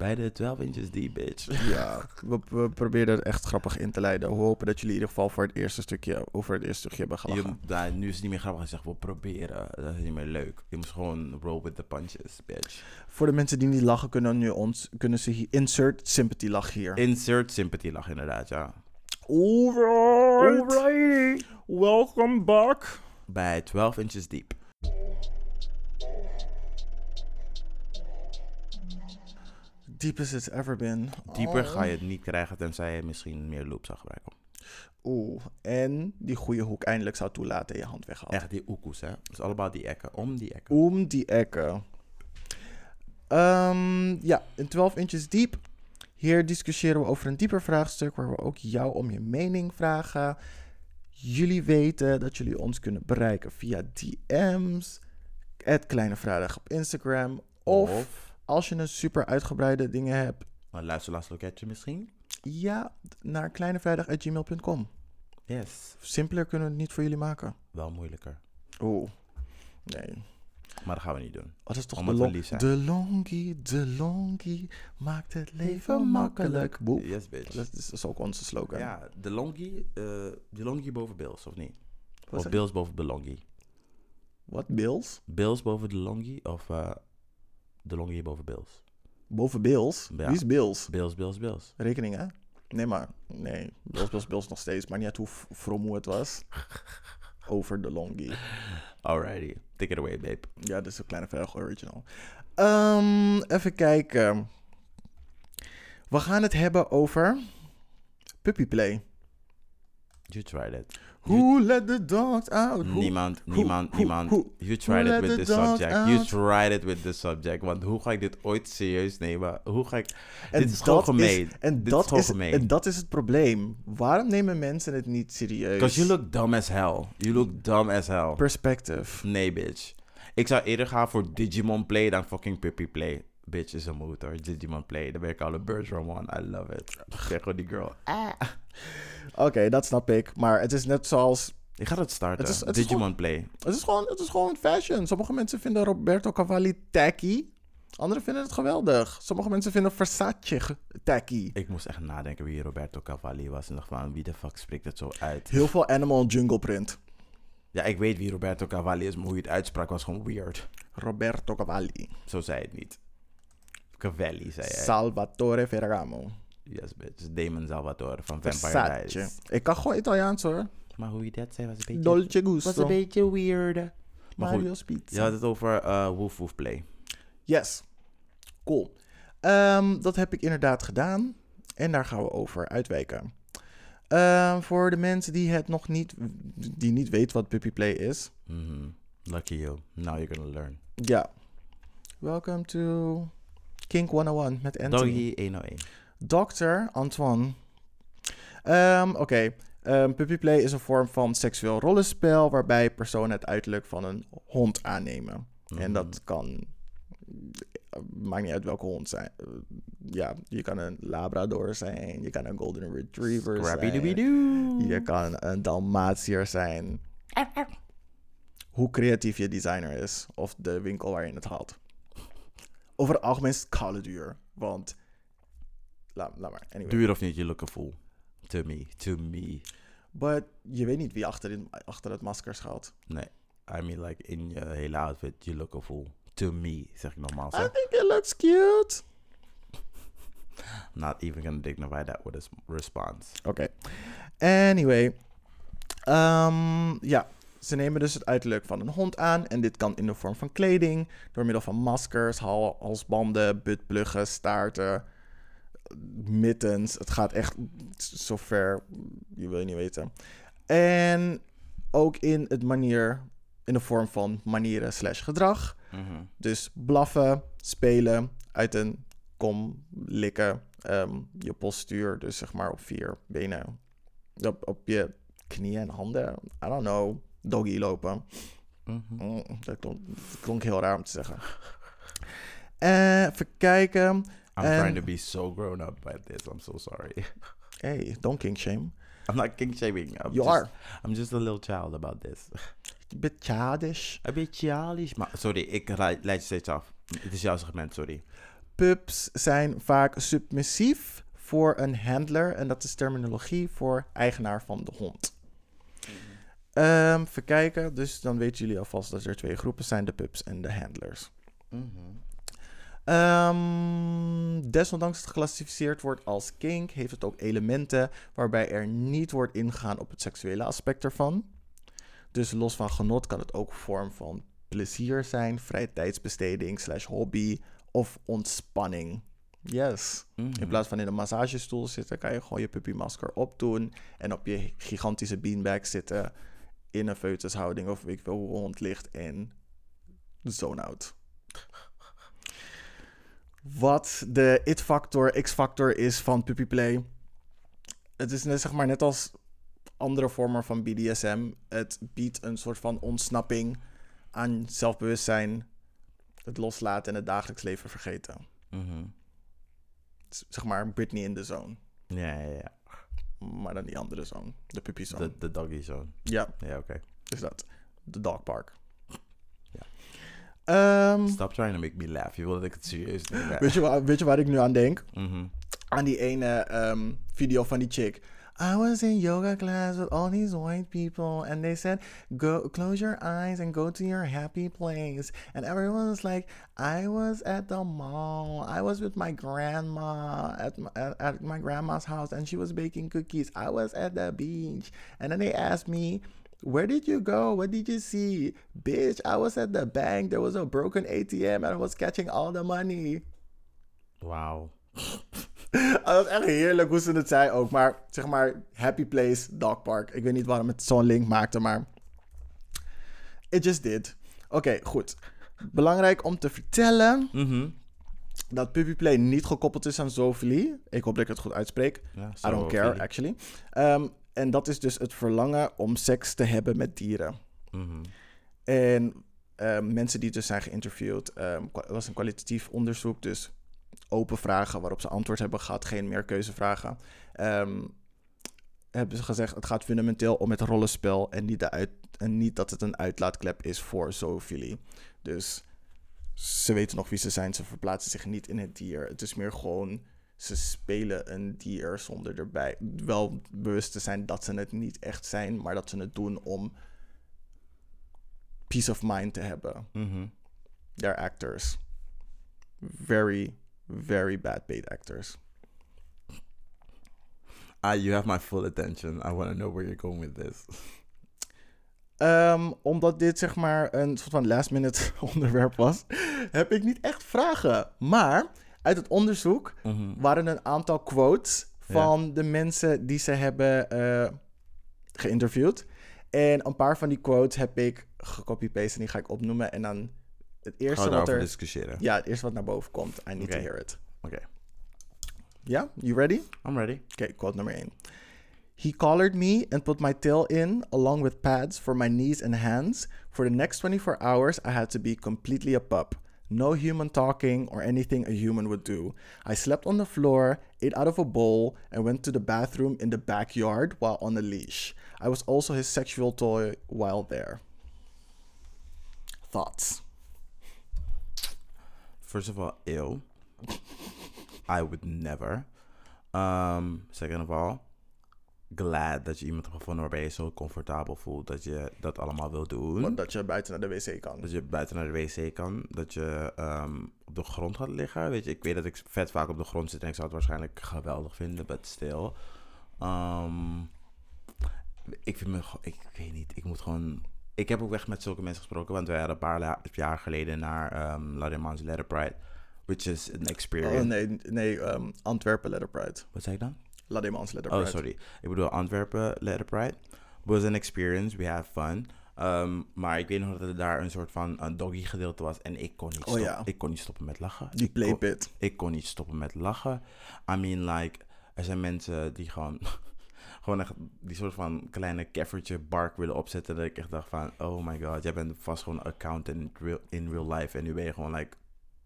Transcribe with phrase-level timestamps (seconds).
[0.00, 1.68] Bij de 12 inches deep, bitch.
[1.68, 4.28] Ja, we, we proberen het echt grappig in te leiden.
[4.28, 6.98] We hopen dat jullie in ieder geval voor het eerste stukje, over het eerste stukje
[6.98, 7.58] hebben Je, gelachen.
[7.66, 8.62] nou, nu is het niet meer grappig.
[8.62, 9.66] Je zegt, we proberen.
[9.70, 10.62] Dat is niet meer leuk.
[10.68, 12.82] Je moet gewoon roll with the punches, bitch.
[13.08, 16.72] Voor de mensen die niet lachen, kunnen, nu ons, kunnen ze hier insert sympathy lach
[16.72, 16.96] hier.
[16.96, 18.72] Insert sympathy lach, inderdaad, ja.
[19.28, 20.74] Alright.
[21.66, 23.00] Welcome back.
[23.24, 24.54] Bij 12 inches deep.
[30.00, 31.10] Deep as it's ever been.
[31.32, 31.70] Dieper Oh.
[31.70, 34.32] ga je het niet krijgen, tenzij je misschien meer loop zou gebruiken.
[35.04, 38.32] Oeh, en die goede hoek eindelijk zou toelaten en je hand weghaalt.
[38.32, 39.08] Echt die oekoes, hè.
[39.08, 40.14] Het is allemaal die ekken.
[40.14, 40.76] Om die ekken.
[40.76, 41.82] Om die ekken.
[43.26, 45.58] Ehm, ja, in 12 inches diep.
[46.14, 50.36] Hier discussiëren we over een dieper vraagstuk waar we ook jou om je mening vragen.
[51.08, 55.00] Jullie weten dat jullie ons kunnen bereiken via DM's,
[55.64, 57.40] het Kleine Vrijdag op Instagram.
[57.62, 62.10] Of, als je een super uitgebreide dingen hebt, een luisterlaatste loketje misschien?
[62.42, 64.88] ja, naar kleinevrijdag.gmail.com.
[65.44, 65.96] Yes.
[66.00, 67.54] Simpeler kunnen we het niet voor jullie maken.
[67.70, 68.38] Wel moeilijker.
[68.80, 69.10] Oeh,
[69.84, 70.22] nee.
[70.84, 71.52] Maar dat gaan we niet doen.
[71.62, 76.78] Dat is toch Omdat de, long, de longie, de longie maakt het leven makkelijk.
[76.80, 77.02] Boep.
[77.02, 77.54] Yes, bitch.
[77.54, 78.78] Dat is, dat is ook onze slogan.
[78.78, 80.04] Ja, de longie, eh,
[80.50, 81.72] de longie boven Bills, of niet?
[82.30, 83.44] Wat of Bills boven de longie.
[84.44, 85.20] Wat, Bills?
[85.24, 86.90] Bills boven de longie of eh,
[87.90, 88.82] de longie boven Bills?
[89.26, 90.10] Boven Bills?
[90.16, 90.26] Ja.
[90.26, 90.88] Wie is Bills?
[90.88, 91.74] Bills, Bills, Bills.
[91.76, 92.26] Rekening, hè?
[92.68, 93.08] Nee, maar...
[93.26, 94.86] Nee, Bills, Bills, Bills nog steeds.
[94.86, 96.42] Maar niet uit hoe from hoe het was.
[97.48, 98.32] Over de longie.
[99.00, 99.54] Alrighty.
[99.76, 100.40] Take it away, babe.
[100.54, 102.04] Ja, dit is een kleine vraag original.
[102.54, 104.48] Ehm, even kijken.
[106.08, 107.38] We gaan het hebben over...
[108.42, 109.02] Puppy play.
[110.22, 111.00] You tried it.
[111.22, 112.84] Who let the dogs out?
[112.86, 114.30] Who- Niemand, who- niemand, who- niemand.
[114.30, 115.92] who- You tried it with the this subject.
[115.92, 117.62] You tried it with this subject.
[117.64, 119.60] Want hoe ga ik dit ooit serieus nemen?
[119.64, 120.06] Hoe ga ik...
[120.50, 121.50] En dit is gewoon gemeen.
[121.60, 122.52] en, Dit dat is, gemeen.
[122.52, 123.76] en dat is het probleem.
[123.84, 125.74] Waarom nemen mensen het niet serieus?
[125.78, 127.04] Because you look dumb as hell.
[127.16, 128.34] You look dumb as hell.
[128.36, 129.26] Perspective.
[129.26, 129.94] Nee, bitch.
[130.34, 133.22] Ik zou eerder gaan voor Digimon Play dan fucking Puppy Play.
[133.50, 134.42] Bitch is een motor.
[134.42, 135.10] Digimon Play.
[135.10, 136.38] Dan ben ik al een Bergeron one.
[136.40, 136.96] I love it.
[137.28, 137.92] Zeg gewoon die girl.
[139.46, 140.36] Oké, dat snap ik.
[140.36, 141.54] Maar het is net zoals...
[141.74, 142.44] Ik ga dat starten.
[142.44, 143.46] Het is- het Digimon Play.
[143.58, 145.06] Het is, gewoon, het is gewoon fashion.
[145.06, 147.44] Sommige mensen vinden Roberto Cavalli tacky.
[147.96, 149.18] Anderen vinden het geweldig.
[149.22, 151.50] Sommige mensen vinden Versace tacky.
[151.52, 153.68] Ik moest echt nadenken wie Roberto Cavalli was.
[153.68, 155.48] En dacht van, wie de fuck spreekt het zo uit?
[155.48, 156.98] Heel veel animal jungle print.
[157.70, 160.68] Ja, ik weet wie Roberto Cavalli is, maar hoe je het uitsprak was gewoon weird.
[160.92, 162.08] Roberto Cavalli.
[162.26, 162.98] Zo zei het niet.
[164.00, 164.84] Cavalli, zei hij.
[164.84, 166.30] Salvatore Ferragamo.
[166.62, 167.32] Yes, bitch.
[167.32, 169.08] Damon Salvatore van Vampire Versace.
[169.08, 169.38] Diaries.
[169.48, 170.66] Ik kan gewoon Italiaans hoor.
[170.96, 172.02] Maar hoe je dat zei was een beetje...
[172.02, 172.82] Dolce was gusto.
[172.82, 173.74] een beetje weird.
[174.36, 175.02] Maar goed, Mario's Pizza.
[175.06, 176.84] je had het over eh Woof Woof Play.
[177.44, 177.82] Yes.
[178.64, 178.94] Cool.
[179.40, 181.34] Ehm, dat heb ik inderdaad gedaan.
[181.74, 183.32] En daar gaan we over uitwijken.
[184.08, 186.14] Ehm, voor de mensen die het nog niet,
[186.76, 188.30] die niet weten wat Puppy Play is.
[188.46, 188.88] Mhm.
[189.22, 189.78] Lucky you.
[189.94, 190.78] Now you're gonna learn.
[190.94, 191.30] Ja.
[192.18, 193.28] Welcome to
[193.90, 195.00] Kink 101 met Anthony.
[195.00, 195.76] Doggy 101.
[196.18, 196.90] Dr.
[196.98, 197.52] Antoine.
[198.62, 199.54] Ehm, Oké.
[199.82, 204.26] Ehm, Puppy Play is een vorm van seksueel rollenspel waarbij personen het uiterlijk van een
[204.46, 205.46] hond aannemen.
[205.66, 205.92] En Mhm.
[205.92, 206.64] dat kan.
[208.12, 209.30] Maakt niet uit welke hond zijn.
[209.36, 209.46] Eh,
[210.12, 212.22] Ja, je kan een Labrador zijn.
[212.22, 213.66] Je kan een Golden Retriever zijn.
[213.66, 214.86] Scrappy-Dooby-Doo.
[214.88, 217.00] Je kan een Dalmatiër zijn.
[218.70, 220.26] Hoe creatief je designer is.
[220.34, 221.78] Of de winkel waar je het haalt.
[223.00, 224.36] Over het algemeen is het koude duur.
[224.52, 224.96] Want.
[226.12, 226.66] Laat, laat maar.
[226.72, 226.90] Anyway.
[226.90, 227.94] Duur of niet, you look a fool.
[228.46, 228.86] To me.
[228.96, 229.60] To me.
[230.10, 232.94] But je weet niet wie achter, in, achter het masker schuilt.
[233.06, 233.24] Nee.
[233.78, 236.06] I mean, like, in je hele outfit, you look a fool.
[236.34, 237.54] To me, zeg ik nogmaals.
[237.54, 239.02] I think it looks cute.
[240.92, 243.32] Not even gonna dignify that with a response.
[243.44, 243.68] Oké.
[244.38, 245.14] Anyway.
[246.04, 247.28] Ehm, ja,
[247.60, 249.46] ze nemen dus het uiterlijk van een hond aan.
[249.46, 251.08] En dit kan in de vorm van kleding.
[251.32, 255.04] Door middel van maskers, hal- halsbanden, buttpluggen, staarten,
[256.24, 256.94] mittens.
[256.94, 257.54] Het gaat echt
[257.96, 258.82] zover.
[259.36, 260.12] Je wil je niet weten.
[260.66, 261.40] En
[261.90, 263.22] ook in het manier,
[263.64, 265.76] in de vorm van manieren slash gedrag.
[265.92, 266.22] Mhm.
[266.36, 269.04] Dus blaffen, spelen, uit een
[269.36, 273.78] kom likken, ehm, je postuur, dus zeg maar op vier benen,
[274.46, 275.10] op, op je
[275.46, 276.34] knieën en handen,
[276.64, 278.24] I don't know, doggy lopen.
[278.84, 279.00] Mhm.
[279.08, 281.36] Mm, dat, klonk, dat klonk heel raar om te zeggen.
[282.78, 284.16] Eh, even kijken.
[284.56, 286.46] I'm En- trying to be so grown up by this.
[286.52, 287.24] I'm so sorry.
[287.80, 288.90] Hey, don't kink shame.
[289.30, 290.10] I'm not king shaming.
[290.24, 290.68] I'm You just, are.
[291.06, 292.48] I'm just a little child about this.
[293.08, 294.18] Je bent childish.
[294.22, 295.12] Een beetje childish.
[295.14, 296.92] Maar sorry, ik leid je steeds af.
[297.20, 298.22] Het is jouw segment, sorry.
[298.74, 302.52] Pups zijn vaak submissief voor een handler.
[302.54, 305.38] En dat is terminologie voor eigenaar van de hond.
[306.72, 307.94] Ehm even kijken.
[307.94, 310.04] Dus dan weten jullie alvast dat er twee groepen zijn.
[310.04, 311.30] De pups en de handlers.
[311.68, 311.84] Mhm.
[313.04, 319.54] Ehm, desondanks het geclassificeerd wordt als kink, heeft het ook elementen waarbij er niet wordt
[319.54, 321.44] ingegaan op het seksuele aspect ervan.
[322.30, 327.04] Dus los van genot kan het ook een vorm van plezier zijn, vrije tijdsbesteding, slash
[327.04, 327.58] hobby
[327.90, 329.20] of ontspanning.
[329.60, 330.24] Yes.
[330.34, 330.60] Mhm.
[330.60, 334.46] In plaats van in een massagestoel zitten, kan je gewoon je puppymasker opdoen en op
[334.46, 336.32] je gigantische beanbag zitten
[336.90, 339.52] in een foetushouding of weet ik veel een hond ligt en
[340.42, 341.14] zone out.
[343.62, 347.04] Wat de it-factor, x-factor is van puppy play.
[348.16, 349.32] Het is net, zeg maar net als
[349.96, 351.50] andere vormen van BDSM.
[351.68, 353.82] Het biedt een soort van ontsnapping
[354.30, 355.68] aan zelfbewustzijn,
[356.44, 358.46] het loslaten en het dagelijks leven vergeten.
[360.30, 361.76] Is, Zeg maar Britney in de zone.
[362.06, 362.78] Ja, ja, ja.
[363.62, 364.52] Maar dan die andere zone.
[364.66, 365.26] De puppy zone.
[365.28, 366.06] De, de doggy zone.
[366.22, 367.00] Ja, Ja, oké.
[367.28, 367.66] is dat.
[368.04, 368.72] De dog park.
[369.72, 369.82] Ja.
[370.64, 372.36] Ehm, Stop trying to make me laugh.
[372.36, 373.58] Je wil dat ik het serieus neem.
[373.58, 375.04] weet, je waar, weet je waar ik nu aan denk?
[375.14, 375.44] Mhm.
[375.88, 378.22] Aan die ene ehm, video van die chick.
[378.60, 382.00] I was in yoga class with all these white people, and they said,
[382.36, 386.46] "Go, close your eyes and go to your happy place." And everyone was like,
[386.76, 388.66] "I was at the mall.
[388.68, 392.74] I was with my grandma at my, at, at my grandma's house, and she was
[392.74, 393.50] baking cookies.
[393.56, 396.20] I was at the beach." And then they asked me,
[396.60, 397.54] "Where did you go?
[397.54, 400.28] What did you see?" Bitch, I was at the bank.
[400.28, 403.22] There was a broken ATM, and I was catching all the money.
[404.22, 404.68] Wauw.
[406.04, 407.70] Dat is echt heerlijk hoe ze het zei ook.
[407.70, 410.10] Maar zeg maar, Happy Place, Dog Park.
[410.10, 411.84] Ik weet niet waarom het zo'n link maakte, maar...
[413.48, 414.16] It just did.
[414.48, 415.16] Oké, goed.
[415.72, 417.68] Belangrijk om te vertellen Mhm.
[418.48, 420.80] dat Puppy Play niet gekoppeld is aan zoofilie.
[420.88, 422.02] Ik hoop dat ik het goed uitspreek.
[422.14, 423.34] Ja, I don't care, actually.
[423.70, 427.34] Ehm, en dat is dus het verlangen om seks te hebben met dieren.
[427.70, 428.00] Mhm.
[428.64, 429.14] En
[429.56, 431.32] ehm, mensen die dus zijn geïnterviewd,
[431.72, 433.50] kwa- was een kwalitatief onderzoek, dus
[434.08, 436.98] open vragen waarop ze antwoord hebben gehad, geen meer keuzevragen.
[437.32, 437.82] Ehm,
[438.90, 442.56] hebben ze gezegd, het gaat fundamenteel om het rollenspel en niet, de uit, en niet
[442.56, 444.80] dat het een uitlaatklep is voor zoofilie.
[445.22, 445.64] Dus
[446.34, 449.06] ze weten nog wie ze zijn, ze verplaatsen zich niet in het dier.
[449.06, 454.44] Het is meer gewoon, ze spelen een dier zonder erbij wel bewust te zijn dat
[454.44, 456.72] ze het niet echt zijn, maar dat ze het doen om
[458.66, 459.88] peace of mind te hebben.
[459.92, 460.26] Mhm.
[460.94, 461.78] They're actors.
[462.80, 463.56] Very,
[463.92, 465.36] very bad paid actors.
[467.80, 469.16] Ah, you have my full attention.
[469.24, 470.64] I want to know where you're going with this.
[472.16, 476.04] Ehm, omdat dit zeg maar een soort van last minute onderwerp was,
[476.50, 477.88] heb ik niet echt vragen.
[477.98, 478.46] Maar
[478.82, 480.20] uit het onderzoek Mhm.
[480.20, 484.28] waren een aantal quotes van de mensen die ze hebben eh,
[485.12, 485.86] geïnterviewd.
[486.30, 489.72] En een paar van die quotes heb ik gecopy-paste en die ga ik opnoemen.
[489.72, 490.10] En dan
[490.62, 491.38] het Gaan eerste we wat er...
[491.40, 491.96] discussiëren?
[492.00, 493.18] Ja, het eerste wat naar boven komt.
[493.30, 493.52] I need Oké.
[493.56, 493.98] to hear it.
[494.22, 494.38] Oké,
[495.64, 496.40] Ja, you ready?
[496.66, 497.00] I'm ready.
[497.12, 497.88] Okay, quote number eight.
[498.74, 502.54] He collared me and put my tail in, along with pads for my knees and
[502.54, 503.08] hands.
[503.30, 506.14] For the next 24 hours, I had to be completely a pup.
[506.48, 509.14] No human talking or anything a human would do.
[509.46, 512.96] I slept on the floor, ate out of a bowl, and went to the bathroom
[513.00, 514.94] in the backyard while on a leash.
[515.20, 517.60] I was also his sexual toy while there.
[519.52, 520.02] Thoughts?
[522.30, 523.20] First of all, ew.
[524.68, 525.66] I would never.
[526.32, 527.80] Um, second of all,
[528.74, 532.50] glad dat je iemand hebt gevonden waarbij je zo comfortabel voelt dat je dat allemaal
[532.50, 533.00] wil doen.
[533.00, 534.40] Want dat je buiten naar de wc kan.
[534.40, 535.86] Dat je buiten naar de wc kan.
[535.88, 538.30] Dat je ehm, op de grond gaat liggen.
[538.30, 540.26] Weet je, ik weet dat ik vet vaak op de grond zit en ik zou
[540.26, 542.30] het waarschijnlijk geweldig vinden, but still.
[542.98, 543.80] Ehm,
[545.22, 547.22] ik vind me, ik weet niet, ik moet gewoon.
[547.60, 550.58] Ik heb ook echt met zulke mensen gesproken, want wij hadden een paar jaar geleden
[550.58, 552.34] naar um, La Demans Letter Pride,
[552.84, 553.96] which is an experience.
[554.00, 556.20] Oh nee, nee ehm, Antwerpen Letter Pride.
[556.32, 556.76] Wat zei ik dan?
[557.06, 557.90] La Demans Letter Oh, Pride.
[557.96, 558.16] sorry.
[558.42, 559.94] Ik bedoel Antwerpen Letter Pride.
[560.44, 561.36] Was an experience.
[561.36, 562.06] We had fun.
[562.40, 565.62] Um, maar ik weet nog dat er daar een soort van een doggy gedeelte was.
[565.62, 566.42] En ik kon niet, Oh, stoppen.
[566.44, 566.62] ja.
[566.64, 567.68] ik kon niet stoppen met lachen.
[567.72, 568.52] Die Ik kon- playpit.
[568.58, 570.02] ik kon niet stoppen met lachen.
[570.52, 571.18] I mean, like,
[571.54, 572.78] er zijn mensen die gewoon,
[573.60, 576.76] gewoon echt die soort van kleine keffertje bark willen opzetten.
[576.76, 579.98] Dat ik echt dacht van, oh my god, jij bent vast gewoon accountant in real,
[580.08, 580.78] in real life.
[580.78, 581.56] En nu ben je gewoon like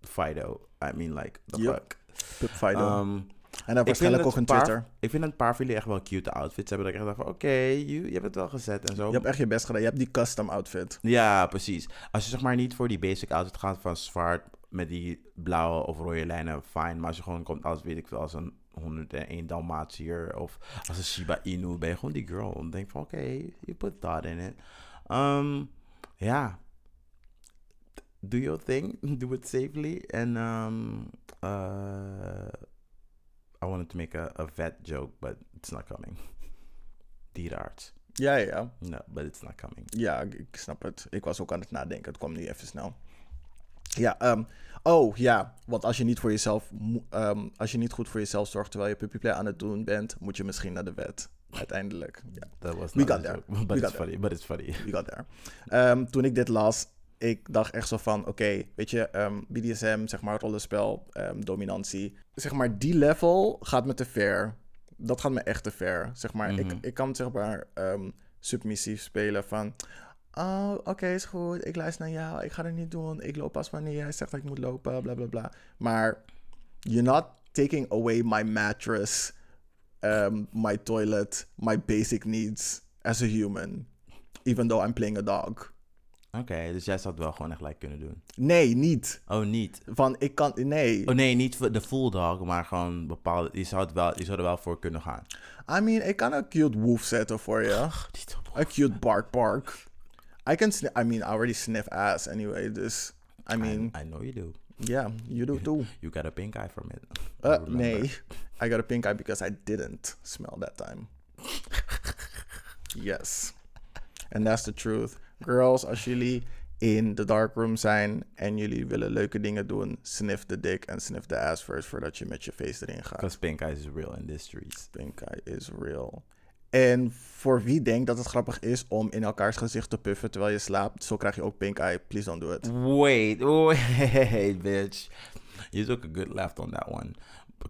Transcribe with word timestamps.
Fido. 0.01 0.69
I 0.85 0.97
mean, 0.97 1.15
like, 1.15 1.41
the 1.47 1.63
fuck. 1.63 1.99
Pip 2.39 2.51
Fido. 2.51 3.01
Um, 3.01 3.27
en 3.67 3.75
dan 3.75 3.85
waarschijnlijk 3.85 4.27
ook 4.27 4.37
een 4.37 4.45
paar- 4.45 4.65
Twitter. 4.65 4.87
ik 5.01 5.11
vind 5.11 5.25
een 5.25 5.37
paar 5.37 5.57
van 5.57 5.65
jullie 5.65 5.81
echt 5.81 5.89
wel 5.89 6.03
cute 6.03 6.31
outfits 6.31 6.71
hebben. 6.71 6.87
Dat 6.87 6.97
ik 6.97 7.01
echt 7.01 7.17
dacht 7.17 7.27
van, 7.27 7.35
oké, 7.35 7.49
je, 7.49 8.03
je 8.07 8.13
hebt 8.13 8.25
het 8.25 8.35
wel 8.35 8.49
gezet 8.49 8.91
en 8.91 8.97
zo. 8.97 9.07
Je 9.07 9.13
hebt 9.13 9.25
echt 9.25 9.39
je 9.39 9.47
best 9.47 9.67
gedaan. 9.67 9.81
Je 9.81 9.87
hebt 9.87 9.99
die 9.99 10.11
custom 10.11 10.49
outfit. 10.49 10.99
Ja, 11.03 11.47
precies. 11.47 11.89
Als 12.11 12.25
je 12.25 12.31
zeg 12.31 12.41
maar 12.41 12.57
niet 12.57 12.75
voor 12.75 12.89
die 12.89 12.99
basic 12.99 13.31
outfit 13.31 13.57
gaat 13.57 13.79
van 13.81 13.97
zwart 13.97 14.47
met 14.69 14.89
die 14.89 15.31
blauwe 15.35 15.87
of 15.87 15.99
rode 15.99 16.27
lijnen, 16.27 16.63
fijn. 16.63 16.99
Maar 16.99 17.07
als 17.07 17.17
je 17.17 17.23
gewoon 17.23 17.43
komt 17.43 17.65
als, 17.65 17.83
weet 17.83 17.97
ik 17.97 18.09
veel, 18.09 18.19
als 18.21 18.33
een 18.33 18.53
101 18.81 19.47
Dalmatier 19.47 20.37
of 20.37 20.59
als 20.89 20.99
een 20.99 21.05
Shiba 21.05 21.43
Inu, 21.43 21.79
ben 21.79 21.89
je 21.89 21.95
gewoon 21.95 22.13
die 22.13 22.27
girl. 22.27 22.53
Dan 22.53 22.71
denk 22.71 22.91
van, 22.91 23.01
oké, 23.01 23.23
you 23.61 23.75
put 23.79 24.01
thought 24.01 24.25
in 24.25 24.39
it. 24.39 24.55
Um, 25.09 25.71
ja. 26.17 26.59
Do 28.21 28.39
your 28.39 28.63
thing. 28.65 28.99
Do 29.21 29.33
it 29.33 29.49
safely. 29.49 30.05
And 30.11 30.37
um, 30.37 31.11
uh, 31.43 32.49
I 33.63 33.67
wanted 33.67 33.89
to 33.89 33.97
make 33.97 34.19
a, 34.19 34.33
a 34.37 34.47
vet 34.47 34.75
joke, 34.83 35.13
but 35.21 35.37
it's 35.57 35.71
not 35.71 35.87
coming. 35.87 36.19
Dierarts. 37.33 37.93
Ja, 38.15 38.37
ja, 38.37 38.47
ja. 38.47 38.71
No, 38.79 38.99
but 39.07 39.25
it's 39.25 39.43
not 39.43 39.57
coming. 39.57 39.87
Ja, 39.87 40.21
ik, 40.21 40.57
snap 40.57 40.83
het. 40.83 41.07
Ik 41.11 41.25
was 41.25 41.41
ook 41.41 41.53
aan 41.53 41.61
het 41.61 41.71
nadenken. 41.71 42.09
Het 42.09 42.19
kwam 42.19 42.33
nu 42.33 42.47
even 42.49 42.67
snel. 42.67 42.97
Ja, 43.83 44.19
ehm, 44.19 44.43
oh 44.85 45.17
ja. 45.17 45.55
Want 45.67 45.85
als 45.85 45.97
je 45.97 46.05
niet 46.05 46.19
voor 46.21 46.31
jezelf, 46.31 46.71
ehm, 47.11 47.49
als 47.57 47.73
je 47.73 47.79
niet 47.79 47.93
goed 47.93 48.09
voor 48.09 48.21
jezelf 48.21 48.49
zorgt 48.49 48.71
terwijl 48.71 48.91
je 48.93 48.97
puppyplay 48.99 49.33
aan 49.33 49.47
het 49.47 49.59
doen 49.59 49.85
bent, 49.85 50.17
moet 50.21 50.37
je 50.37 50.45
misschien 50.45 50.73
naar 50.73 50.85
de 50.85 50.95
wet. 50.95 51.29
Uiteindelijk. 51.51 52.23
That 52.59 52.75
was 52.81 52.93
We 52.93 52.99
not 53.01 53.11
got 53.11 53.23
there. 53.23 53.43
joke, 53.49 53.51
but 53.67 53.67
We 53.67 53.75
it's 53.75 53.83
got 53.85 53.91
there. 53.93 54.05
funny. 54.05 54.19
But 54.19 54.33
it's 54.33 54.45
funny. 54.45 54.65
you 54.65 54.91
got 54.91 55.05
there. 55.07 55.25
Ehm, 55.67 56.05
toen 56.05 56.25
ik 56.25 56.35
dit 56.35 56.49
las, 56.49 56.87
ik 57.19 57.53
dacht 57.53 57.75
echt 57.75 57.89
zo 57.89 57.97
van, 57.97 58.27
oké, 58.27 58.63
weet 58.75 58.91
je, 58.91 59.09
ehm, 59.09 59.41
BDSM, 59.49 60.07
zeg 60.07 60.21
maar 60.23 60.41
rollenspel, 60.41 61.07
ehm, 61.11 61.41
dominantie. 61.41 62.17
Zeg 62.35 62.53
maar, 62.53 62.79
die 62.79 62.95
level 62.95 63.59
gaat 63.61 63.87
me 63.87 63.95
te 63.95 64.05
ver. 64.05 64.55
Dat 64.97 65.21
gaat 65.21 65.33
me 65.33 65.41
echt 65.41 65.63
te 65.63 65.71
ver. 65.71 66.11
Zeg 66.15 66.33
maar, 66.33 66.53
Mhm. 66.53 66.59
ik, 66.61 66.73
ik 66.81 66.95
kan 66.95 67.15
zeg 67.15 67.33
maar 67.33 67.65
ehm, 67.75 68.11
submissief 68.41 69.03
spelen 69.03 69.45
van... 69.45 69.75
Oh, 70.35 70.75
oké, 70.85 71.07
is 71.07 71.25
goed. 71.25 71.67
Ik 71.67 71.77
luister 71.77 72.05
naar 72.05 72.15
jou. 72.15 72.45
Ik 72.45 72.53
ga 72.53 72.65
het 72.65 72.75
niet 72.75 72.91
doen. 72.91 73.23
Ik 73.23 73.37
loop 73.37 73.53
pas 73.53 73.71
wanneer 73.71 73.95
jij 73.95 74.13
zegt 74.13 74.31
dat 74.31 74.41
ik 74.41 74.47
moet 74.47 74.59
lopen. 74.59 75.03
Bla 75.03 75.15
bla 75.15 75.27
bla. 75.27 75.53
Maar 75.77 76.25
you're 76.81 77.03
not 77.03 77.27
taking 77.53 77.93
away 77.93 78.23
my 78.23 78.43
mattress, 78.43 79.33
um, 80.01 80.49
my 80.53 80.77
toilet, 80.77 81.47
my 81.55 81.79
basic 81.79 82.25
needs 82.25 82.83
as 83.03 83.23
a 83.23 83.27
human. 83.27 83.87
Even 84.43 84.69
though 84.69 84.87
I'm 84.87 84.93
playing 84.93 85.19
a 85.19 85.23
dog. 85.23 85.73
Oké, 86.39 86.73
dus 86.73 86.85
jij 86.85 86.99
zou 86.99 87.15
het 87.15 87.23
wel 87.23 87.33
gewoon 87.33 87.51
echt 87.51 87.61
like 87.61 87.79
kunnen 87.79 88.01
doen. 88.01 88.23
Nee, 88.37 88.77
niet. 88.77 89.23
Oh, 89.27 89.45
niet. 89.45 89.81
Van 89.87 90.17
ik 90.19 90.35
kan. 90.35 90.53
Nee. 90.55 91.07
Oh 91.07 91.15
nee, 91.15 91.35
niet 91.35 91.57
voor 91.57 91.73
de 91.73 91.81
full 91.81 92.11
dog, 92.11 92.45
maar 92.45 92.65
gewoon 92.65 93.07
bepaalde. 93.07 93.49
Je 93.53 93.65
zou, 93.65 93.83
het 93.83 93.93
wel, 93.93 94.19
je 94.19 94.25
zou 94.25 94.39
er 94.39 94.45
wel 94.45 94.57
voor 94.57 94.79
kunnen 94.79 95.03
gaan. 95.03 95.23
I 95.79 95.81
mean, 95.81 96.03
ik 96.03 96.17
kan 96.17 96.33
een 96.33 96.49
cute 96.49 96.79
woof 96.79 97.03
zetten 97.03 97.39
voor 97.39 97.63
je. 97.63 97.89
A 98.57 98.65
cute 98.65 98.99
bark 98.99 99.31
bark. 99.31 99.87
I 100.47 100.57
can 100.57 100.73
sniff. 100.73 100.93
I 100.97 101.05
mean, 101.05 101.23
I 101.23 101.29
already 101.33 101.55
sniff 101.55 101.89
ass 101.93 102.27
anyway. 102.29 102.69
This, 102.69 103.13
I 103.47 103.57
mean, 103.57 103.91
I, 103.95 104.01
I 104.01 104.05
know 104.05 104.21
you 104.23 104.33
do. 104.33 104.53
yeah, 104.79 105.09
you 105.29 105.47
do 105.47 105.59
too. 105.59 105.87
You 106.03 106.11
got 106.11 106.27
a 106.27 106.31
pink 106.31 106.57
eye 106.57 106.69
from 106.69 106.91
it. 106.91 107.03
I 107.43 107.49
Uh, 107.49 107.59
remember. 107.61 108.03
nee, 108.03 108.11
I 108.61 108.69
got 108.69 108.81
a 108.81 108.83
pink 108.83 109.07
eye 109.07 109.15
because 109.17 109.43
I 109.47 109.51
didn't 109.65 110.15
smell 110.23 110.57
that 110.61 110.77
time. 110.77 111.09
yes. 112.95 113.53
And 114.33 114.47
that's 114.47 114.63
the 114.65 114.73
truth. 114.73 115.19
Girls, 115.43 115.85
als 115.85 116.05
jullie 116.05 116.43
in 116.79 117.15
de 117.15 117.25
darkroom 117.25 117.77
zijn 117.77 118.25
en 118.35 118.57
jullie 118.59 118.87
willen 118.87 119.11
leuke 119.11 119.41
dingen 119.41 119.67
doen, 119.67 119.99
sniff 120.03 120.45
the 120.45 120.61
dick 120.61 120.85
en 120.85 121.01
sniff 121.01 121.27
the 121.27 121.37
ass 121.39 121.63
first 121.63 121.89
voordat 121.89 122.19
je 122.19 122.27
met 122.27 122.45
je 122.45 122.53
face 122.53 122.87
erin 122.89 123.03
gaat. 123.05 123.17
Because 123.21 123.39
pink 123.39 123.61
eye 123.61 123.73
is 123.73 123.87
real 123.95 124.15
in 124.17 124.27
this 124.27 124.43
streets. 124.43 124.89
Pink 124.91 125.21
eye 125.21 125.41
is 125.45 125.71
real. 125.79 126.23
En 126.75 127.13
voor 127.13 127.63
wie 127.63 127.83
denkt 127.83 128.07
dat 128.07 128.19
het 128.19 128.27
grappig 128.27 128.61
is 128.61 128.85
om 128.89 129.11
in 129.11 129.25
elkaars 129.25 129.57
gezicht 129.57 129.91
te 129.91 129.99
puffen 129.99 130.31
terwijl 130.31 130.53
je 130.53 130.59
slaapt, 130.59 131.05
zo 131.05 131.17
krijg 131.17 131.35
je 131.35 131.43
ook 131.43 131.57
pink 131.59 131.79
eye. 131.79 131.99
Please 131.99 132.29
don't 132.29 132.41
do 132.41 132.53
it. 132.53 132.71
Wait, 132.99 133.41
wait, 134.31 134.63
bitch. 134.63 135.09
You 135.71 135.85
took 135.87 136.05
a 136.05 136.09
good 136.13 136.35
left 136.35 136.59
on 136.59 136.71
that 136.71 136.87
one. 136.89 137.11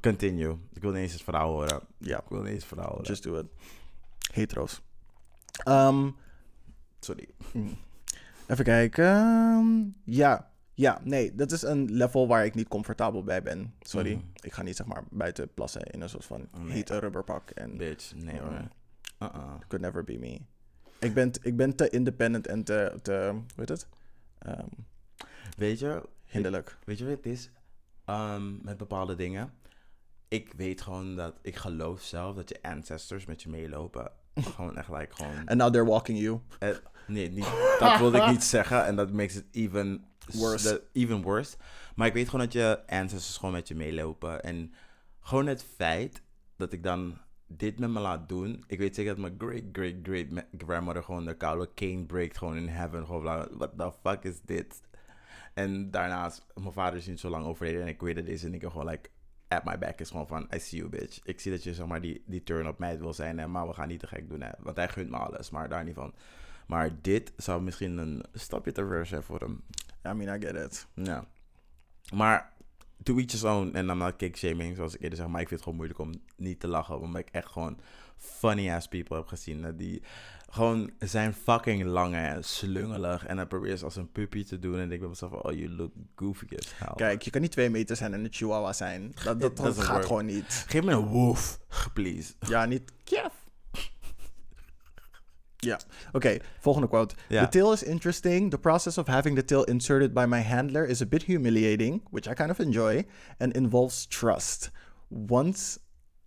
Continue. 0.01 0.57
Ik 0.73 0.83
wil 0.83 0.91
niet 0.91 1.01
eens 1.01 1.13
het 1.13 1.23
verhaal 1.23 1.51
horen. 1.51 1.81
Ja, 1.99 2.19
Ik 2.19 2.29
wil 2.29 2.39
niet 2.41 2.49
eens 2.49 2.59
het 2.65 2.73
verhaal 2.73 2.89
horen. 2.91 3.05
just 3.07 3.23
do 3.23 3.39
it. 3.39 3.47
Hetero's. 4.33 4.81
Ehm, 5.65 6.11
Sorry. 7.01 7.29
Even 8.47 8.65
kijken. 8.65 9.97
Ja, 10.05 10.51
ja, 10.75 11.01
nee, 11.03 11.35
dat 11.35 11.53
is 11.53 11.63
een 11.63 11.91
level 11.93 12.27
waar 12.29 12.45
ik 12.45 12.55
niet 12.55 12.69
comfortabel 12.69 13.23
bij 13.25 13.43
ben. 13.43 13.75
Sorry. 13.81 14.13
Mhm. 14.15 14.25
Ik 14.41 14.53
ga 14.53 14.63
niet 14.63 14.77
zeg 14.77 14.87
maar 14.87 15.03
buiten 15.11 15.55
plassen 15.55 15.83
in 15.83 16.01
een 16.01 16.09
soort 16.09 16.25
van 16.25 16.49
Nee. 16.59 16.73
hete 16.73 16.99
rubberpak. 16.99 17.51
En 17.51 17.77
Bitch, 17.77 18.15
nee 18.15 18.41
hoor. 18.41 18.51
Mm. 18.51 18.69
Uh-uh. 19.25 19.55
could 19.69 19.81
never 19.85 20.05
be 20.05 20.19
me. 20.19 20.41
Ik 20.99 21.15
ben, 21.15 21.31
ik 21.43 21.57
ben 21.57 21.77
te 21.77 21.89
independent 21.91 22.47
en 22.47 22.65
te, 22.65 22.99
te 23.03 23.31
hoe 23.33 23.45
heet 23.57 23.69
het? 23.69 23.89
Ehm, 24.39 24.67
Weet 25.57 25.79
je, 25.79 26.03
hinderlijk. 26.25 26.79
weet 26.85 26.99
je 26.99 27.05
wat 27.05 27.17
het 27.17 27.27
is? 27.27 27.51
Ehm, 28.05 28.65
met 28.65 28.77
bepaalde 28.77 29.15
dingen. 29.15 29.53
Ik 30.29 30.53
weet 30.57 30.81
gewoon 30.81 31.17
dat, 31.17 31.35
ik 31.43 31.57
geloof 31.57 32.03
zelf 32.03 32.37
dat 32.37 32.49
je 32.49 32.63
ancestors 32.63 33.25
met 33.27 33.43
je 33.43 33.49
meelopen. 33.49 34.11
gewoon 34.55 34.77
echt 34.77 34.89
like, 34.89 35.15
gewoon... 35.15 35.49
And 35.49 35.59
now 35.59 35.73
they're 35.73 35.89
walking 35.91 36.19
you. 36.19 36.41
Eh, 36.59 36.77
nee, 37.07 37.31
niet, 37.31 37.49
dat 37.79 37.99
wilde 37.99 38.19
ik 38.19 38.27
niet 38.27 38.45
zeggen. 38.57 38.85
En 38.85 38.97
dat 38.97 39.13
makes 39.13 39.37
it 39.37 39.45
even 39.51 40.05
Worse. 40.33 40.83
even 40.93 41.23
worse. 41.23 41.57
Maar 41.95 42.07
ik 42.07 42.13
weet 42.13 42.29
gewoon 42.29 42.45
dat 42.45 42.53
je 42.53 42.83
ancestors 42.87 43.37
gewoon 43.37 43.55
met 43.55 43.69
je 43.69 43.75
meelopen. 43.75 44.43
En 44.43 44.75
gewoon 45.21 45.47
het 45.47 45.65
feit 45.77 46.23
dat 46.57 46.73
ik 46.73 46.83
dan 46.83 47.19
dit 47.47 47.79
met 47.79 47.91
me 47.91 48.01
laat 48.01 48.29
doen. 48.29 48.65
Ik 48.67 48.79
weet 48.79 48.95
zeker 48.95 49.15
dat 49.17 49.21
mijn 49.21 49.35
great, 49.39 49.63
great, 49.73 49.95
great 50.03 50.45
grandmother 50.59 51.03
gewoon 51.03 51.25
de 51.25 51.37
koude 51.37 51.69
cane 51.75 52.05
breakt 52.05 52.39
gewoon 52.39 52.57
in 52.57 52.69
heaven. 52.69 53.07
Gewoon, 53.07 53.49
what 53.51 53.79
the 53.79 53.93
fuck 54.03 54.23
is 54.23 54.41
dit? 54.41 54.83
En 55.55 55.91
daarnaast, 55.91 56.47
mijn 56.55 56.73
vader 56.73 56.99
is 56.99 57.07
niet 57.07 57.21
zo 57.21 57.29
lang 57.29 57.47
overleden 57.47 57.83
en 57.83 57.89
ik 57.89 58.01
weet 58.01 58.15
dat 58.15 58.27
deze 58.27 58.49
nigga 58.49 58.71
gewoon 58.71 58.87
like 58.89 59.09
at 59.49 59.65
my 59.65 59.79
back 59.79 60.01
is 60.01 60.11
gewoon 60.11 60.27
van, 60.27 60.49
I 60.55 60.59
see 60.59 60.79
you 60.79 60.91
bitch. 60.91 61.21
Ik 61.25 61.41
zie 61.41 61.51
dat 61.51 61.63
je 61.63 61.75
zeg 61.75 61.87
maar 61.87 62.01
die, 62.01 62.23
die 62.27 62.43
turn 62.43 62.69
op 62.69 62.79
mij 62.79 62.99
wil 62.99 63.13
zijn, 63.13 63.39
hè, 63.39 63.47
maar 63.47 63.67
we 63.67 63.73
gaan 63.73 63.89
niet 63.89 64.01
te 64.01 64.07
gek 64.07 64.29
doen 64.29 64.41
hè. 64.41 64.51
Want 64.59 64.77
hij 64.77 64.89
gunt 64.89 65.11
me 65.11 65.17
alles, 65.17 65.51
maar 65.51 65.69
daar 65.69 65.85
niet 65.85 65.95
van. 65.95 66.15
Maar 66.67 66.91
dit 67.01 67.33
zou 67.37 67.63
misschien 67.63 67.99
een 67.99 68.25
stapje 68.33 68.73
te 68.73 68.87
ver 68.87 69.07
zijn 69.07 69.23
voor 69.23 69.41
hem. 69.41 69.63
I 70.07 70.13
mean, 70.13 70.37
I 70.37 70.47
get 70.47 70.57
it. 70.57 70.87
Ja. 70.95 71.25
Maar 72.15 72.53
to 73.05 73.17
each 73.19 73.31
his 73.31 73.45
own. 73.45 73.71
En 73.75 73.87
dan 73.87 73.99
not 73.99 74.17
kick 74.17 74.37
shaming, 74.37 74.77
zoals 74.77 74.95
ik 74.95 75.01
eerder 75.03 75.19
zeg. 75.19 75.27
Maar 75.27 75.41
ik 75.41 75.49
vind 75.49 75.61
het 75.61 75.69
gewoon 75.69 75.77
moeilijk 75.77 76.01
om 76.01 76.13
niet 76.37 76.61
te 76.61 76.69
lachen. 76.69 77.01
Omdat 77.01 77.21
ik 77.21 77.29
echt 77.31 77.49
gewoon 77.49 77.79
funny 78.17 78.71
ass 78.71 78.89
people 78.89 79.17
heb 79.17 79.27
gezien. 79.27 79.63
hè, 79.63 79.77
Die 79.77 80.03
gewoon 80.51 80.91
zijn 80.99 81.35
fucking 81.35 81.85
lang 81.85 82.15
en 82.15 82.45
slungelig. 82.45 83.27
En 83.27 83.37
dan 83.37 83.47
probeer 83.49 83.77
ze 83.77 83.85
als 83.85 83.97
een 83.97 84.13
puppy 84.13 84.45
te 84.45 84.59
doen. 84.59 84.79
En 84.79 84.93
ik 84.93 85.01
bij 85.01 85.09
mezelf, 85.09 85.33
oh, 85.33 85.53
you 85.53 85.69
look 85.69 85.93
goofy 86.17 86.47
as 86.59 86.73
hell. 86.77 86.93
Kijk, 86.97 87.23
je 87.23 87.31
kan 87.31 87.41
niet 87.41 87.51
twee 87.51 87.71
meter 87.71 87.97
zijn 87.97 88.15
en 88.15 88.25
een 88.25 88.33
chihuahua 88.33 88.73
zijn. 88.73 89.13
Dat, 89.25 89.41
dat, 89.41 89.59
gaat 89.79 89.87
work. 89.87 90.05
gewoon 90.07 90.27
niet. 90.27 90.65
Geef 90.69 90.83
me 90.83 90.93
een 90.93 91.07
woof, 91.07 91.59
please. 91.95 92.33
Ja, 92.49 92.65
niet 92.65 92.93
kief. 93.05 93.43
Ja, 95.65 95.79
oké. 96.13 96.37
volgende 96.61 96.89
quote. 96.89 97.15
Ja. 97.29 97.41
The 97.47 97.49
tail 97.59 97.73
is 97.73 97.83
interesting. 97.83 98.51
The 98.51 98.59
process 98.59 98.99
of 98.99 99.07
having 99.07 99.37
the 99.37 99.45
tail 99.45 99.63
inserted 99.65 100.13
by 100.15 100.25
my 100.27 100.41
handler 100.43 100.87
is 100.89 101.01
a 101.03 101.07
bit 101.07 101.23
humiliating, 101.23 102.03
which 102.11 102.27
I 102.29 102.35
kind 102.35 102.51
of 102.51 102.59
enjoy, 102.59 103.05
and 103.39 103.53
involves 103.57 104.07
trust. 104.07 104.71
Once 105.31 105.79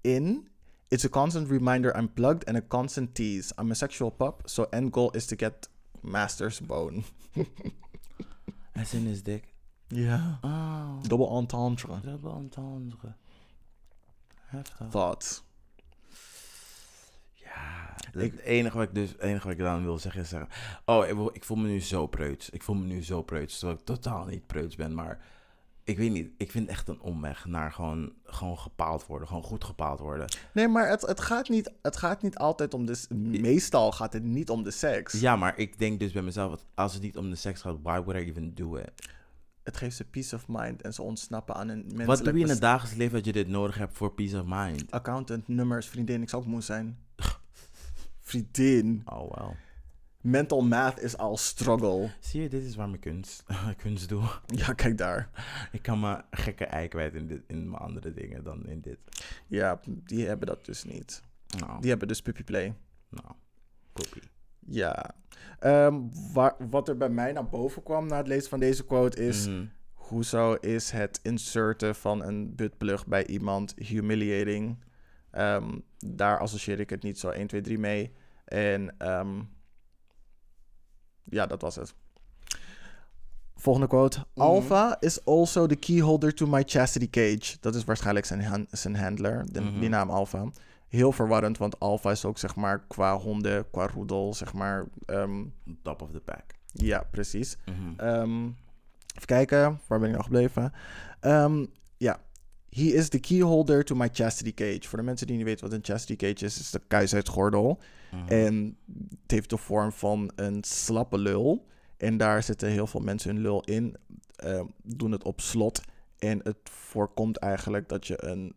in, 0.02 0.48
it's 0.90 1.06
a 1.06 1.10
constant 1.10 1.50
reminder 1.50 1.92
I'm 1.98 2.08
plugged 2.08 2.44
and 2.48 2.58
a 2.58 2.62
constant 2.62 3.14
tease. 3.14 3.54
I'm 3.58 3.72
a 3.72 3.76
sexual 3.76 4.12
pup, 4.12 4.44
so 4.46 4.68
end 4.72 4.92
goal 4.92 5.12
is 5.14 5.28
to 5.28 5.36
get 5.36 5.68
master's 6.04 6.60
bone. 6.60 7.04
As 8.76 8.94
in 8.94 9.06
his 9.06 9.22
dick. 9.24 9.54
Yeah. 9.90 10.36
Oh, 10.44 11.00
Double 11.08 11.28
entendre. 11.30 12.02
double 12.04 12.32
entendre. 12.32 13.16
Heftig. 14.54 14.92
Thoughts. 14.92 15.42
Het 18.12 18.40
enige 18.40 18.78
wat 18.78 18.88
ik 18.88 18.96
dus, 18.96 19.18
enige 19.20 19.48
wat 19.48 19.58
ik 19.58 19.64
dan 19.64 19.84
wil 19.84 19.98
zeggen 19.98 20.22
is 20.22 20.30
zeggen, 20.30 20.50
oh, 20.86 21.08
ik, 21.08 21.36
ik 21.36 21.44
voel 21.44 21.58
me 21.58 21.68
nu 21.68 21.82
zo 21.82 22.08
preuts. 22.08 22.50
Ik 22.50 22.64
voel 22.64 22.76
me 22.76 22.86
nu 22.86 23.04
zo 23.04 23.22
preuts, 23.22 23.58
terwijl 23.58 23.80
ik 23.80 23.86
totaal 23.86 24.26
niet 24.26 24.48
preuts 24.48 24.76
ben, 24.76 24.94
maar 24.94 25.20
ik 25.88 25.98
weet 25.98 26.12
niet, 26.12 26.30
ik 26.38 26.52
vind 26.52 26.70
echt 26.70 26.88
een 26.88 27.02
omweg 27.02 27.46
naar 27.46 27.72
gewoon, 27.72 28.14
gewoon 28.24 28.58
gepaald 28.58 29.06
worden, 29.06 29.28
gewoon 29.28 29.44
goed 29.44 29.64
gepaald 29.64 30.00
worden. 30.00 30.28
Nee, 30.54 30.68
maar 30.68 30.90
het, 30.90 31.02
het, 31.02 31.22
gaat 31.22 31.50
niet, 31.50 31.72
het 31.82 31.98
gaat 31.98 32.22
niet 32.22 32.38
altijd 32.38 32.74
om 32.74 32.86
de... 32.86 33.06
Meestal 33.16 33.92
gaat 33.92 34.14
het 34.14 34.24
niet 34.24 34.50
om 34.50 34.64
de 34.64 34.72
seks. 34.72 35.20
Ja, 35.20 35.36
maar 35.36 35.58
ik 35.58 35.80
denk 35.80 36.00
dus 36.00 36.12
bij 36.12 36.22
mezelf, 36.22 36.66
als 36.74 36.94
het 36.94 37.02
niet 37.02 37.18
om 37.18 37.30
de 37.30 37.36
seks 37.36 37.62
gaat, 37.62 37.78
why 37.82 38.02
would 38.02 38.22
I 38.22 38.30
even 38.30 38.56
do 38.56 38.76
it? 38.76 38.92
Het 39.64 39.78
geeft 39.78 39.96
ze 39.96 40.06
peace 40.06 40.36
of 40.36 40.48
mind 40.48 40.82
en 40.82 40.94
ze 40.94 41.02
ontsnappen 41.02 41.56
aan 41.56 41.68
een 41.68 41.78
menselijk... 41.78 42.08
Wat 42.08 42.24
doe 42.24 42.34
je 42.34 42.44
in 42.44 42.50
het 42.50 42.62
dagelijks 42.62 42.98
leven 42.98 43.14
dat 43.14 43.26
je 43.26 43.32
dit 43.32 43.48
nodig 43.48 43.78
hebt 43.78 43.98
voor 43.98 44.14
peace 44.14 44.40
of 44.40 44.44
mind? 44.46 44.92
Accountant, 44.92 45.48
nummers, 45.48 45.88
vriendin, 45.88 46.22
ik 46.22 46.30
zou 46.30 46.42
ook 46.42 46.48
moe 46.48 46.62
zijn. 46.62 46.98
Vriendin. 48.28 49.02
Oh, 49.06 49.32
well. 49.36 49.56
Mental 50.22 50.62
math 50.62 51.02
is 51.02 51.18
al 51.18 51.38
struggle. 51.38 52.10
Zie 52.20 52.42
je, 52.42 52.50
dit 52.50 52.64
is 52.64 52.76
waar 52.76 52.90
mijn 52.90 53.00
kunst, 53.02 53.44
kunst 53.84 54.10
doe. 54.10 54.24
Ja, 54.46 54.74
kijk 54.74 54.98
daar. 54.98 55.30
Ik 55.72 55.82
kan 55.82 56.00
me 56.00 56.22
gekke 56.32 56.66
ei 56.66 56.88
kwijt 56.88 57.14
in, 57.14 57.28
dit, 57.28 57.42
in 57.48 57.70
mijn 57.70 57.82
andere 57.82 58.14
dingen 58.14 58.44
dan 58.44 58.68
in 58.68 58.82
dit. 58.82 58.98
Ja, 59.48 59.80
die 59.86 60.26
hebben 60.28 60.48
dat 60.48 60.66
dus 60.66 60.84
niet. 60.84 61.22
Nou, 61.60 61.82
Die 61.82 61.90
hebben 61.90 62.08
dus 62.08 62.22
puppy 62.22 62.44
play. 62.44 62.74
nou, 63.10 63.34
poepie. 63.94 64.22
Ja. 64.66 65.16
Ehm, 65.60 66.00
waar, 66.34 66.56
wat 66.70 66.88
er 66.88 66.98
bij 66.98 67.10
mij 67.10 67.32
naar 67.32 67.50
boven 67.50 67.84
kwam 67.84 68.08
na 68.08 68.18
het 68.18 68.28
lezen 68.28 68.50
van 68.50 68.60
deze 68.60 68.86
quote 68.86 69.26
is... 69.28 69.48
Mhm. 69.48 69.66
Hoezo 69.94 70.54
is 70.54 70.92
het 70.92 71.20
inserten 71.24 71.96
van 71.96 72.24
een 72.24 72.56
buttplug 72.56 73.08
bij 73.08 73.26
iemand 73.28 73.74
humiliating? 73.78 74.78
Ehm, 75.38 75.80
daar 76.00 76.40
associeer 76.40 76.80
ik 76.80 76.90
het 76.90 77.04
niet 77.04 77.20
zo 77.20 77.30
1, 77.30 77.48
2, 77.48 77.62
3 77.62 77.80
mee. 77.80 78.14
En 78.46 78.96
ehm, 78.98 79.42
ja, 81.24 81.46
dat 81.46 81.62
was 81.62 81.76
het. 81.76 81.94
Volgende 83.56 83.88
quote. 83.88 84.26
Alpha 84.36 84.98
is 85.00 85.26
also 85.26 85.66
the 85.66 85.76
keyholder 85.76 86.34
to 86.34 86.48
my 86.48 86.64
chastity 86.66 87.10
cage. 87.10 87.58
Dat 87.60 87.76
is 87.76 87.84
waarschijnlijk 87.84 88.26
zijn, 88.26 88.68
zijn 88.72 88.96
handler, 88.96 89.46
de, 89.52 89.62
Mhm. 89.62 89.80
die 89.80 89.90
naam 89.90 90.10
Alpha. 90.10 90.50
Heel 90.88 91.12
verwarrend, 91.12 91.58
want 91.58 91.80
Alpha 91.80 92.12
is 92.12 92.26
ook 92.26 92.38
zeg 92.38 92.56
maar 92.56 92.80
qua 92.88 93.18
honden, 93.18 93.70
qua 93.70 93.88
roedel, 93.88 94.34
zeg 94.34 94.54
maar. 94.54 94.86
ehm, 95.06 95.44
Top 95.82 96.02
of 96.02 96.12
the 96.12 96.20
pack. 96.20 96.44
ja, 96.72 97.04
precies. 97.12 97.58
Mhm. 97.66 97.90
Even 99.16 99.26
kijken, 99.26 99.80
waar 99.88 100.00
ben 100.00 100.08
ik 100.08 100.14
nou 100.14 100.24
gebleven? 100.24 100.74
Ja, 101.98 102.20
he 102.70 102.84
is 102.84 103.10
the 103.10 103.20
keyholder 103.20 103.84
to 103.84 103.96
my 103.96 104.10
chastity 104.12 104.54
cage. 104.54 104.82
Voor 104.82 104.98
de 104.98 105.04
mensen 105.04 105.28
die 105.28 105.36
niet 105.36 105.46
weten 105.46 105.66
wat 105.66 105.74
een 105.74 105.86
chastity 105.86 106.16
cage 106.16 106.46
is, 106.46 106.60
is 106.60 106.70
de 106.70 106.82
kuisheidsgordel. 106.88 107.80
Mhm. 108.12 108.28
En 108.28 108.78
het 109.22 109.32
heeft 109.32 109.50
de 109.50 109.58
vorm 109.58 109.92
van 109.92 110.32
een 110.36 110.64
slappe 110.64 111.18
lul. 111.18 111.66
En 111.98 112.18
daar 112.18 112.44
zitten 112.44 112.70
heel 112.70 112.88
veel 112.88 113.00
mensen 113.00 113.34
hun 113.34 113.42
lul 113.42 113.62
in, 113.64 113.96
ehm, 114.36 114.66
doen 114.84 115.12
het 115.12 115.24
op 115.24 115.42
slot. 115.42 115.82
En 116.18 116.40
het 116.44 116.58
voorkomt 116.64 117.38
eigenlijk 117.38 117.90
dat 117.90 118.08
je 118.08 118.24
een 118.24 118.56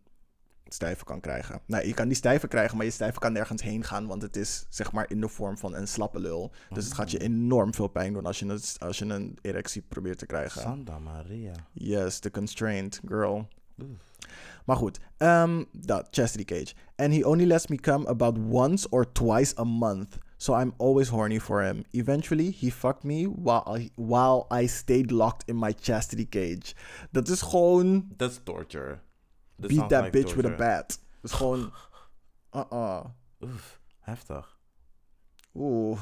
stijve 0.73 1.03
kan 1.03 1.19
krijgen. 1.19 1.61
Nou, 1.65 1.87
je 1.87 1.93
kan 1.93 2.07
die 2.07 2.17
stijve 2.17 2.47
krijgen, 2.47 2.77
maar 2.77 2.85
je 2.85 2.91
stijve 2.91 3.19
kan 3.19 3.33
nergens 3.33 3.61
heen 3.61 3.83
gaan, 3.83 4.07
want 4.07 4.21
het 4.21 4.35
is 4.35 4.65
zeg 4.69 4.91
maar 4.91 5.09
in 5.09 5.21
de 5.21 5.27
vorm 5.27 5.57
van 5.57 5.75
een 5.75 5.87
slappe 5.87 6.19
lul. 6.19 6.51
Dus 6.69 6.85
het 6.85 6.93
gaat 6.93 7.11
je 7.11 7.19
enorm 7.19 7.73
veel 7.73 7.87
pijn 7.87 8.13
doen 8.13 8.25
als 8.25 8.39
je, 8.39 8.47
het, 8.47 8.75
als 8.79 8.99
je 8.99 9.05
een 9.05 9.37
erectie 9.41 9.81
probeert 9.81 10.17
te 10.17 10.25
krijgen. 10.25 10.61
Santa 10.61 10.99
Maria. 10.99 11.53
Yes, 11.73 12.19
the 12.19 12.31
constraint 12.31 13.01
girl. 13.05 13.47
Maar 14.65 14.75
goed, 14.75 14.99
um, 15.17 15.65
dat, 15.71 16.07
chastity 16.11 16.45
cage. 16.45 16.73
And 16.95 17.13
he 17.13 17.25
only 17.25 17.45
lets 17.45 17.67
me 17.67 17.77
come 17.77 18.07
about 18.07 18.37
once 18.37 18.89
or 18.89 19.11
twice 19.11 19.53
a 19.57 19.63
month. 19.63 20.17
So 20.37 20.53
I'm 20.59 20.73
always 20.77 21.09
horny 21.09 21.39
for 21.39 21.63
him. 21.63 21.83
Eventually, 21.91 22.51
he 22.51 22.71
fucked 22.71 23.03
me 23.03 23.25
while 23.25 23.79
I, 23.79 23.89
while 23.95 24.45
I 24.61 24.67
stayed 24.67 25.11
locked 25.11 25.49
in 25.49 25.55
my 25.55 25.73
chastity 25.81 26.25
cage. 26.25 26.75
Dat 27.11 27.27
is 27.27 27.41
gewoon 27.41 28.07
That's 28.17 28.39
torture. 28.43 28.99
That 29.59 29.69
beat 29.69 29.89
that 29.89 30.03
like 30.03 30.11
bitch 30.11 30.35
with 30.35 30.45
a 30.45 30.55
bat. 30.55 30.99
Dat 31.21 31.31
is 31.31 31.37
gewoon... 31.37 31.71
Uh-uh. 32.55 33.05
Oef, 33.41 33.79
heftig. 33.99 34.57
Oeh. 35.55 35.99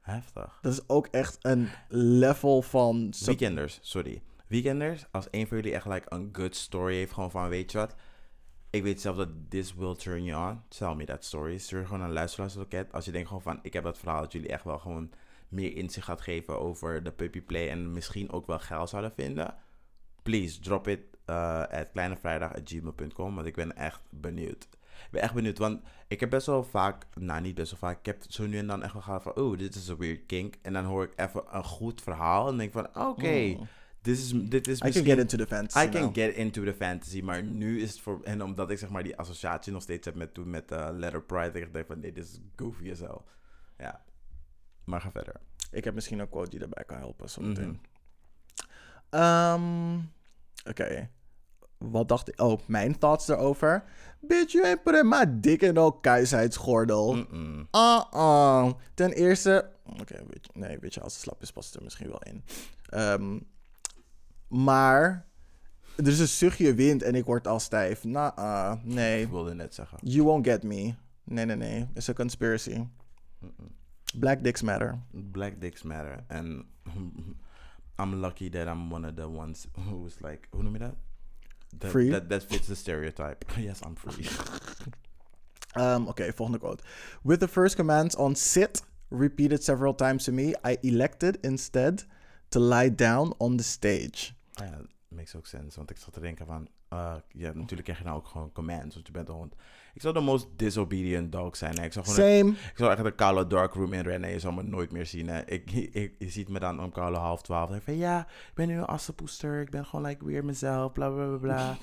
Heftig. 0.00 0.58
Dat 0.62 0.72
is 0.72 0.88
ook 0.88 1.06
echt 1.06 1.36
een 1.40 1.68
level 1.88 2.62
van... 2.62 3.08
sub- 3.10 3.26
Weekenders, 3.26 3.78
sorry. 3.82 4.22
Weekenders, 4.48 5.04
als 5.10 5.28
een 5.30 5.46
van 5.46 5.56
jullie 5.56 5.74
echt 5.74 5.86
like 5.86 6.06
een 6.08 6.28
good 6.32 6.56
story 6.56 6.94
heeft, 6.94 7.12
gewoon 7.12 7.30
van 7.30 7.48
weet 7.48 7.72
je 7.72 7.78
wat, 7.78 7.94
ik 8.70 8.82
weet 8.82 9.00
zelf 9.00 9.16
dat 9.16 9.28
this 9.48 9.74
will 9.74 9.94
turn 9.94 10.24
you 10.24 10.50
on, 10.50 10.62
tell 10.68 10.94
me 10.94 11.04
that 11.04 11.24
story. 11.24 11.58
Stuur 11.58 11.86
gewoon 11.86 12.00
een 12.00 12.12
luisteraarsloket 12.12 12.92
als 12.92 13.04
je 13.04 13.10
denkt 13.10 13.28
gewoon 13.28 13.42
van, 13.42 13.58
ik 13.62 13.72
heb 13.72 13.84
dat 13.84 13.98
verhaal 13.98 14.20
dat 14.20 14.32
jullie 14.32 14.48
echt 14.48 14.64
wel 14.64 14.78
gewoon 14.78 15.10
meer 15.48 15.76
inzicht 15.76 16.06
gaat 16.06 16.20
geven 16.20 16.60
over 16.60 17.02
de 17.02 17.12
puppy 17.12 17.40
play 17.40 17.68
en 17.68 17.92
misschien 17.92 18.30
ook 18.30 18.46
wel 18.46 18.58
geil 18.58 18.86
zouden 18.86 19.12
vinden. 19.12 19.54
Please, 20.22 20.60
drop 20.60 20.88
it 20.88 21.00
uh, 21.26 21.60
at 21.60 21.90
kleinevrijdag.gmail.com, 21.90 23.34
want 23.34 23.46
ik 23.46 23.54
ben 23.54 23.76
echt 23.76 24.02
benieuwd. 24.10 24.68
Ik 25.04 25.08
ben 25.10 25.22
echt 25.22 25.34
benieuwd, 25.34 25.58
want 25.58 25.82
ik 26.08 26.20
heb 26.20 26.30
best 26.30 26.46
wel 26.46 26.64
vaak, 26.64 27.06
nou 27.14 27.40
niet 27.40 27.54
best 27.54 27.70
wel 27.70 27.80
vaak, 27.80 27.98
ik 27.98 28.06
heb 28.06 28.22
zo 28.28 28.46
nu 28.46 28.58
en 28.58 28.66
dan 28.66 28.82
echt 28.82 28.92
wel 28.92 29.02
gehad 29.02 29.22
van, 29.22 29.36
oh, 29.36 29.58
dit 29.58 29.74
is 29.74 29.88
een 29.88 29.96
weird 29.96 30.26
kink. 30.26 30.54
En 30.62 30.72
dan 30.72 30.84
hoor 30.84 31.04
ik 31.04 31.12
even 31.16 31.42
een 31.50 31.64
goed 31.64 32.02
verhaal 32.02 32.48
en 32.48 32.56
denk 32.56 32.72
van, 32.72 32.96
oké, 32.96 33.56
Mm. 33.58 33.66
Dit 34.08 34.18
is, 34.18 34.32
dit 34.34 34.68
is 34.68 34.80
I 34.80 34.90
can 34.90 35.04
get 35.04 35.18
into 35.18 35.36
the 35.36 35.46
fantasy 35.46 35.84
I 35.84 35.88
can 35.88 36.14
get 36.14 36.34
into 36.34 36.64
the 36.64 36.74
fantasy, 36.74 37.20
maar 37.20 37.42
nu 37.42 37.80
is 37.82 37.90
het 37.90 38.00
voor... 38.00 38.20
En 38.22 38.42
omdat 38.42 38.70
ik 38.70 38.78
zeg 38.78 38.88
maar 38.88 39.02
die 39.02 39.16
associatie 39.16 39.72
nog 39.72 39.82
steeds 39.82 40.06
heb 40.06 40.14
met 40.14 40.44
met 40.44 40.72
uh, 40.72 40.88
Letter 40.92 41.22
Pride, 41.22 41.60
ik 41.60 41.72
denk 41.72 41.86
van, 41.86 42.00
dit 42.00 42.16
is 42.16 42.40
goofy 42.56 42.90
as 42.90 42.98
hell. 42.98 43.18
Ja, 43.78 44.04
maar 44.84 45.00
ga 45.00 45.10
verder. 45.10 45.34
Ik 45.70 45.84
heb 45.84 45.94
misschien 45.94 46.18
een 46.18 46.28
quote 46.28 46.50
die 46.50 46.58
daarbij 46.58 46.84
kan 46.84 46.98
helpen. 46.98 47.30
zometeen. 47.30 47.80
Mhm. 49.10 49.22
Ehm, 49.22 49.98
Oké. 50.68 51.10
Wat 51.78 52.08
dacht 52.08 52.28
ik? 52.28 52.40
Oh, 52.40 52.60
mijn 52.66 52.98
thoughts 52.98 53.28
erover. 53.28 53.84
Bitch, 54.20 54.52
you 54.52 54.64
ain't 54.64 54.82
putting 54.82 55.08
my 55.08 55.40
dick 55.40 55.62
in 55.62 55.74
no 55.74 55.92
kuisheidsgordel. 55.92 57.16
Uh-uh. 57.72 58.72
Ten 58.94 59.12
eerste... 59.12 59.70
Oké, 60.00 60.14
weet 60.26 60.46
je, 60.46 60.50
nee, 60.58 60.78
weet 60.78 60.94
je, 60.94 61.00
als 61.00 61.12
het 61.12 61.22
slap 61.22 61.42
is, 61.42 61.52
past 61.52 61.68
het 61.68 61.76
er 61.76 61.82
misschien 61.82 62.08
wel 62.08 62.22
in. 62.22 62.44
Ehm, 62.88 63.38
maar... 64.48 65.26
Er 65.96 66.06
is 66.06 66.18
een 66.18 66.28
zuchtje 66.28 66.74
wind 66.74 67.02
en 67.02 67.14
ik 67.14 67.24
word 67.24 67.46
al 67.46 67.60
stijf. 67.60 68.04
Nou, 68.04 68.78
nee. 68.82 69.22
Ik 69.22 69.28
wilde 69.28 69.54
net 69.54 69.74
zeggen. 69.74 69.98
You 70.02 70.22
won't 70.22 70.46
get 70.46 70.62
me. 70.62 70.94
Nee, 71.24 71.44
nee, 71.44 71.56
nee. 71.56 71.86
It's 71.94 72.08
a 72.08 72.12
conspiracy. 72.12 72.86
Black 74.14 74.42
dicks 74.42 74.62
matter. 74.62 74.98
Black 75.10 75.60
dicks 75.60 75.82
matter. 75.82 76.24
And 76.28 76.64
I'm 77.98 78.20
lucky 78.20 78.48
that 78.50 78.66
I'm 78.68 78.92
one 78.92 79.04
of 79.04 79.16
the 79.16 79.28
ones 79.28 79.66
who's 79.88 80.20
like, 80.20 80.48
hoe 80.50 80.62
noem 80.62 80.72
je 80.72 80.78
dat? 80.78 80.94
That, 81.78 81.90
Free? 81.90 82.10
That, 82.10 82.28
that 82.28 82.44
fits 82.44 82.66
the 82.66 82.74
stereotype. 82.74 83.44
yes, 83.56 83.80
I'm 83.84 83.96
free. 83.96 84.26
Um, 85.76 86.08
Oké, 86.08 86.32
volgende 86.32 86.58
quote. 86.58 86.82
With 87.22 87.40
the 87.40 87.48
first 87.48 87.76
commands 87.76 88.16
on 88.16 88.34
sit 88.34 88.82
repeated 89.10 89.62
several 89.62 89.94
times 89.94 90.24
to 90.24 90.32
me, 90.32 90.54
I 90.64 90.78
elected 90.82 91.38
instead 91.42 92.04
to 92.50 92.58
lie 92.58 92.88
down 92.88 93.32
on 93.38 93.58
the 93.58 93.62
stage. 93.62 94.34
Ah 94.60 94.66
Ja, 94.66 94.78
makes 95.08 95.36
ook 95.36 95.46
sense. 95.46 95.76
Want 95.76 95.90
ik 95.90 95.96
zat 95.96 96.12
te 96.12 96.20
denken 96.20 96.46
van... 96.46 96.68
eh, 96.88 97.14
ja, 97.28 97.52
natuurlijk 97.52 97.82
krijg 97.82 97.98
je 97.98 98.04
nou 98.04 98.16
ook 98.16 98.26
gewoon 98.26 98.52
commands, 98.52 98.94
want 98.94 99.06
je 99.06 99.12
bent 99.12 99.28
een 99.28 99.34
hond. 99.34 99.54
Ik 99.94 100.00
zou 100.00 100.14
de 100.14 100.20
most 100.20 100.46
disobedient 100.56 101.32
dog 101.32 101.56
zijn. 101.56 101.78
hè. 101.78 101.84
Ik 101.84 101.92
zou 101.92 102.06
gewoon... 102.06 102.30
Same. 102.38 102.50
Ik 102.50 102.72
zou 102.76 102.92
echt 102.92 103.02
de 103.02 103.14
koude 103.14 103.46
dark 103.46 103.74
room 103.74 103.92
inrennen 103.92 104.28
en 104.28 104.34
je 104.34 104.40
zou 104.40 104.54
me 104.54 104.62
nooit 104.62 104.92
meer 104.92 105.06
zien. 105.06 105.28
Hè. 105.28 105.44
Ik, 105.46 105.70
ik, 105.72 106.14
je 106.18 106.28
ziet 106.30 106.48
me 106.48 106.58
dan 106.58 106.82
om 106.82 106.90
koude 106.92 107.16
half 107.16 107.42
twaalf. 107.42 107.70
En 107.70 107.82
van 107.82 107.96
ja, 107.96 108.20
ik 108.20 108.54
ben 108.54 108.68
nu 108.68 108.76
een 108.76 108.84
assenpoester. 108.84 109.60
Ik 109.60 109.70
ben 109.70 109.86
gewoon 109.86 110.06
like 110.06 110.24
weer 110.24 110.44
mezelf. 110.44 110.92
Bla 110.92 111.10
bla 111.10 111.26
bla 111.26 111.36
bla. 111.36 111.76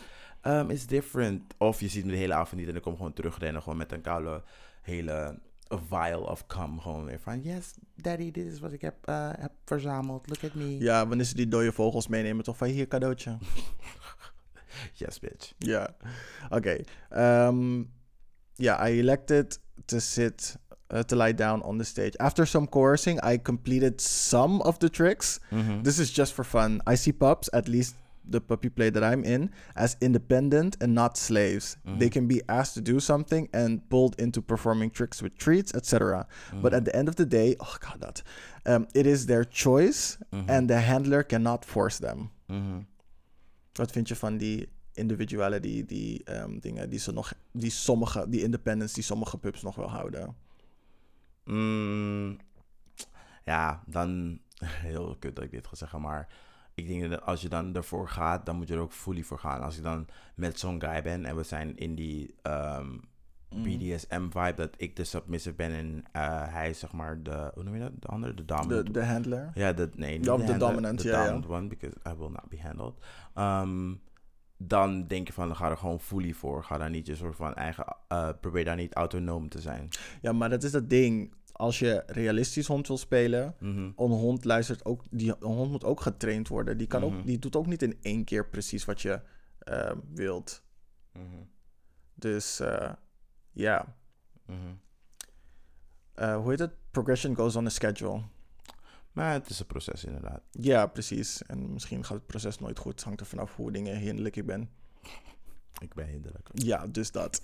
Um, 0.59 0.69
it's 0.69 0.85
different. 0.87 1.53
Of 1.57 1.79
je 1.79 1.87
ziet 1.87 2.05
me 2.05 2.11
de 2.11 2.17
hele 2.17 2.33
avond 2.33 2.59
niet 2.61 2.69
en 2.69 2.75
ik 2.75 2.81
kom 2.81 2.95
gewoon 2.95 3.13
terugrennen. 3.13 3.61
Gewoon 3.61 3.77
met 3.77 3.91
een 3.91 4.01
koude 4.01 4.43
hele 4.81 5.39
vial 5.67 6.21
of 6.21 6.47
cum. 6.47 6.79
Gewoon 6.79 7.05
weer 7.05 7.19
van 7.19 7.41
yes, 7.41 7.73
daddy, 7.95 8.31
dit 8.31 8.45
is 8.45 8.59
wat 8.59 8.71
ik 8.71 8.81
heb, 8.81 8.95
eh, 9.05 9.29
heb 9.37 9.51
verzameld. 9.65 10.27
Look 10.29 10.43
at 10.43 10.53
me. 10.53 10.77
Ja, 10.79 11.07
wanneer 11.07 11.25
ze 11.25 11.35
die 11.35 11.47
dode 11.47 11.71
vogels 11.71 12.07
meenemen, 12.07 12.43
toch 12.43 12.57
van 12.57 12.67
hier 12.67 12.87
cadeautje. 12.87 13.37
Yes, 14.93 15.19
bitch. 15.19 15.53
Ja. 15.57 15.95
Oké. 16.49 16.79
Um, 17.17 17.91
yeah, 18.55 18.89
I 18.89 18.99
elected 18.99 19.59
to 19.85 19.99
sit, 19.99 20.55
uh, 20.93 20.99
to 20.99 21.15
lie 21.17 21.33
down 21.33 21.61
on 21.61 21.77
the 21.77 21.83
stage. 21.83 22.17
After 22.17 22.47
some 22.47 22.67
coercing, 22.69 23.19
I 23.23 23.41
completed 23.41 24.01
some 24.01 24.61
of 24.63 24.77
the 24.77 24.89
tricks. 24.89 25.39
Mhm. 25.49 25.81
This 25.83 25.99
is 25.99 26.11
just 26.15 26.33
for 26.33 26.45
fun. 26.45 26.81
I 26.91 26.95
see 26.95 27.13
pups, 27.13 27.51
at 27.53 27.67
least 27.67 27.95
the 28.29 28.41
puppy 28.41 28.69
play 28.69 28.89
that 28.89 29.03
I'm 29.03 29.23
in, 29.23 29.51
as 29.75 29.97
independent 30.01 30.77
and 30.81 30.93
not 30.93 31.17
slaves. 31.17 31.77
They 31.85 32.09
can 32.09 32.27
be 32.27 32.41
asked 32.47 32.73
to 32.73 32.81
do 32.81 32.99
something 32.99 33.49
and 33.53 33.89
pulled 33.89 34.19
into 34.19 34.41
performing 34.41 34.91
tricks 34.91 35.21
with 35.21 35.37
treats, 35.37 35.73
etc. 35.73 36.27
But 36.61 36.73
at 36.73 36.85
the 36.85 36.95
end 36.95 37.07
of 37.07 37.15
the 37.15 37.25
day, 37.25 37.55
oh 37.59 37.77
god, 37.79 38.01
that 38.01 38.23
um, 38.65 38.87
it 38.93 39.05
is 39.05 39.25
their 39.25 39.43
choice, 39.43 40.17
and 40.31 40.69
the 40.69 40.79
handler 40.79 41.23
cannot 41.23 41.65
force 41.65 41.99
them. 41.99 42.29
Wat 43.75 43.91
vind 43.91 44.07
je 44.07 44.15
van 44.15 44.37
die 44.37 44.69
individuality, 44.93 45.85
die 45.85 46.23
ehm, 46.23 46.59
dingen 46.59 46.89
die 46.89 46.99
ze 46.99 47.11
nog, 47.11 47.33
die 47.51 47.69
sommige, 47.69 48.25
die 48.29 48.41
independence 48.41 48.93
die 48.93 49.03
sommige 49.03 49.37
pups 49.37 49.61
nog 49.61 49.75
wel 49.75 49.89
houden? 49.89 50.35
Mm, 51.43 52.37
ja, 53.43 53.83
dan 53.85 54.39
heel 54.87 55.15
kut 55.19 55.35
dat 55.35 55.43
ik 55.45 55.51
dit 55.51 55.67
ga 55.67 55.75
zeggen, 55.75 56.01
maar 56.01 56.27
ik 56.75 56.87
denk 56.87 57.09
dat 57.09 57.21
als 57.21 57.41
je 57.41 57.49
dan 57.49 57.75
ervoor 57.75 58.09
gaat, 58.09 58.45
dan 58.45 58.55
moet 58.55 58.67
je 58.67 58.73
er 58.73 58.79
ook 58.79 58.91
fully 58.91 59.23
voor 59.23 59.39
gaan. 59.39 59.61
Als 59.61 59.77
ik 59.77 59.83
dan 59.83 60.07
met 60.35 60.59
zo'n 60.59 60.81
guy 60.81 61.01
ben 61.01 61.25
en 61.25 61.35
we 61.35 61.43
zijn 61.43 61.77
in 61.77 61.95
die 61.95 62.35
ehm, 62.41 62.97
BDSM-vibe, 63.49 64.53
dat 64.55 64.73
ik 64.77 64.95
de 64.95 65.03
submissive 65.03 65.55
ben 65.55 65.71
en 65.71 66.03
eh, 66.11 66.53
hij 66.53 66.69
is 66.69 66.79
zeg 66.79 66.91
maar 66.91 67.23
de, 67.23 67.51
hoe 67.53 67.63
noem 67.63 67.73
je 67.73 67.79
dat, 67.79 67.91
de 67.99 68.07
andere, 68.07 68.33
de 68.33 68.45
De, 68.45 68.53
dominant. 68.53 68.93
de 68.93 69.05
handler? 69.05 69.51
ja, 69.53 69.73
dat, 69.73 69.97
nee, 69.97 70.17
de, 70.17 70.23
de 70.23 70.29
handler, 70.29 70.59
dominant, 70.59 71.01
de 71.01 71.07
ja, 71.07 71.13
ja. 71.13 71.25
dominant 71.25 71.47
one, 71.47 71.67
because 71.67 71.95
I 72.07 72.13
will 72.17 72.29
not 72.29 72.49
be 72.49 72.61
handled. 72.61 72.93
Ehm, 73.33 73.93
dan 74.57 75.07
denk 75.07 75.27
je 75.27 75.33
van, 75.33 75.47
dan 75.47 75.55
ga 75.55 75.69
er 75.69 75.77
gewoon 75.77 75.99
fully 75.99 76.33
voor. 76.33 76.63
Ga 76.63 76.77
daar 76.77 76.89
niet 76.89 77.07
je 77.07 77.15
soort 77.15 77.35
van 77.35 77.53
eigen, 77.53 77.85
eh, 78.07 78.29
probeer 78.41 78.65
daar 78.65 78.75
niet 78.75 78.93
autonoom 78.93 79.49
te 79.49 79.61
zijn. 79.61 79.89
Ja, 80.21 80.31
maar 80.31 80.49
dat 80.49 80.63
is 80.63 80.73
het 80.73 80.89
ding. 80.89 81.33
Als 81.57 81.79
je 81.79 82.03
realistisch 82.07 82.67
hond 82.67 82.87
wil 82.87 82.97
spelen, 82.97 83.55
Mhm. 83.59 83.79
een 83.79 83.93
hond 84.11 84.43
luistert 84.45 84.85
ook, 84.85 85.03
die 85.11 85.29
een 85.39 85.51
hond 85.53 85.71
moet 85.71 85.83
ook 85.83 86.01
getraind 86.01 86.47
worden. 86.47 86.77
Die, 86.77 86.87
kan 86.87 87.01
Mhm. 87.03 87.15
ook, 87.17 87.25
die 87.25 87.39
doet 87.39 87.55
ook 87.55 87.65
niet 87.67 87.81
in 87.81 87.97
één 88.01 88.23
keer 88.23 88.49
precies 88.49 88.85
wat 88.85 89.01
je 89.01 89.21
eh, 89.59 89.91
wilt. 90.13 90.63
Mhm. 91.11 91.25
Dus 92.13 92.59
eh, 92.59 92.91
ja, 93.51 93.95
Mhm. 94.45 94.57
Eh, 96.13 96.35
hoe 96.37 96.49
heet 96.49 96.59
het? 96.59 96.71
Progression 96.91 97.35
goes 97.35 97.55
on 97.55 97.65
a 97.65 97.69
schedule. 97.69 98.21
Maar 99.11 99.33
het 99.33 99.49
is 99.49 99.59
een 99.59 99.65
proces 99.65 100.03
inderdaad. 100.05 100.41
Ja, 100.51 100.87
precies. 100.87 101.43
En 101.43 101.73
misschien 101.73 102.03
gaat 102.05 102.17
het 102.17 102.25
proces 102.27 102.59
nooit 102.59 102.79
goed. 102.79 102.91
Het 102.91 103.03
hangt 103.03 103.19
er 103.19 103.25
vanaf 103.25 103.55
hoe 103.55 103.71
dingen 103.71 103.97
hinderlijk 103.97 104.35
ik 104.35 104.45
ben. 104.45 104.69
Ik 105.87 105.93
ben 105.93 106.07
hinderlijk. 106.07 106.49
Ja, 106.53 106.87
dus 106.87 107.11
dat. 107.11 107.41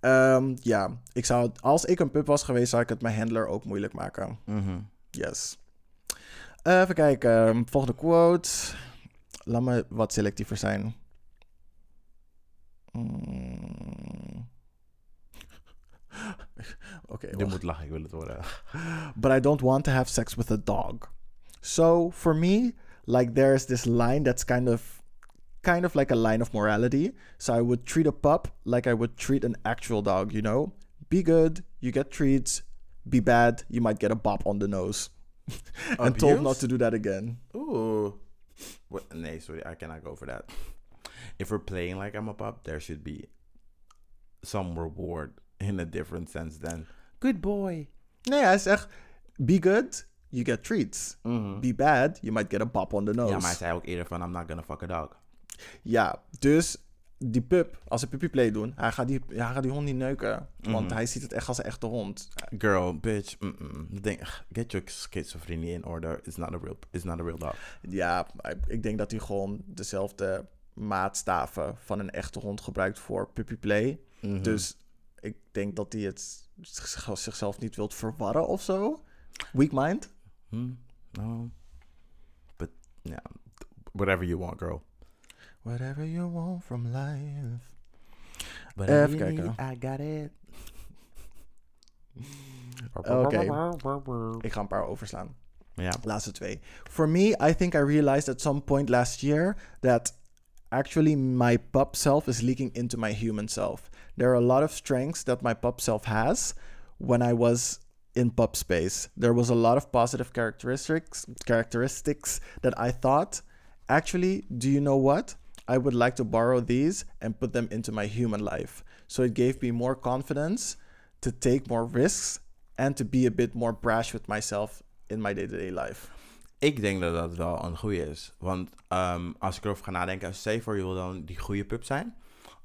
Ehm, 0.00 0.56
ja, 0.62 0.90
ik 1.12 1.24
zou, 1.24 1.50
als 1.60 1.84
ik 1.84 2.00
een 2.00 2.10
pup 2.10 2.26
was 2.26 2.42
geweest, 2.42 2.70
zou 2.70 2.82
ik 2.82 2.88
het 2.88 3.02
mijn 3.02 3.16
handler 3.16 3.46
ook 3.46 3.64
moeilijk 3.64 3.92
maken. 3.92 4.38
Mhm. 4.44 4.78
Yes. 5.10 5.58
Eh, 6.62 6.80
even 6.80 6.94
kijken. 6.94 7.46
ehm, 7.48 7.62
Volgende 7.64 7.96
quote. 7.96 8.48
Laat 9.44 9.62
me 9.62 9.86
wat 9.88 10.12
selectiever 10.12 10.56
zijn. 10.56 10.94
Mm. 12.92 14.48
Oké, 17.06 17.26
Je 17.30 17.36
wacht. 17.36 17.50
moet 17.50 17.62
lachen, 17.62 17.84
ik 17.84 17.90
wil 17.90 18.02
het 18.02 18.10
horen. 18.10 18.40
but 19.16 19.32
I 19.32 19.40
don't 19.40 19.60
want 19.60 19.84
to 19.84 19.90
have 19.90 20.10
sex 20.12 20.34
with 20.34 20.50
a 20.50 20.56
dog. 20.64 21.10
So 21.60 22.10
for 22.10 22.36
me, 22.36 22.74
like 23.04 23.32
there's 23.32 23.64
this 23.64 23.84
line 23.84 24.22
that's 24.22 24.44
kind 24.44 24.68
of 24.68 24.95
kind 25.66 25.84
of 25.84 25.96
like 25.96 26.12
a 26.12 26.14
line 26.14 26.40
of 26.40 26.54
morality. 26.54 27.12
So 27.38 27.52
I 27.52 27.60
would 27.60 27.84
treat 27.84 28.06
a 28.06 28.12
pup 28.12 28.48
like 28.64 28.86
I 28.86 28.94
would 28.94 29.16
treat 29.16 29.44
an 29.44 29.56
actual 29.64 30.00
dog, 30.00 30.32
you 30.32 30.42
know? 30.42 30.72
Be 31.08 31.22
good, 31.22 31.64
you 31.80 31.90
get 31.90 32.10
treats. 32.10 32.62
Be 33.08 33.20
bad, 33.20 33.64
you 33.68 33.80
might 33.80 33.98
get 33.98 34.10
a 34.10 34.14
bop 34.14 34.46
on 34.46 34.58
the 34.58 34.68
nose. 34.68 35.10
and 35.98 36.18
told 36.18 36.42
not 36.42 36.56
to 36.56 36.68
do 36.68 36.78
that 36.78 36.94
again. 36.94 37.38
Ooh. 37.54 38.14
What? 38.88 39.14
Nee, 39.14 39.38
sorry, 39.40 39.62
I 39.66 39.74
cannot 39.74 40.04
go 40.04 40.14
for 40.14 40.26
that. 40.26 40.50
If 41.38 41.50
we're 41.50 41.58
playing 41.58 41.98
like 41.98 42.14
I'm 42.14 42.28
a 42.28 42.34
pup, 42.34 42.64
there 42.64 42.80
should 42.80 43.04
be 43.04 43.28
some 44.42 44.78
reward 44.78 45.34
in 45.60 45.80
a 45.80 45.84
different 45.84 46.30
sense 46.30 46.58
than 46.58 46.86
good 47.20 47.40
boy. 47.40 47.88
Nee, 48.30 48.42
hij 48.42 48.58
zegt 48.58 48.88
be 49.36 49.58
good, 49.60 50.06
you 50.30 50.44
get 50.44 50.62
treats. 50.62 51.16
Mm-hmm. 51.24 51.60
Be 51.60 51.72
bad, 51.72 52.18
you 52.22 52.32
might 52.32 52.50
get 52.50 52.60
a 52.60 52.66
bop 52.66 52.94
on 52.94 53.04
the 53.04 53.12
nose. 53.12 53.30
Ja, 53.30 53.38
maar 53.38 53.48
hij 53.48 53.56
zei 53.56 53.72
ook 53.72 53.86
eerder 53.86 54.06
van 54.06 54.22
I'm 54.22 54.32
not 54.32 54.48
gonna 54.48 54.62
fuck 54.62 54.82
a 54.82 54.86
dog. 54.86 55.16
Ja, 55.82 56.22
dus 56.38 56.76
die 57.18 57.42
pup, 57.42 57.82
als 57.88 58.00
ze 58.00 58.08
puppy 58.08 58.28
play 58.28 58.50
doen, 58.50 58.72
hij 58.76 58.92
gaat 58.92 59.08
die, 59.08 59.20
hij 59.28 59.36
gaat 59.52 59.62
die 59.62 59.72
hond 59.72 59.84
niet 59.84 59.96
neuken. 59.96 60.48
Want 60.60 60.90
hij 60.92 61.06
ziet 61.06 61.22
het 61.22 61.32
echt 61.32 61.48
als 61.48 61.58
een 61.58 61.64
echte 61.64 61.86
hond. 61.86 62.28
Girl, 62.58 62.98
bitch. 62.98 63.36
Denk, 64.00 64.44
get 64.52 64.72
your 64.72 64.88
schizophrenie 64.90 65.72
in 65.72 65.84
order. 65.84 66.20
It's 66.26 66.36
not 66.36 66.52
a 66.52 66.58
real, 66.62 66.78
it's 66.90 67.04
not 67.04 67.20
a 67.20 67.22
real 67.22 67.38
dog. 67.38 67.54
Ja, 67.82 68.26
ik 68.66 68.82
denk 68.82 68.98
dat 68.98 69.10
hij 69.10 69.20
gewoon 69.20 69.62
dezelfde 69.66 70.46
maatstaven 70.74 71.76
van 71.78 71.98
een 71.98 72.10
echte 72.10 72.38
hond 72.38 72.60
gebruikt 72.60 72.98
voor 72.98 73.28
puppy 73.32 73.56
play. 73.56 74.00
Mhm. 74.20 74.42
Dus 74.42 74.76
ik 75.20 75.36
denk 75.52 75.76
dat 75.76 75.92
hij 75.92 76.02
het 76.02 76.48
zich- 76.60 77.10
zichzelf 77.18 77.58
niet 77.58 77.76
wilt 77.76 77.94
verwarren 77.94 78.46
of 78.48 78.62
zo. 78.62 79.04
Weak 79.52 79.72
mind. 79.72 80.12
Hmm, 80.48 80.78
no. 81.12 81.50
But 82.56 82.70
yeah, 83.02 83.18
whatever 83.92 84.24
you 84.26 84.38
want, 84.38 84.58
girl. 84.58 84.82
Whatever 85.66 86.04
you 86.04 86.28
want 86.28 86.62
from 86.62 86.92
life. 86.92 87.74
Whatever 88.76 89.16
Even 89.16 89.36
you 89.36 89.42
need, 89.42 89.54
I 89.58 89.74
got 89.74 89.98
it. 89.98 90.30
Oké. 92.92 93.40
Ik 94.40 94.52
ga 94.52 94.60
een 94.60 94.66
paar 94.66 94.86
overslaan. 94.86 95.34
Ja. 95.74 95.92
Laatste 96.02 96.32
twee. 96.32 96.60
For 96.90 97.08
me, 97.08 97.36
I 97.50 97.54
think 97.54 97.74
I 97.74 97.78
realized 97.78 98.28
at 98.28 98.40
some 98.40 98.60
point 98.60 98.88
last 98.88 99.20
year 99.20 99.56
that 99.80 100.14
actually 100.68 101.16
my 101.16 101.58
pup 101.58 101.96
self 101.96 102.26
is 102.26 102.40
leaking 102.40 102.74
into 102.74 102.98
my 102.98 103.12
human 103.12 103.48
self. 103.48 103.90
There 104.16 104.28
are 104.28 104.36
a 104.36 104.46
lot 104.46 104.62
of 104.62 104.70
strengths 104.70 105.22
that 105.22 105.42
my 105.42 105.54
pup 105.54 105.80
self 105.80 106.04
has 106.04 106.54
when 106.98 107.22
I 107.22 107.32
was 107.32 107.80
in 108.12 108.30
pup 108.30 108.54
space. 108.56 109.08
There 109.20 109.34
was 109.34 109.50
a 109.50 109.54
lot 109.54 109.76
of 109.76 109.90
positive 109.90 110.30
characteristics 110.32 111.26
characteristics 111.44 112.40
that 112.60 112.72
I 112.78 112.92
thought, 112.92 113.42
actually, 113.86 114.44
do 114.48 114.68
you 114.68 114.80
know 114.80 115.02
what? 115.02 115.36
I 115.68 115.78
would 115.78 115.94
like 115.94 116.16
to 116.16 116.24
borrow 116.24 116.64
these 116.64 117.04
and 117.18 117.38
put 117.38 117.52
them 117.52 117.66
into 117.70 117.92
my 117.92 118.06
human 118.06 118.42
life. 118.42 118.84
So 119.06 119.22
it 119.22 119.34
gave 119.34 119.60
me 119.60 119.70
more 119.72 119.98
confidence 119.98 120.76
to 121.18 121.30
take 121.38 121.62
more 121.68 121.88
risks 121.92 122.40
and 122.74 122.96
to 122.96 123.04
be 123.04 123.26
a 123.26 123.30
bit 123.30 123.54
more 123.54 123.72
brash 123.72 124.12
with 124.12 124.28
myself 124.28 124.82
in 125.06 125.20
my 125.20 125.34
day-to-day 125.34 125.70
life. 125.70 126.08
Ik 126.58 126.80
denk 126.80 127.00
dat 127.00 127.14
dat 127.14 127.36
wel 127.36 127.64
een 127.64 127.76
goede 127.76 128.10
is. 128.10 128.32
Want 128.38 128.70
ehm, 128.88 129.32
als 129.38 129.56
ik 129.56 129.64
erover 129.64 129.84
ga 129.84 129.90
nadenken, 129.90 130.34
stel 130.34 130.52
je 130.52 130.62
voor 130.62 130.76
je 130.76 130.82
wil 130.82 130.94
dan 130.94 131.24
die 131.24 131.38
goede 131.38 131.64
pup 131.64 131.84
zijn. 131.84 132.14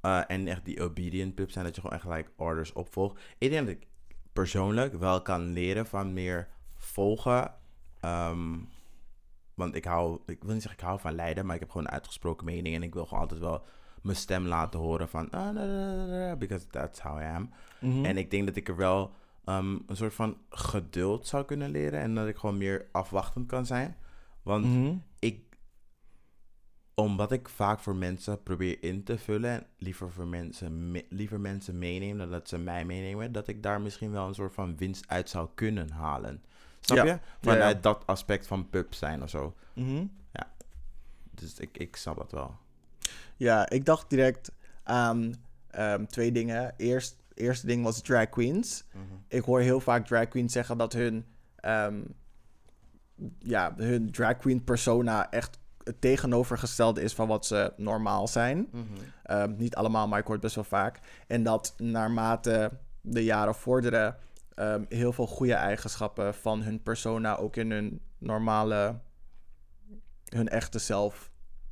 eh, 0.02 0.22
en 0.28 0.48
echt 0.48 0.66
die 0.66 0.82
obedient 0.82 1.36
pup 1.36 1.52
zijn, 1.52 1.66
dat 1.66 1.76
je 1.76 1.82
gewoon 1.82 1.98
echt 1.98 2.30
orders 2.36 2.74
opvolgt. 2.74 3.22
Ik 3.38 3.50
denk 3.50 3.68
dat 3.68 3.76
ik 3.76 3.88
persoonlijk 4.34 4.94
wel 4.94 5.22
kan 5.22 5.54
leren 5.54 5.86
van 5.86 6.14
meer 6.14 6.48
volgen. 6.78 7.54
Ehm, 8.00 8.58
want 9.62 9.76
ik 9.76 9.86
hou, 9.86 10.20
ik 10.26 10.44
wil 10.44 10.54
niet 10.54 10.62
zeggen 10.62 10.80
ik 10.82 10.86
hou 10.88 11.00
van 11.00 11.16
leiden, 11.16 11.46
maar 11.46 11.54
ik 11.56 11.62
heb 11.62 11.70
gewoon 11.72 11.86
een 11.88 11.94
uitgesproken 11.94 12.46
mening. 12.46 12.76
En 12.76 12.84
ik 12.84 12.94
wil 12.94 13.06
gewoon 13.06 13.22
altijd 13.24 13.40
wel 13.40 13.64
mijn 14.02 14.18
stem 14.18 14.46
laten 14.46 14.80
horen 14.80 15.10
van, 15.10 15.30
ah, 15.30 16.38
because 16.38 16.68
that's 16.68 17.00
how 17.00 17.20
I 17.22 17.24
am. 17.24 17.50
En 18.06 18.18
ik 18.18 18.32
denk 18.32 18.46
dat 18.46 18.56
ik 18.56 18.68
er 18.70 18.76
wel 18.76 19.12
ehm, 19.46 19.78
een 19.88 19.96
soort 19.96 20.14
van 20.14 20.38
geduld 20.50 21.28
zou 21.28 21.46
kunnen 21.46 21.70
leren. 21.70 22.00
En 22.00 22.16
dat 22.16 22.28
ik 22.28 22.38
gewoon 22.38 22.58
meer 22.58 22.86
afwachtend 22.92 23.48
kan 23.48 23.66
zijn. 23.66 23.96
Want 24.44 24.66
ik, 25.20 25.40
omdat 26.96 27.32
ik 27.32 27.50
vaak 27.50 27.80
voor 27.80 27.96
mensen 27.96 28.44
probeer 28.44 28.84
in 28.84 29.04
te 29.04 29.18
vullen, 29.18 29.50
en 29.52 29.66
liever, 29.78 30.12
voor 30.12 30.28
mensen, 30.28 30.92
me- 30.92 31.06
liever 31.10 31.40
mensen 31.40 31.78
meenemen 31.80 32.18
dan 32.18 32.30
dat 32.32 32.48
ze 32.50 32.58
mij 32.58 32.86
meenemen, 32.86 33.32
dat 33.32 33.48
ik 33.48 33.64
daar 33.64 33.82
misschien 33.82 34.12
wel 34.12 34.28
een 34.28 34.34
soort 34.34 34.54
van 34.54 34.78
winst 34.78 35.08
uit 35.08 35.30
zou 35.30 35.50
kunnen 35.56 35.90
halen. 35.92 36.44
Snap 36.82 36.98
Ja. 36.98 37.04
je? 37.04 37.10
Ja, 37.10 37.20
Vanuit 37.42 37.76
ja. 37.76 37.82
dat 37.82 38.04
aspect 38.08 38.48
van 38.48 38.70
pub 38.70 38.94
zijn 38.94 39.24
of 39.24 39.30
zo. 39.30 39.54
Mhm. 39.74 40.06
Dus 41.32 41.60
ik, 41.60 41.78
ik 41.78 41.96
snap 41.96 42.18
dat 42.18 42.32
wel. 42.32 42.56
Ja, 43.38 43.70
ik 43.70 43.86
dacht 43.86 44.10
direct 44.10 44.52
aan 44.84 45.34
ehm, 45.70 46.06
twee 46.06 46.32
dingen. 46.32 46.74
Eerst, 46.78 47.16
eerste 47.34 47.66
ding 47.66 47.84
was 47.84 48.02
drag 48.02 48.30
queens. 48.30 48.84
Ik 49.28 49.44
hoor 49.44 49.60
heel 49.60 49.80
vaak 49.80 50.06
drag 50.08 50.28
queens 50.28 50.54
zeggen 50.54 50.78
dat 50.78 50.94
hun, 50.94 51.26
ehm, 51.56 52.02
ja, 53.40 53.74
hun 53.78 54.12
drag 54.12 54.38
queen 54.38 54.64
persona 54.64 55.30
echt 55.32 55.60
het 55.84 56.02
tegenovergestelde 56.02 57.02
is 57.02 57.14
van 57.14 57.28
wat 57.28 57.46
ze 57.46 57.74
normaal 57.78 58.28
zijn. 58.28 58.70
Ehm, 59.24 59.54
niet 59.58 59.76
allemaal, 59.76 60.08
maar 60.08 60.20
ik 60.20 60.26
hoor 60.26 60.34
het 60.34 60.44
best 60.44 60.56
wel 60.56 60.64
vaak. 60.64 61.00
En 61.28 61.44
dat 61.44 61.74
naarmate 61.78 62.72
de 63.02 63.24
jaren 63.24 63.56
vorderen, 63.56 64.16
ehm, 64.62 64.84
heel 64.90 65.14
veel 65.14 65.28
goede 65.28 65.54
eigenschappen 65.54 66.34
van 66.34 66.62
hun 66.62 66.82
persona 66.82 67.38
ook 67.38 67.56
in 67.56 67.72
hun 67.72 68.02
normale, 68.18 69.00
hun 70.26 70.50
echte 70.50 70.80
zelf 70.80 71.32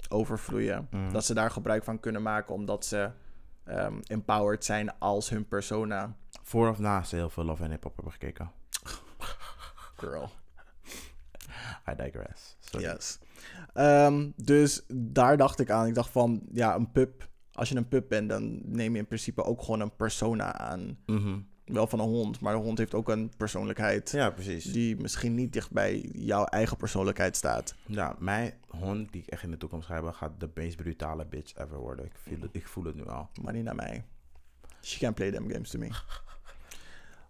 overvloeien. 0.10 0.88
Mhm. 0.92 1.12
Dat 1.12 1.26
ze 1.26 1.34
daar 1.34 1.52
gebruik 1.52 1.84
van 1.84 2.00
kunnen 2.00 2.22
maken 2.22 2.54
omdat 2.54 2.86
ze 2.86 3.12
ehm, 3.64 4.00
empowered 4.04 4.66
zijn 4.66 5.00
als 5.00 5.30
hun 5.30 5.48
persona. 5.48 6.16
Voor 6.44 6.70
of 6.70 6.80
na 6.80 7.04
ze 7.04 7.16
heel 7.16 7.30
veel 7.30 7.44
Love 7.44 7.64
en 7.64 7.70
Hip 7.70 7.84
Hop 7.84 7.96
hebben 7.96 8.14
gekeken. 8.14 8.52
Girl. 10.02 10.30
I 11.90 11.96
digress. 11.96 12.58
Sorry. 12.60 12.86
Yes. 12.86 13.20
Ehm, 13.74 14.30
dus 14.36 14.84
daar 14.94 15.38
dacht 15.38 15.60
ik 15.60 15.70
aan. 15.70 15.88
Ik 15.88 15.96
dacht 15.96 16.10
van, 16.10 16.42
ja, 16.52 16.76
een 16.76 16.92
pup. 16.92 17.28
Als 17.54 17.70
je 17.70 17.76
een 17.76 17.88
pup 17.88 18.10
bent, 18.10 18.30
dan 18.30 18.62
neem 18.66 18.94
je 18.94 19.00
in 19.00 19.08
principe 19.08 19.44
ook 19.44 19.62
gewoon 19.62 19.80
een 19.80 19.96
persona 19.96 20.54
aan. 20.58 20.98
Mhm. 21.06 21.40
Wel 21.70 21.88
van 21.88 22.00
een 22.00 22.08
hond, 22.10 22.40
maar 22.40 22.54
de 22.54 22.60
hond 22.62 22.78
heeft 22.78 22.94
ook 22.94 23.10
een 23.10 23.32
persoonlijkheid 23.38 24.12
Ja, 24.12 24.30
precies. 24.30 24.64
die 24.64 24.96
misschien 24.98 25.36
niet 25.36 25.54
dicht 25.54 25.72
bij 25.72 26.00
jouw 26.14 26.44
eigen 26.46 26.78
persoonlijkheid 26.78 27.36
staat. 27.36 27.76
Ja, 27.86 28.16
mijn 28.20 28.54
hond 28.68 29.12
die 29.12 29.22
ik 29.22 29.28
echt 29.28 29.44
in 29.44 29.52
de 29.52 29.58
toekomst 29.58 29.88
ga 29.88 29.94
hebben, 29.94 30.14
gaat 30.14 30.40
de 30.40 30.50
meest 30.54 30.78
brutale 30.78 31.26
bitch 31.26 31.56
ever 31.58 31.78
worden. 31.78 32.06
Ik, 32.06 32.12
voel 32.16 32.38
het, 32.42 32.50
ik 32.52 32.68
voel 32.68 32.84
het 32.84 32.96
nu 32.96 33.06
al. 33.08 33.30
Maar 33.42 33.54
niet 33.54 33.64
naar 33.64 33.76
mij. 33.76 34.04
She 34.82 35.00
can't 35.00 35.16
play 35.16 35.32
them 35.32 35.52
games 35.52 35.70
to 35.70 35.80
me. 35.80 35.90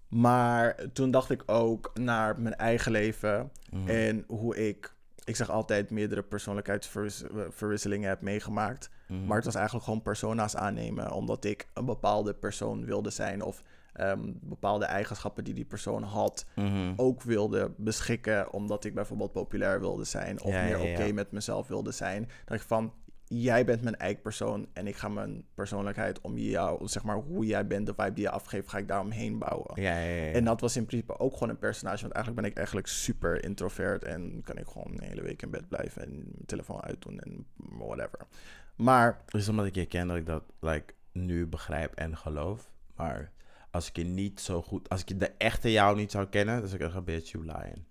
Maar 0.07 0.75
toen 0.93 1.11
dacht 1.11 1.29
ik 1.29 1.43
ook 1.45 1.91
naar 1.93 2.39
mijn 2.41 2.55
eigen 2.55 2.91
leven 2.91 3.51
Mhm. 3.71 3.89
en 3.89 4.23
hoe 4.27 4.67
ik, 4.67 4.93
ik 5.23 5.35
zeg 5.35 5.49
altijd, 5.49 5.89
meerdere 5.89 6.23
persoonlijkheidsverwisselingen 6.23 8.09
heb 8.09 8.21
meegemaakt. 8.21 8.89
Mhm. 9.07 9.25
Maar 9.25 9.35
het 9.35 9.45
was 9.45 9.55
eigenlijk 9.55 9.85
gewoon 9.85 10.01
persona's 10.01 10.55
aannemen, 10.55 11.11
omdat 11.11 11.45
ik 11.45 11.67
een 11.73 11.85
bepaalde 11.85 12.33
persoon 12.33 12.85
wilde 12.85 13.09
zijn 13.09 13.41
of 13.41 13.63
ehm, 13.99 14.31
bepaalde 14.41 14.85
eigenschappen 14.85 15.43
die 15.43 15.53
die 15.53 15.65
persoon 15.65 16.03
had 16.03 16.45
Mhm. 16.55 16.93
ook 16.95 17.21
wilde 17.23 17.73
beschikken, 17.77 18.53
omdat 18.53 18.83
ik 18.85 18.93
bijvoorbeeld 18.93 19.31
populair 19.31 19.79
wilde 19.79 20.03
zijn 20.03 20.41
of 20.41 20.51
Ja, 20.51 20.63
meer 20.63 20.79
oké 20.79 21.11
met 21.11 21.31
mezelf 21.31 21.67
wilde 21.67 21.91
zijn. 21.91 22.29
Dat 22.45 22.57
ik 22.57 22.63
van, 22.67 22.93
jij 23.25 23.65
bent 23.65 23.81
mijn 23.81 23.95
eikpersoon 23.95 24.67
en 24.73 24.87
ik 24.87 24.95
ga 24.95 25.07
mijn 25.07 25.45
persoonlijkheid 25.53 26.21
om 26.21 26.37
jou, 26.37 26.87
zeg 26.87 27.03
maar 27.03 27.15
hoe 27.15 27.45
jij 27.45 27.67
bent, 27.67 27.85
de 27.85 27.93
vibe 27.97 28.13
die 28.13 28.23
je 28.23 28.29
afgeeft, 28.29 28.69
ga 28.69 28.77
ik 28.77 28.87
daaromheen 28.87 29.37
bouwen. 29.39 29.81
Ja, 29.81 29.97
ja. 29.99 30.31
En 30.31 30.43
dat 30.43 30.61
was 30.61 30.75
in 30.75 30.85
principe 30.85 31.19
ook 31.19 31.33
gewoon 31.33 31.49
een 31.49 31.57
personage, 31.59 32.01
want 32.01 32.13
eigenlijk 32.13 32.43
ben 32.43 32.51
ik 32.51 32.57
eigenlijk 32.57 32.87
super 32.87 33.43
introvert 33.43 34.03
en 34.03 34.41
kan 34.43 34.57
ik 34.57 34.67
gewoon 34.67 34.91
een 34.91 35.03
hele 35.03 35.21
week 35.21 35.41
in 35.41 35.49
bed 35.49 35.67
blijven 35.67 36.01
en 36.01 36.09
mijn 36.15 36.45
telefoon 36.45 36.81
uitdoen 36.81 37.19
en 37.19 37.45
whatever. 37.55 38.19
Maar 38.75 39.21
is 39.29 39.49
omdat 39.49 39.65
ik 39.65 39.75
je 39.75 39.85
ken 39.85 40.07
dat 40.07 40.17
ik 40.17 40.25
dat 40.25 40.43
like, 40.59 40.93
nu 41.11 41.47
begrijp 41.47 41.93
en 41.95 42.17
geloof. 42.17 42.71
Maar 42.95 43.31
als 43.71 43.87
ik 43.87 43.95
je 43.95 44.03
niet 44.03 44.39
zo 44.41 44.61
goed... 44.61 44.89
Als 44.89 45.01
ik 45.01 45.09
je 45.09 45.17
de 45.17 45.31
echte 45.37 45.71
jou 45.71 45.95
niet 45.97 46.11
zou 46.11 46.27
kennen, 46.27 46.59
dan 46.59 46.67
zou 46.67 46.79
ik 46.81 46.87
echt 46.87 46.95
een 46.97 47.03
beetje 47.03 47.37
you 47.37 47.45
lying. 47.59 47.83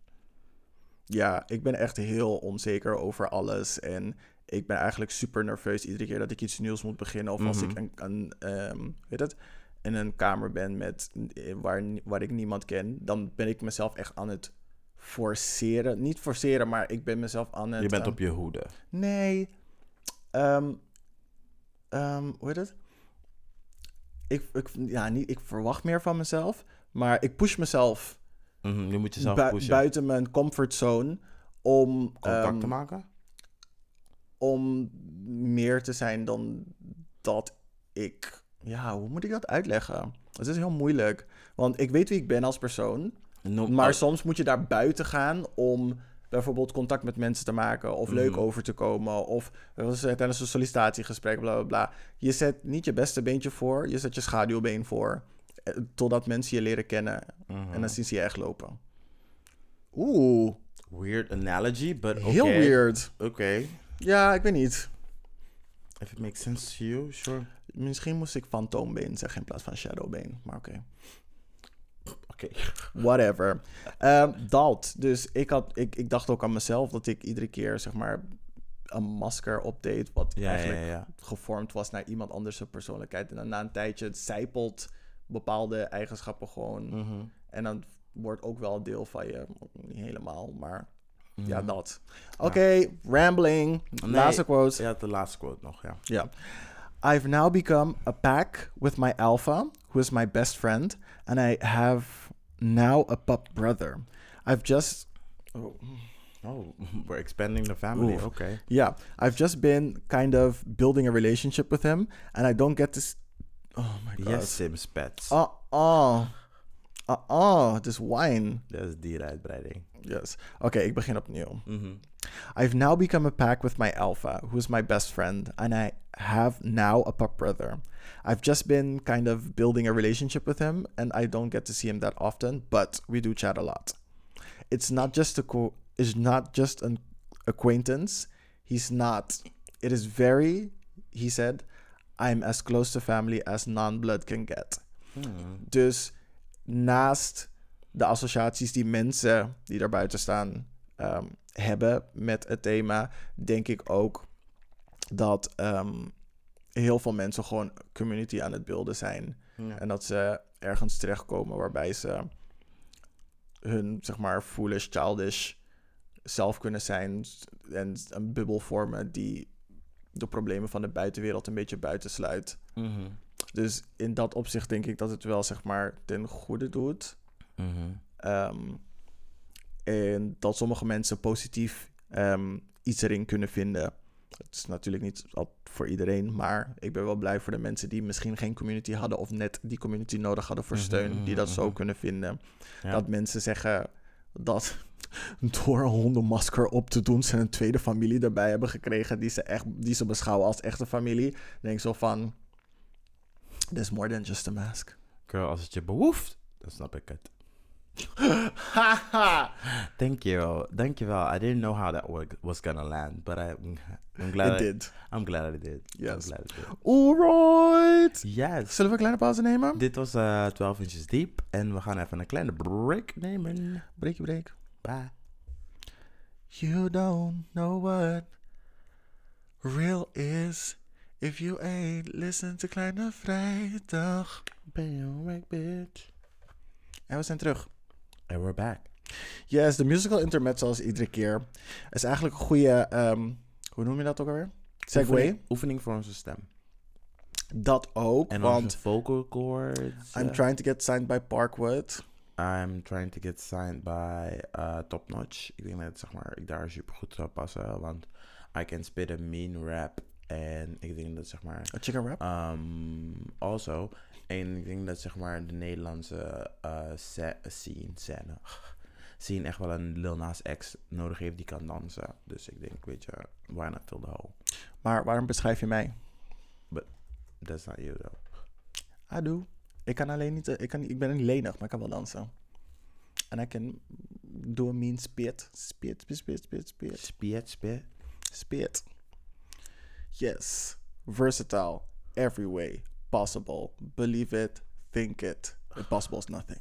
ja, 1.05 1.43
ik 1.47 1.62
ben 1.62 1.74
echt 1.74 1.97
heel 1.97 2.37
onzeker 2.37 2.97
over 2.97 3.29
alles. 3.29 3.81
En 3.81 4.16
ik 4.45 4.66
ben 4.66 4.76
eigenlijk 4.76 5.11
super 5.11 5.45
nerveus 5.45 5.85
iedere 5.85 6.07
keer 6.07 6.18
dat 6.18 6.31
ik 6.31 6.41
iets 6.41 6.59
nieuws 6.59 6.83
moet 6.83 6.97
beginnen. 6.97 7.33
Of 7.33 7.41
als 7.45 7.62
Mhm. 7.62 7.70
ik 7.70 7.79
een, 7.79 7.93
een 7.95 8.33
ehm, 8.39 8.91
weet 9.09 9.20
het, 9.20 9.37
in 9.83 9.95
een 9.95 10.16
kamer 10.16 10.53
ben 10.53 10.76
met, 10.76 11.11
eh, 11.33 11.55
waar, 11.55 11.83
waar 12.05 12.22
ik 12.22 12.31
niemand 12.31 12.64
ken. 12.64 12.99
Dan 13.01 13.33
ben 13.35 13.49
ik 13.49 13.61
mezelf 13.61 13.95
echt 13.95 14.14
aan 14.14 14.29
het 14.29 14.53
forceren. 14.97 16.01
Niet 16.01 16.18
forceren, 16.18 16.68
maar 16.68 16.91
ik 16.93 17.05
ben 17.05 17.18
mezelf 17.18 17.49
aan 17.53 17.72
het... 17.72 17.83
Je 17.83 17.89
bent 17.89 18.07
op 18.07 18.18
je 18.18 18.29
hoede. 18.29 18.66
Nee. 18.89 19.49
Ehm, 20.31 20.72
hoe 22.39 22.47
heet 22.49 22.57
het? 22.57 22.74
Ik, 24.29 24.49
ik, 24.53 24.68
ja, 24.72 25.09
niet, 25.09 25.31
ik 25.31 25.41
verwacht 25.41 25.85
meer 25.85 26.03
van 26.03 26.16
mezelf. 26.16 26.64
Maar 26.91 27.22
ik 27.22 27.37
push 27.37 27.57
mezelf 27.57 28.18
Je 28.61 28.99
moet 28.99 29.14
jezelf 29.14 29.51
pushen. 29.51 29.70
buiten 29.70 30.07
mijn 30.07 30.31
comfortzone 30.31 31.18
om, 31.62 32.12
Contact 32.12 32.47
ehm, 32.47 32.59
te 32.59 32.66
maken? 32.66 33.05
om 34.39 34.91
meer 35.53 35.83
te 35.83 35.93
zijn 35.93 36.24
dan 36.24 36.64
dat 37.20 37.57
ik. 37.93 38.43
Ja, 38.61 38.97
hoe 38.97 39.09
moet 39.09 39.24
ik 39.24 39.31
dat 39.31 39.47
uitleggen? 39.47 40.14
Het 40.33 40.47
is 40.47 40.57
heel 40.57 40.70
moeilijk. 40.70 41.26
Want 41.55 41.81
ik 41.81 41.91
weet 41.91 42.09
wie 42.09 42.18
ik 42.18 42.29
ben 42.29 42.45
als 42.45 42.59
persoon. 42.59 43.12
Maar 43.68 43.89
oh, 43.89 43.95
soms 43.95 44.22
moet 44.22 44.37
je 44.37 44.45
daar 44.45 44.66
buiten 44.66 45.05
gaan 45.05 45.45
om 45.55 45.99
bijvoorbeeld 46.29 46.72
contact 46.72 47.03
met 47.03 47.16
mensen 47.16 47.45
te 47.45 47.53
maken. 47.53 47.97
Of 47.97 48.11
leuk 48.11 48.31
Mhm. 48.31 48.41
over 48.41 48.62
te 48.62 48.72
komen. 48.72 49.26
Of 49.26 49.51
was, 49.74 50.05
eh, 50.05 50.12
tijdens 50.14 50.41
een 50.41 50.47
sollicitatiegesprek, 50.47 51.41
bla 51.41 51.55
bla 51.55 51.62
bla. 51.64 51.93
Je 52.16 52.33
zet 52.33 52.64
niet 52.64 52.85
je 52.85 52.93
beste 52.93 53.22
beentje 53.22 53.51
voor. 53.51 53.89
Je 53.89 53.99
zet 53.99 54.14
je 54.14 54.20
schaduwbeen 54.20 54.85
voor. 54.85 55.22
eh, 55.64 55.74
Totdat 55.95 56.26
mensen 56.26 56.57
je 56.57 56.62
leren 56.62 56.87
kennen. 56.87 57.24
mhm. 57.47 57.72
En 57.72 57.81
dan 57.81 57.91
zien 57.91 58.05
ze 58.05 58.14
je 58.14 58.20
echt 58.20 58.37
lopen. 58.37 58.79
Oeh, 59.97 60.55
Weird 60.91 61.31
analogy, 61.33 61.99
but 61.99 62.18
okay. 62.18 62.31
heel 62.31 62.45
weird. 62.47 63.11
Oké. 63.18 63.62
Ja, 63.97 64.35
ik 64.35 64.43
weet 64.43 64.53
niet. 64.53 64.89
If 65.99 66.12
it 66.12 66.18
makes 66.18 66.41
sense 66.41 66.76
to 66.79 66.85
you, 66.85 67.12
sure. 67.12 67.45
Misschien 67.66 68.16
moest 68.16 68.35
ik 68.35 68.45
fantoombeen 68.49 69.16
zeggen 69.16 69.39
in 69.39 69.45
plaats 69.47 69.62
van 69.62 69.76
shadowbeen. 69.76 70.39
Maar 70.43 70.57
oké. 70.57 70.83
Oké. 72.43 72.49
Whatever. 73.07 73.61
Ehm, 73.99 74.30
dat. 74.49 74.95
Dus 74.99 75.28
ik, 75.32 75.51
had, 75.51 75.70
ik, 75.74 75.97
ik 75.97 76.11
dacht 76.11 76.30
ook 76.30 76.43
aan 76.43 76.53
mezelf 76.53 76.91
dat 76.91 77.07
ik 77.07 77.22
iedere 77.22 77.47
keer 77.47 77.78
zeg 77.80 77.93
maar 77.93 78.20
een 78.86 79.03
masker 79.03 79.61
opdeed. 79.61 80.11
Wat 80.12 80.32
Ja, 80.36 80.43
ja, 80.43 80.49
eigenlijk 80.57 80.80
ja, 80.80 80.86
ja. 80.91 81.07
gevormd 81.16 81.72
was 81.72 81.91
naar 81.91 82.05
iemand 82.05 82.30
anders 82.30 82.57
zijn 82.57 82.70
persoonlijkheid. 82.70 83.30
En 83.30 83.36
dan 83.36 83.49
na 83.49 83.61
een 83.61 83.72
tijdje 83.72 84.09
zijpelt 84.12 84.89
bepaalde 85.26 85.83
eigenschappen 85.83 86.49
gewoon. 86.49 86.88
Mhm. 86.88 87.25
En 87.50 87.64
dan 87.64 87.84
wordt 88.12 88.42
ook 88.42 88.58
wel 88.58 88.76
een 88.76 88.83
deel 88.83 89.04
van 89.04 89.26
je. 89.26 89.46
Niet 89.72 90.04
helemaal, 90.04 90.53
maar 90.58 90.87
ja, 91.34 91.57
Mhm. 91.58 91.67
dat. 91.67 92.00
Oké, 92.38 92.87
rambling. 93.08 93.83
Nee, 93.91 94.11
Laatste 94.11 94.45
quote. 94.45 94.83
Ja, 94.83 94.95
de 94.95 95.08
laatste 95.08 95.38
quote 95.38 95.58
nog, 95.62 95.83
ja. 95.83 95.96
Yeah. 96.03 96.26
I've 97.14 97.29
now 97.29 97.53
become 97.53 97.95
a 98.07 98.11
pack 98.12 98.71
with 98.75 98.96
my 98.96 99.12
alpha, 99.17 99.67
who 99.88 99.99
is 100.00 100.11
my 100.11 100.29
best 100.30 100.57
friend, 100.57 100.96
and 101.25 101.38
I 101.38 101.57
have 101.67 102.28
now 102.61 103.05
a 103.09 103.17
pup 103.17 103.49
brother. 103.55 104.01
I've 104.47 104.63
just 104.63 105.07
oh, 105.55 105.75
Oh, 106.45 106.75
we're 107.07 107.18
expanding 107.18 107.64
the 107.64 107.75
family. 107.75 108.14
Oef. 108.17 108.22
Oké. 108.22 108.59
yeah, 108.68 108.95
I've 109.18 109.37
just 109.37 109.61
been 109.61 109.97
kind 110.09 110.35
of 110.35 110.63
building 110.76 111.07
a 111.07 111.11
relationship 111.11 111.71
with 111.71 111.83
him, 111.83 112.09
and 112.35 112.47
I 112.47 112.53
don't 112.55 112.76
get 112.76 112.93
this. 112.93 113.17
Oh 113.75 113.99
my 114.05 114.14
god. 114.25 114.30
Yes, 114.30 114.49
Sims 114.49 114.87
Pets. 114.87 115.33
Uh 115.33 115.47
oh. 115.72 116.29
Uh 117.09 117.17
oh, 117.29 117.79
This 117.80 117.99
wine. 117.99 118.61
Dat 118.68 118.83
is 118.83 118.95
dierenuitbreiding. 118.97 119.83
Yes. 120.03 120.37
Oké, 120.61 120.79
ik 120.79 120.95
begin 120.95 121.17
opnieuw. 121.17 121.63
Mhm. 121.67 121.95
I've 122.57 122.74
now 122.74 122.96
become 122.96 123.26
a 123.26 123.30
pack 123.30 123.62
with 123.62 123.78
my 123.78 123.92
alpha, 123.92 124.40
who 124.50 124.58
is 124.58 124.68
my 124.68 124.82
best 124.82 125.12
friend, 125.12 125.50
and 125.57 125.74
I 125.74 125.92
have 126.16 126.64
now 126.64 127.03
a 127.03 127.12
pup 127.12 127.38
brother. 127.38 127.80
I've 128.24 128.40
just 128.40 128.66
been 128.66 129.00
kind 129.00 129.28
of 129.28 129.54
building 129.54 129.86
a 129.86 129.92
relationship 129.92 130.46
with 130.46 130.58
him, 130.58 130.86
and 130.96 131.12
I 131.14 131.26
don't 131.26 131.50
get 131.50 131.64
to 131.66 131.74
see 131.74 131.88
him 131.88 132.00
that 132.00 132.14
often, 132.18 132.62
but 132.70 133.00
we 133.08 133.20
do 133.20 133.34
chat 133.34 133.57
a 133.57 133.62
lot. 133.62 133.92
It's 134.70 134.90
not 134.90 135.14
just 135.14 135.38
a 135.38 135.42
co- 135.42 135.74
it's 135.96 136.14
not 136.16 136.53
just 136.53 136.82
an 136.82 136.99
acquaintance. 137.46 138.26
He's 138.64 138.90
not. 138.90 139.38
It 139.82 139.92
is 139.92 140.07
very. 140.07 140.70
He 141.11 141.30
said, 141.30 141.62
"I'm 142.18 142.42
as 142.42 142.62
close 142.62 142.92
to 142.92 143.00
family 143.00 143.42
as 143.46 143.66
non-blood 143.66 144.26
can 144.26 144.45
get." 144.45 144.78
Hmm. 145.14 145.64
Dus 145.70 146.12
naast 146.64 147.49
de 147.90 148.04
associaties 148.04 148.72
die 148.72 148.84
mensen 148.84 149.54
die 149.64 149.78
daar 149.78 149.88
buiten 149.88 150.18
staan 150.18 150.66
ehm, 150.96 151.24
hebben 151.61 152.05
met 152.13 152.49
het 152.49 152.63
thema, 152.63 153.11
denk 153.35 153.68
ik 153.68 153.91
ook 153.91 154.26
dat 155.14 155.55
ehm, 155.55 156.07
heel 156.72 156.99
veel 156.99 157.13
mensen 157.13 157.45
gewoon 157.45 157.72
community 157.93 158.43
aan 158.43 158.53
het 158.53 158.64
beelden 158.64 158.97
zijn. 158.97 159.37
Ja. 159.57 159.79
En 159.79 159.89
dat 159.89 160.05
ze 160.05 160.41
ergens 160.59 160.97
terechtkomen 160.97 161.57
waarbij 161.57 161.93
ze 161.93 162.22
hun, 163.61 163.99
zeg 164.01 164.18
maar, 164.18 164.43
foolish, 164.43 164.87
childish 164.91 165.53
zelf 166.22 166.59
kunnen 166.59 166.80
zijn. 166.80 167.25
En 167.72 167.97
een 168.09 168.33
bubbel 168.33 168.59
vormen 168.59 169.13
die 169.13 169.49
de 170.13 170.26
problemen 170.26 170.68
van 170.68 170.80
de 170.80 170.89
buitenwereld 170.89 171.47
een 171.47 171.55
beetje 171.55 171.76
buitensluit. 171.76 172.59
Mhm. 172.75 173.09
Dus 173.53 173.83
in 173.97 174.14
dat 174.14 174.35
opzicht 174.35 174.68
denk 174.68 174.87
ik 174.87 174.99
dat 174.99 175.11
het 175.11 175.25
wel 175.25 175.43
zeg 175.43 175.64
maar 175.64 175.95
ten 176.05 176.29
goede 176.29 176.68
doet. 176.68 177.17
Ehm, 178.17 178.75
en 179.88 180.36
dat 180.38 180.56
sommige 180.56 180.84
mensen 180.84 181.20
positief 181.20 181.90
ehm, 182.08 182.58
iets 182.82 183.02
erin 183.02 183.24
kunnen 183.24 183.48
vinden. 183.48 183.82
Het 184.28 184.54
is 184.54 184.66
natuurlijk 184.66 185.04
niet 185.04 185.24
voor 185.64 185.88
iedereen, 185.88 186.34
maar 186.34 186.74
ik 186.78 186.92
ben 186.92 187.04
wel 187.04 187.16
blij 187.16 187.40
voor 187.40 187.52
de 187.52 187.58
mensen 187.58 187.88
die 187.88 188.02
misschien 188.02 188.36
geen 188.36 188.54
community 188.54 188.92
hadden 188.92 189.18
of 189.18 189.30
net 189.30 189.58
die 189.62 189.78
community 189.78 190.16
nodig 190.16 190.46
hadden 190.46 190.64
voor 190.64 190.76
Mhm, 190.76 190.84
steun, 190.84 191.24
die 191.24 191.34
dat 191.34 191.48
zo 191.48 191.64
mhm. 191.64 191.74
kunnen 191.74 191.96
vinden. 191.96 192.40
Ja. 192.82 192.90
Dat 192.90 193.08
mensen 193.08 193.42
zeggen 193.42 193.90
dat 194.32 194.76
door 195.64 195.80
een 195.80 195.88
hondenmasker 195.88 196.66
op 196.66 196.90
te 196.90 197.02
doen, 197.02 197.22
ze 197.22 197.36
een 197.36 197.48
tweede 197.48 197.78
familie 197.78 198.20
erbij 198.20 198.50
hebben 198.50 198.68
gekregen 198.68 199.20
die 199.20 199.30
ze, 199.30 199.42
echt, 199.42 199.64
die 199.66 199.94
ze 199.94 200.04
beschouwen 200.04 200.46
als 200.46 200.60
echte 200.60 200.86
familie. 200.86 201.30
Dan 201.30 201.40
denk 201.60 201.74
ik 201.74 201.80
zo 201.80 201.92
van, 201.92 202.34
there's 203.72 203.90
more 203.90 204.08
than 204.08 204.22
just 204.22 204.48
a 204.48 204.50
mask. 204.50 204.96
Girl, 205.26 205.48
als 205.48 205.62
het 205.62 205.72
je 205.74 205.82
behoeft, 205.82 206.38
dan 206.58 206.70
snap 206.70 206.96
ik 206.96 207.08
het. 207.08 207.30
Thank 209.99 210.25
you. 210.25 210.66
Thank 210.76 211.00
you. 211.00 211.12
I 211.12 211.38
didn't 211.38 211.61
know 211.61 211.75
how 211.75 211.91
that 211.92 212.08
wa- 212.08 212.25
was 212.42 212.61
gonna 212.61 212.84
land, 212.84 213.25
but 213.25 213.38
I, 213.38 213.54
I'm 214.18 214.30
glad. 214.30 214.49
it 214.53 214.54
I, 214.54 214.58
did. 214.58 214.91
I'm 215.12 215.25
glad 215.25 215.54
I 215.54 215.58
did. 215.58 215.80
I'm 215.99 216.04
Yes. 216.04 216.26
glad 216.26 216.41
I 216.41 216.46
did. 216.54 216.64
Alright. 216.84 218.22
Yes. 218.25 218.75
Zullen 218.75 218.91
we 218.91 218.96
een 218.96 218.96
kleine 218.99 219.16
pauze 219.16 219.42
nemen? 219.42 219.79
Dit 219.79 219.95
was 219.96 220.14
eh 220.14 220.46
12 220.46 220.80
inches 220.80 221.07
diep 221.07 221.41
en 221.50 221.75
we 221.75 221.80
gaan 221.80 221.99
even 221.99 222.18
een 222.18 222.26
kleine 222.26 222.53
break 222.53 223.16
nemen. 223.16 223.83
Breekje 223.95 224.22
break. 224.22 224.54
Bye. 224.80 225.11
You 226.46 226.91
don't 226.91 227.45
know 227.53 227.83
what 227.83 228.25
real 229.61 230.08
is 230.12 230.79
if 231.18 231.38
you 231.38 231.58
ain't 231.61 232.14
listen 232.14 232.57
to 232.57 232.68
Kleine 232.68 233.11
Vrijdag. 233.12 234.42
Bam, 234.72 235.45
bitch. 235.49 236.11
En 237.07 237.16
we 237.16 237.22
zijn 237.22 237.38
terug. 237.38 237.68
And 238.29 238.41
we're 238.42 238.55
back. 238.55 238.79
Yes, 239.46 239.76
de 239.76 239.84
musical 239.84 240.18
internet 240.18 240.59
zoals 240.59 240.80
iedere 240.80 241.07
keer. 241.07 241.46
is 241.91 242.05
eigenlijk 242.05 242.34
een 242.34 242.41
goede, 242.41 242.87
ehm, 242.91 243.30
hoe 243.72 243.84
noem 243.84 243.99
je 243.99 244.05
dat 244.05 244.21
ook 244.21 244.29
alweer? 244.29 244.50
Segway. 244.79 245.21
Oefening, 245.21 245.41
oefening 245.49 245.83
voor 245.83 245.95
onze 245.95 246.14
stem. 246.14 246.37
Dat 247.55 247.95
ook, 247.95 248.30
En 248.30 248.41
want 248.41 248.64
onze 248.64 248.79
vocal 248.79 249.29
cords. 249.29 250.14
I'm 250.17 250.33
trying 250.33 250.57
to 250.57 250.64
get 250.64 250.83
signed 250.83 251.07
by 251.07 251.18
Parkwood. 251.18 252.05
I'm 252.41 252.83
trying 252.83 253.13
to 253.13 253.21
get 253.21 253.41
signed 253.41 253.83
by 253.83 254.38
uh, 254.59 254.79
Top 254.79 255.09
Notch. 255.09 255.50
Ik 255.55 255.64
denk 255.64 255.80
dat 255.80 255.99
zeg 255.99 256.13
maar, 256.13 256.33
ik 256.34 256.46
daar 256.46 256.71
super 256.71 256.95
goed 256.95 257.14
zou 257.14 257.29
passen. 257.29 257.80
Want 257.80 258.07
I 258.59 258.64
can 258.64 258.84
spit 258.84 259.11
a 259.11 259.17
mean 259.18 259.64
rap. 259.64 260.00
En 260.26 260.76
ik 260.80 260.96
denk 260.96 261.17
dat 261.17 261.26
zeg 261.26 261.42
maar. 261.42 261.61
A 261.75 261.79
chicken 261.80 262.07
rap? 262.07 262.22
Um, 262.53 263.25
also. 263.38 263.91
En 264.29 264.57
ik 264.57 264.64
denk 264.64 264.87
dat 264.87 264.99
zeg 265.00 265.17
maar 265.17 265.46
de 265.46 265.53
Nederlandse 265.53 266.50
uh, 266.64 266.92
scene, 266.96 267.91
scène, 267.95 268.38
scene 269.18 269.46
echt 269.46 269.59
wel 269.59 269.71
een 269.71 269.99
Lil 269.99 270.17
Nas 270.17 270.42
X 270.59 270.76
nodig 270.88 271.18
heeft 271.18 271.37
die 271.37 271.46
kan 271.46 271.67
dansen. 271.67 272.14
Dus 272.25 272.49
ik 272.49 272.61
denk, 272.61 272.84
weet 272.84 273.05
je, 273.05 273.13
why 273.46 273.68
not 273.68 273.80
fill 273.84 274.00
the 274.00 274.11
hole? 274.11 274.30
Maar 274.80 275.05
waarom 275.05 275.26
beschrijf 275.26 275.61
je 275.61 275.67
mij? 275.67 275.95
That's 277.45 277.67
not 277.67 277.79
you 277.79 277.96
though. 277.96 278.18
I 279.11 279.22
do. 279.22 279.46
Ik 279.84 279.95
kan 279.95 280.11
alleen 280.11 280.34
niet, 280.34 280.49
eh, 280.49 280.55
ik, 280.59 280.68
kan, 280.68 280.83
ik 280.83 280.99
ben 280.99 281.17
niet 281.17 281.25
lenig, 281.25 281.53
maar 281.53 281.63
ik 281.63 281.68
kan 281.68 281.79
wel 281.79 281.88
dansen. 281.88 282.30
En 283.29 283.38
I 283.38 283.46
can 283.46 283.80
do 284.22 284.68
a 284.68 284.72
mean 284.72 284.96
spit. 284.96 285.49
Spit, 285.53 286.00
spit, 286.00 286.17
spit, 286.17 286.42
spit, 286.42 286.68
spit. 286.68 286.99
Spit, 286.99 287.49
spit. 287.49 287.84
Spit. 288.33 288.84
Yes. 290.11 290.76
Versatile. 291.07 291.80
Every 292.13 292.46
way. 292.46 292.83
Possible. 293.09 293.71
Believe 293.79 294.43
it. 294.43 294.63
Think 294.91 295.22
it. 295.22 295.57
Impossible 295.76 296.18
is 296.18 296.26
nothing. 296.26 296.61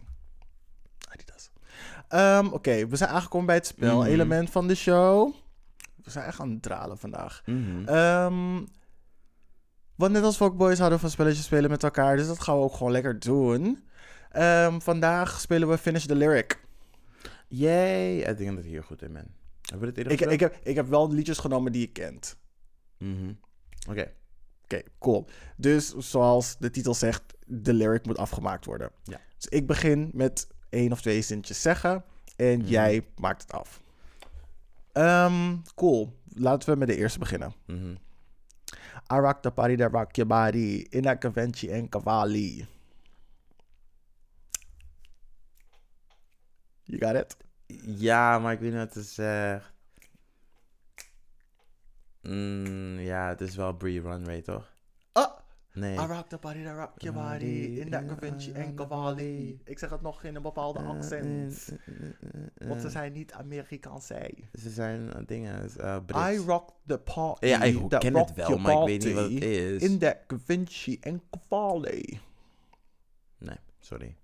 Adidas. 1.10 1.50
Ehm, 2.08 2.48
Oké, 2.48 2.88
we 2.88 2.96
zijn 2.96 3.10
aangekomen 3.10 3.46
bij 3.46 3.56
het 3.56 3.66
spel-element 3.68 4.50
van 4.50 4.68
de 4.68 4.76
show. 4.76 5.34
We 6.04 6.12
zijn 6.12 6.26
echt 6.26 6.40
aan 6.40 6.50
het 6.50 6.62
dralen 6.62 6.98
vandaag. 6.98 7.42
Mhm. 7.46 7.88
Ehm 7.88 8.66
want 9.98 10.12
net 10.12 10.24
als 10.24 10.36
Fuckboys 10.36 10.78
houden 10.78 10.98
we 10.98 11.04
van 11.04 11.14
spelletjes 11.14 11.46
spelen 11.46 11.70
met 11.70 11.84
elkaar. 11.84 12.18
Dus 12.18 12.28
dat 12.28 12.40
gaan 12.40 12.56
we 12.58 12.64
ook 12.64 12.74
gewoon 12.74 12.92
lekker 12.92 13.20
doen. 13.20 13.84
Ehm, 14.32 14.80
vandaag 14.80 15.40
spelen 15.40 15.70
we 15.70 15.78
Finish 15.78 16.06
the 16.06 16.16
Lyric. 16.16 16.60
Yay! 17.48 18.18
Ik 18.18 18.38
denk 18.38 18.50
dat 18.56 18.60
ik 18.64 18.70
hier 18.70 18.84
goed 18.84 19.02
in 19.02 19.14
ben. 19.14 19.36
Hebben 19.62 19.88
we 19.88 19.94
dit 19.94 19.98
eerder 19.98 20.28
Ik, 20.28 20.32
ik, 20.32 20.40
heb, 20.40 20.60
ik 20.64 20.76
heb 20.76 20.88
wel 20.88 21.12
liedjes 21.12 21.38
genomen 21.38 21.72
die 21.72 21.82
je 21.82 21.92
kent. 21.92 22.38
Mhm. 22.98 23.34
Oké. 23.90 24.12
Oké, 24.68 24.82
cool. 25.00 25.28
Dus 25.58 25.94
zoals 25.96 26.58
de 26.58 26.70
titel 26.70 26.94
zegt, 26.94 27.24
de 27.46 27.74
lyric 27.74 28.06
moet 28.06 28.18
afgemaakt 28.18 28.66
worden. 28.66 28.92
Ja. 29.04 29.20
Dus 29.36 29.46
ik 29.46 29.68
begin 29.68 30.10
met 30.14 30.48
één 30.70 30.92
of 30.92 31.02
twee 31.02 31.22
zintjes 31.22 31.62
zeggen 31.62 32.04
en 32.36 32.58
Mhm. 32.60 32.68
jij 32.68 33.08
maakt 33.16 33.42
het 33.42 33.52
af. 33.52 33.82
Ehm, 34.92 35.56
cool. 35.76 36.20
Laten 36.34 36.70
we 36.70 36.76
met 36.76 36.88
de 36.88 36.96
eerste 36.98 37.20
beginnen. 37.20 37.54
Mhm. 37.66 37.92
I 39.14 39.16
rock 39.16 39.42
the 39.42 39.52
party 39.52 39.76
that 39.76 39.92
rock 39.92 40.16
your 40.16 40.30
body 40.30 40.86
in 40.90 41.02
that 41.02 41.38
en 41.68 41.90
Cavalli. 41.90 42.68
You 46.84 47.06
got 47.06 47.16
it? 47.16 47.38
Ja, 47.86 48.40
maar 48.40 48.54
ik 48.54 48.60
weet 48.60 48.70
niet 48.72 48.80
wat 48.80 48.92
te 48.92 49.02
zeggen. 49.02 49.62
Mm, 52.28 53.00
ja, 53.00 53.28
het 53.28 53.42
is 53.42 53.56
wel 53.56 53.74
Bree 53.74 54.02
Runway, 54.02 54.42
toch? 54.42 54.74
Ah! 55.12 55.32
Nee. 55.74 55.94
I 55.94 55.98
rock 56.06 56.28
the 56.30 56.38
party 56.38 56.64
that 56.64 56.76
rock 56.76 56.92
your 57.02 57.18
body 57.18 57.80
in 57.80 57.90
that 57.90 58.06
Cavenci 58.06 58.52
en 58.52 58.76
Cavalli. 58.76 59.62
Ik 59.64 59.80
zeg 59.80 59.90
het 59.90 60.02
nog 60.02 60.24
in 60.24 60.36
een 60.36 60.42
bepaalde 60.42 60.80
Eh, 60.80 60.90
accent. 60.90 61.70
eh, 61.86 62.68
Want 62.68 62.82
ze 62.82 62.88
eh, 62.88 62.94
zijn 62.94 63.12
niet 63.14 63.34
Amerikaans. 63.34 64.08
Ze 64.08 64.70
zijn 64.70 65.14
eh, 65.14 65.22
dingen, 65.26 65.72
Brits. 66.06 66.30
I 66.30 66.38
rock 66.46 66.70
the 66.86 66.98
party. 66.98 67.46
ja, 67.46 67.64
ik 67.64 67.90
ken 68.00 68.16
het 68.16 68.34
wel, 68.34 68.58
maar 68.58 68.78
ik 68.80 68.86
weet 68.86 69.04
niet 69.06 69.14
wat 69.14 69.32
het 69.32 69.44
is. 69.44 69.82
In 69.82 69.98
that 70.00 70.18
Cavenci 70.28 70.98
en 71.02 71.22
Cavalli. 71.30 72.20
Nee, 73.38 73.58
sorry. 73.80 74.16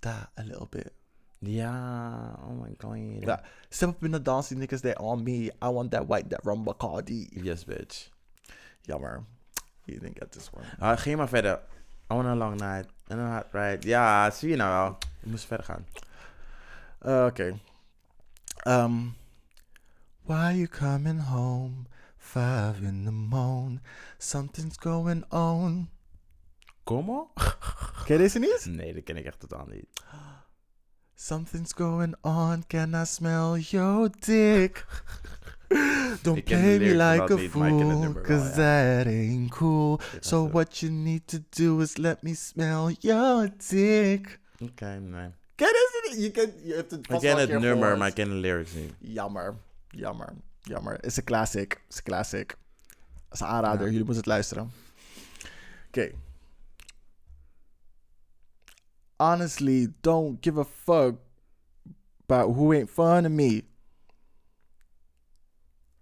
Da, 0.00 0.30
a 0.38 0.42
little 0.42 0.66
bit. 0.70 0.92
Ja, 1.44 2.38
oh 2.46 2.62
my 2.62 2.74
god. 2.78 3.24
Ja. 3.24 3.42
Step 3.68 3.88
up 3.88 4.04
in 4.04 4.12
the 4.12 4.22
dance, 4.22 4.54
niggas 4.54 4.80
they 4.80 4.94
on 4.94 5.22
me. 5.22 5.50
I 5.60 5.68
want 5.68 5.90
that 5.90 6.06
white, 6.06 6.28
that 6.30 6.44
rum 6.44 6.64
Bacardi. 6.64 7.28
Yes, 7.30 7.64
bitch. 7.64 8.10
Jammer. 8.86 9.24
You 9.86 9.98
didn't 9.98 10.18
get 10.20 10.30
this 10.32 10.50
one. 10.52 10.64
Ah, 10.78 10.96
ging 10.96 11.16
maar 11.16 11.28
verder. 11.28 11.60
I 12.10 12.14
want 12.14 12.28
a 12.28 12.34
long 12.34 12.56
night. 12.56 12.86
And 13.08 13.20
a 13.20 13.30
hot 13.30 13.46
ride. 13.52 13.88
Ja, 13.88 14.30
zie 14.30 14.48
je 14.50 14.56
nou 14.56 14.70
wel. 14.70 14.98
Moest 15.20 15.44
verder 15.44 15.66
gaan. 15.66 15.86
Uh, 17.06 17.24
okay. 17.24 17.60
Um, 18.66 19.14
why 20.22 20.52
you 20.52 20.68
coming 20.68 21.20
home? 21.20 21.86
Five 22.16 22.82
in 22.82 23.04
the 23.04 23.10
morning. 23.10 23.80
Something's 24.18 24.76
going 24.78 25.24
on. 25.30 25.88
Como? 26.84 27.30
Ken 28.04 28.16
je 28.16 28.18
deze 28.18 28.38
niet? 28.38 28.66
Nee, 28.68 28.94
dat 28.94 29.02
ken 29.02 29.16
ik 29.16 29.24
echt 29.24 29.40
totaal 29.40 29.66
niet. 29.66 29.86
Something's 31.22 31.72
going 31.72 32.16
on. 32.24 32.64
Can 32.68 32.96
I 32.96 33.04
smell 33.04 33.56
your 33.56 34.08
dick? 34.08 34.84
Don't 36.24 36.44
play 36.44 36.80
me 36.80 36.94
like 36.94 37.30
a 37.30 37.36
niet, 37.36 37.52
fool, 37.52 38.14
cause 38.26 38.56
that 38.56 39.06
ain't 39.06 39.52
cool. 39.52 40.00
So 40.20 40.42
what 40.42 40.82
you 40.82 40.90
need 40.90 41.28
to 41.28 41.38
do 41.38 41.80
is 41.80 41.96
let 42.00 42.24
me 42.24 42.34
smell 42.34 42.90
your 43.02 43.48
dick. 43.70 44.40
Oké, 44.60 44.98
nee. 44.98 45.30
Ken 45.54 45.68
je? 45.68 46.14
Je, 46.18 46.30
kent, 46.30 46.52
je 46.64 46.74
hebt 46.74 46.90
het 46.90 47.10
Ik 47.10 47.18
ken 47.20 47.36
het 47.36 47.48
nummer, 47.48 47.70
gehoord. 47.70 47.98
maar 47.98 48.08
ik 48.08 48.14
ken 48.14 48.28
de 48.28 48.34
lyrics 48.34 48.72
niet. 48.72 48.92
Jammer, 48.98 49.54
jammer, 49.88 50.32
jammer. 50.60 51.04
Is 51.04 51.16
een 51.16 51.24
classic. 51.24 51.80
Is 51.88 51.96
een 51.96 52.02
classic. 52.02 52.56
Is 53.30 53.40
een 53.40 53.46
aanrader. 53.46 53.80
Ja. 53.80 53.86
Jullie 53.86 54.04
moeten 54.04 54.16
het 54.16 54.26
luisteren. 54.26 54.72
Oké. 55.86 56.10
Honestly, 59.22 59.86
don't 60.02 60.40
give 60.40 60.58
a 60.58 60.64
fuck 60.64 61.14
about 62.28 62.56
who 62.56 62.72
ain't 62.72 62.90
fun 62.90 63.24
of 63.24 63.30
me. 63.30 63.62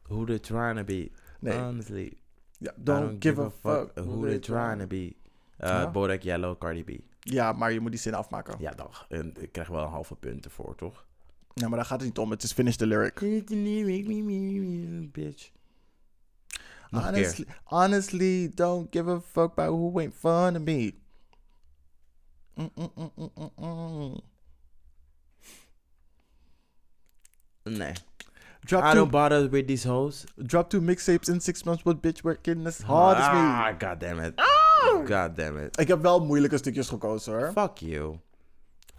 Who 0.09 0.25
they 0.25 0.39
trying 0.39 0.77
to 0.77 0.85
be? 0.85 1.13
Nee, 1.43 1.53
Honestly. 1.53 2.17
ja, 2.59 2.73
don't, 2.83 3.21
give, 3.21 3.39
a 3.39 3.51
fuck 3.51 3.99
who 3.99 4.27
they 4.27 4.39
trying 4.39 4.79
to 4.79 4.87
be. 4.87 5.17
Uh? 5.63 5.93
Bodak 5.93 6.25
Yellow, 6.25 6.55
Cardi 6.55 6.83
B. 6.83 6.91
Ja, 7.21 7.53
maar 7.53 7.73
je 7.73 7.81
moet 7.81 7.91
die 7.91 8.01
zin 8.01 8.15
afmaken. 8.15 8.55
Ja. 8.59 8.71
Ja, 8.71 8.77
dag. 8.77 9.07
En 9.09 9.35
ik 9.41 9.53
krijg 9.53 9.69
wel 9.69 9.83
een 9.83 9.91
halve 9.91 10.15
punt 10.15 10.45
ervoor, 10.45 10.75
toch? 10.75 11.05
maar 11.55 11.71
daar 11.71 11.85
gaat 11.85 12.01
het 12.01 12.09
niet 12.09 12.19
om. 12.19 12.31
Het 12.31 12.43
is 12.43 12.53
finish 12.53 12.77
the 12.77 12.87
lyric. 12.87 13.21
Bitch. 15.13 15.51
Honestly, 16.91 17.47
honestly, 17.65 18.51
don't 18.55 18.89
give 18.91 19.11
a 19.11 19.21
fuck 19.21 19.51
about 19.51 19.69
who 19.69 19.99
ain't 19.99 20.15
fun 20.15 20.57
of 20.57 20.63
me. 20.63 21.00
Mm, 22.59 22.71
mm, 22.77 23.51
mm, 23.59 24.21
nah. 27.67 27.95
Drop 28.67 28.85
I 28.85 28.93
do 28.93 29.01
don't 29.01 29.11
bother 29.11 29.49
with 29.49 29.67
these 29.67 29.85
hoes. 29.85 30.27
Drop 30.43 30.69
two 30.69 30.81
mixtapes 30.81 31.29
in 31.29 31.41
six 31.41 31.65
months. 31.65 31.83
but 31.83 32.03
bitch 32.03 32.23
working 32.23 32.67
as 32.67 32.83
ah, 32.83 32.87
hard 32.87 33.17
as 33.19 33.29
me. 33.33 33.41
Ah, 33.41 33.73
god 33.79 33.99
damn 33.99 34.21
it. 34.21 34.35
Ah! 34.39 35.03
God 35.07 35.37
damn 35.37 35.59
it. 35.59 35.81
Ik 35.81 35.89
heb 35.89 36.03
wel 36.03 36.21
moeilijke 36.25 36.57
stukjes 36.57 36.89
gekozen 36.89 37.33
hoor. 37.33 37.53
Fuck 37.53 37.79
you. 37.79 38.19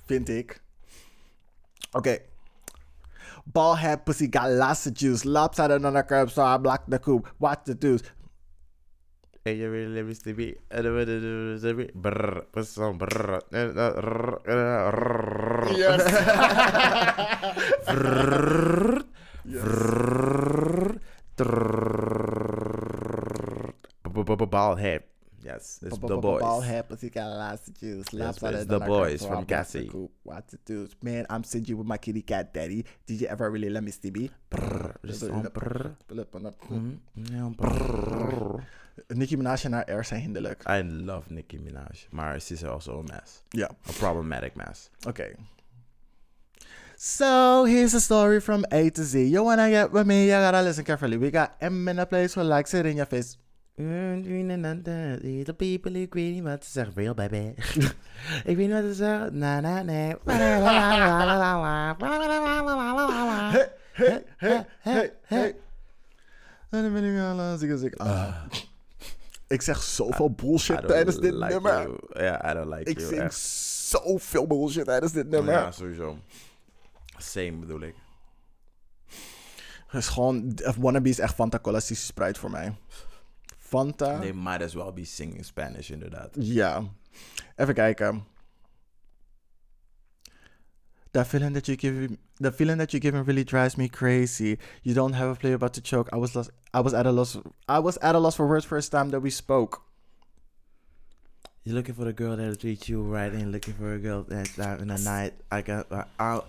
Vind 0.05 0.29
ik. 0.29 0.61
Oké. 1.91 1.97
Okay. 1.97 2.19
Ball 3.45 3.75
head 3.75 4.03
pussy 4.03 4.27
got 4.29 4.49
lots 4.49 4.87
of 4.87 4.93
juice. 4.93 5.27
Lopsided 5.27 5.85
on 5.85 5.93
the 5.93 6.03
curb, 6.03 6.29
so 6.29 6.43
I 6.43 6.57
blocked 6.57 6.89
the 6.89 6.99
coupe. 6.99 7.27
Watch 7.37 7.63
the 7.63 7.77
dudes. 7.77 8.03
En 9.43 9.57
you 9.57 9.71
really 9.71 9.89
let 9.95 10.05
me 10.05 10.13
sleepy. 10.13 10.55
And 10.69 10.85
I'm 10.85 10.93
gonna. 11.01 11.57
Brrr. 11.97 12.45
Put 12.51 12.67
some 12.67 12.99
brrr. 12.99 13.41
Yes. 15.75 16.01
brrr. 17.89 19.01
Brrr. 19.49 20.99
Brrr. 21.37 22.61
Brrr. 24.05 24.49
Bald 24.51 24.79
head. 24.79 25.10
Yes, 25.43 25.79
it's 25.81 25.97
the 25.97 26.17
boys. 26.17 26.41
Ball 26.41 26.61
happens. 26.61 27.01
He 27.01 27.09
got 27.09 27.29
lots 27.29 27.67
of 27.67 27.79
juice. 27.79 28.13
Lots 28.13 28.41
yes, 28.41 28.53
it's 28.53 28.65
the 28.65 28.79
boys 28.79 29.25
from 29.25 29.45
Cassie. 29.45 29.89
What 30.23 30.47
to 30.49 30.57
do, 30.65 30.87
man? 31.01 31.25
I'm 31.29 31.43
sitting 31.43 31.77
with 31.77 31.87
my 31.87 31.97
kitty 31.97 32.21
cat 32.21 32.53
daddy. 32.53 32.85
Did 33.07 33.21
you 33.21 33.27
ever 33.27 33.49
really 33.49 33.69
let 33.69 33.83
me 33.83 33.91
see 33.91 34.11
me? 34.11 34.29
Mm-hmm, 34.53 35.37
Nicki 39.15 39.37
Minaj 39.37 39.65
and 39.65 39.73
her 39.73 39.83
air 39.87 40.03
zijn 40.03 40.21
hinderlijk. 40.21 40.63
I 40.67 40.81
love 40.81 41.29
Nicki 41.29 41.57
Minaj, 41.57 42.07
but 42.11 42.41
she's 42.43 42.63
also 42.63 42.99
a 42.99 43.03
mess. 43.03 43.41
Yeah, 43.53 43.69
a 43.87 43.93
problematic 43.93 44.55
mess. 44.55 44.89
Okay. 45.07 45.35
So 46.97 47.65
here's 47.65 47.95
a 47.95 47.99
story 47.99 48.39
from 48.41 48.65
A 48.71 48.89
to 48.91 49.03
Z. 49.03 49.25
You 49.25 49.43
wanna 49.43 49.69
get 49.69 49.91
with 49.91 50.05
me? 50.05 50.25
You 50.25 50.31
gotta 50.31 50.61
listen 50.61 50.83
carefully. 50.83 51.17
We 51.17 51.31
got 51.31 51.55
M 51.61 51.87
in 51.87 51.99
a 51.99 52.05
place 52.05 52.35
who 52.35 52.43
likes 52.43 52.73
it 52.73 52.85
in 52.85 52.97
your 52.97 53.07
face. 53.07 53.37
Little 53.75 55.53
people, 55.53 56.01
ik 56.01 56.13
weet 56.13 56.33
niet 56.33 56.43
wat 56.43 56.65
ze 56.65 56.71
zeggen. 56.71 56.93
Real 56.95 57.13
baby. 57.13 57.53
ik 58.45 58.55
weet 58.55 58.57
niet 58.57 58.71
wat 58.71 58.83
ze 58.83 58.93
zeggen. 58.93 59.37
Na, 59.37 59.59
na, 59.59 59.81
nee. 59.81 60.15
Hey, 60.25 60.43
hey, 63.93 64.23
hey, 64.37 64.65
hey, 64.79 65.13
hey. 65.21 65.55
En 66.69 66.93
ben 66.93 67.03
ik 67.03 67.21
al 67.21 67.53
ik 67.53 67.77
zeg. 67.77 68.47
Ik 69.47 69.61
zeg 69.61 69.81
zoveel 69.81 70.31
bullshit 70.31 70.87
tijdens 70.87 71.19
dit 71.19 71.33
nummer. 71.33 71.89
Ja, 72.13 72.51
I 72.51 72.53
don't 72.53 72.69
like 72.69 72.89
ik. 72.89 72.99
Ik 72.99 73.05
zing 73.05 73.33
zoveel 73.33 74.47
bullshit 74.47 74.85
tijdens 74.85 75.11
dit 75.11 75.29
nummer. 75.29 75.53
Ja, 75.53 75.71
sowieso. 75.71 76.17
Same 77.17 77.51
bedoel 77.51 77.81
ik. 77.81 77.95
Het 79.87 80.01
is 80.01 80.07
gewoon... 80.07 80.57
Wannabe 80.77 81.09
is 81.09 81.19
echt 81.19 81.35
fantacolistische 81.35 82.05
Sprite 82.05 82.39
voor 82.39 82.51
mij. 82.51 82.75
Fanta. 83.71 84.19
They 84.19 84.33
might 84.33 84.61
as 84.61 84.75
well 84.75 84.91
be 84.91 85.05
singing 85.05 85.43
Spanish, 85.43 85.91
inderdaad. 85.91 86.29
Ja. 86.35 86.83
Even 87.57 87.75
kijken. 87.75 88.21
That 91.13 91.27
feeling 91.27 91.53
that 91.53 91.67
you 91.67 91.75
give 91.75 92.17
the 92.39 92.51
feeling 92.51 92.77
that 92.77 92.93
you 92.93 92.99
give 92.99 93.13
me 93.13 93.21
really 93.21 93.43
drives 93.43 93.77
me 93.77 93.89
crazy. 93.89 94.57
You 94.83 94.93
don't 94.93 95.13
have 95.13 95.29
a 95.29 95.35
play 95.35 95.51
about 95.51 95.73
to 95.73 95.81
choke. 95.81 96.09
I 96.13 96.17
was 96.17 96.35
lost 96.35 96.51
I 96.73 96.79
was 96.79 96.93
at 96.93 97.05
a 97.05 97.11
loss 97.11 97.37
I 97.67 97.79
was 97.79 97.97
at 97.97 98.15
a 98.15 98.19
loss 98.19 98.35
for 98.35 98.47
words 98.47 98.65
first 98.65 98.91
time 98.91 99.09
that 99.09 99.19
we 99.19 99.29
spoke. 99.29 99.81
You're 101.65 101.75
looking 101.75 101.95
for 101.95 102.05
the 102.05 102.13
girl 102.13 102.37
that'll 102.37 102.55
treat 102.55 102.87
you 102.89 103.01
right 103.01 103.31
and 103.31 103.51
looking 103.51 103.73
for 103.73 103.93
a 103.93 103.99
girl 103.99 104.23
that's 104.27 104.57
out 104.57 104.79
in 104.79 104.87
the 104.87 104.97
night. 104.97 105.33
I 105.51 105.61
got 105.61 105.91
uh, 105.91 106.05
out 106.17 106.47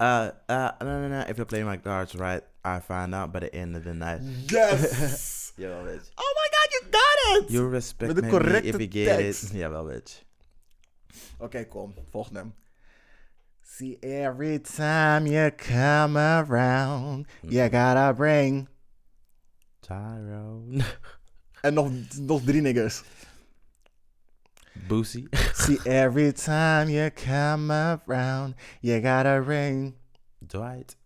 uh 0.00 0.32
uh 0.48 0.72
no 0.82 1.00
no 1.02 1.08
no 1.08 1.20
if 1.28 1.36
you're 1.38 1.46
playing 1.46 1.66
my 1.66 1.76
cards 1.76 2.14
right, 2.16 2.42
I 2.64 2.80
find 2.80 3.14
out 3.14 3.32
by 3.32 3.40
the 3.40 3.54
end 3.54 3.76
of 3.76 3.84
the 3.84 3.94
night. 3.94 4.20
Yes 4.50 5.44
Jawel, 5.56 5.84
weet. 5.84 6.10
Oh 6.16 6.34
my 6.36 6.48
god, 6.52 6.68
you 6.72 6.80
got 6.90 7.42
it! 7.42 7.50
You 7.50 7.68
respect 7.68 8.14
Met 8.14 8.22
de 8.22 8.30
correcte 8.30 8.76
me. 8.76 8.84
It. 8.84 9.50
Jawel, 9.52 9.84
weet. 9.84 10.24
Oké, 11.38 11.66
okay, 11.68 11.92
volg 12.10 12.30
hem 12.32 12.54
See, 13.62 13.98
every 14.02 14.58
time 14.58 15.26
you 15.26 15.50
come 15.50 16.16
around, 16.16 17.26
hmm. 17.42 17.50
you 17.50 17.68
gotta 17.68 18.14
bring... 18.14 18.68
Tyrone. 19.82 20.84
en 21.62 21.74
nog, 21.74 21.90
nog 22.18 22.42
drie 22.42 22.60
niggers. 22.60 23.02
Boosie. 24.88 25.28
See, 25.52 25.78
every 25.84 26.32
time 26.32 26.88
you 26.88 27.10
come 27.10 27.70
around, 27.70 28.54
you 28.80 29.00
gotta 29.00 29.42
ring... 29.42 29.94
Dwight. 30.46 30.96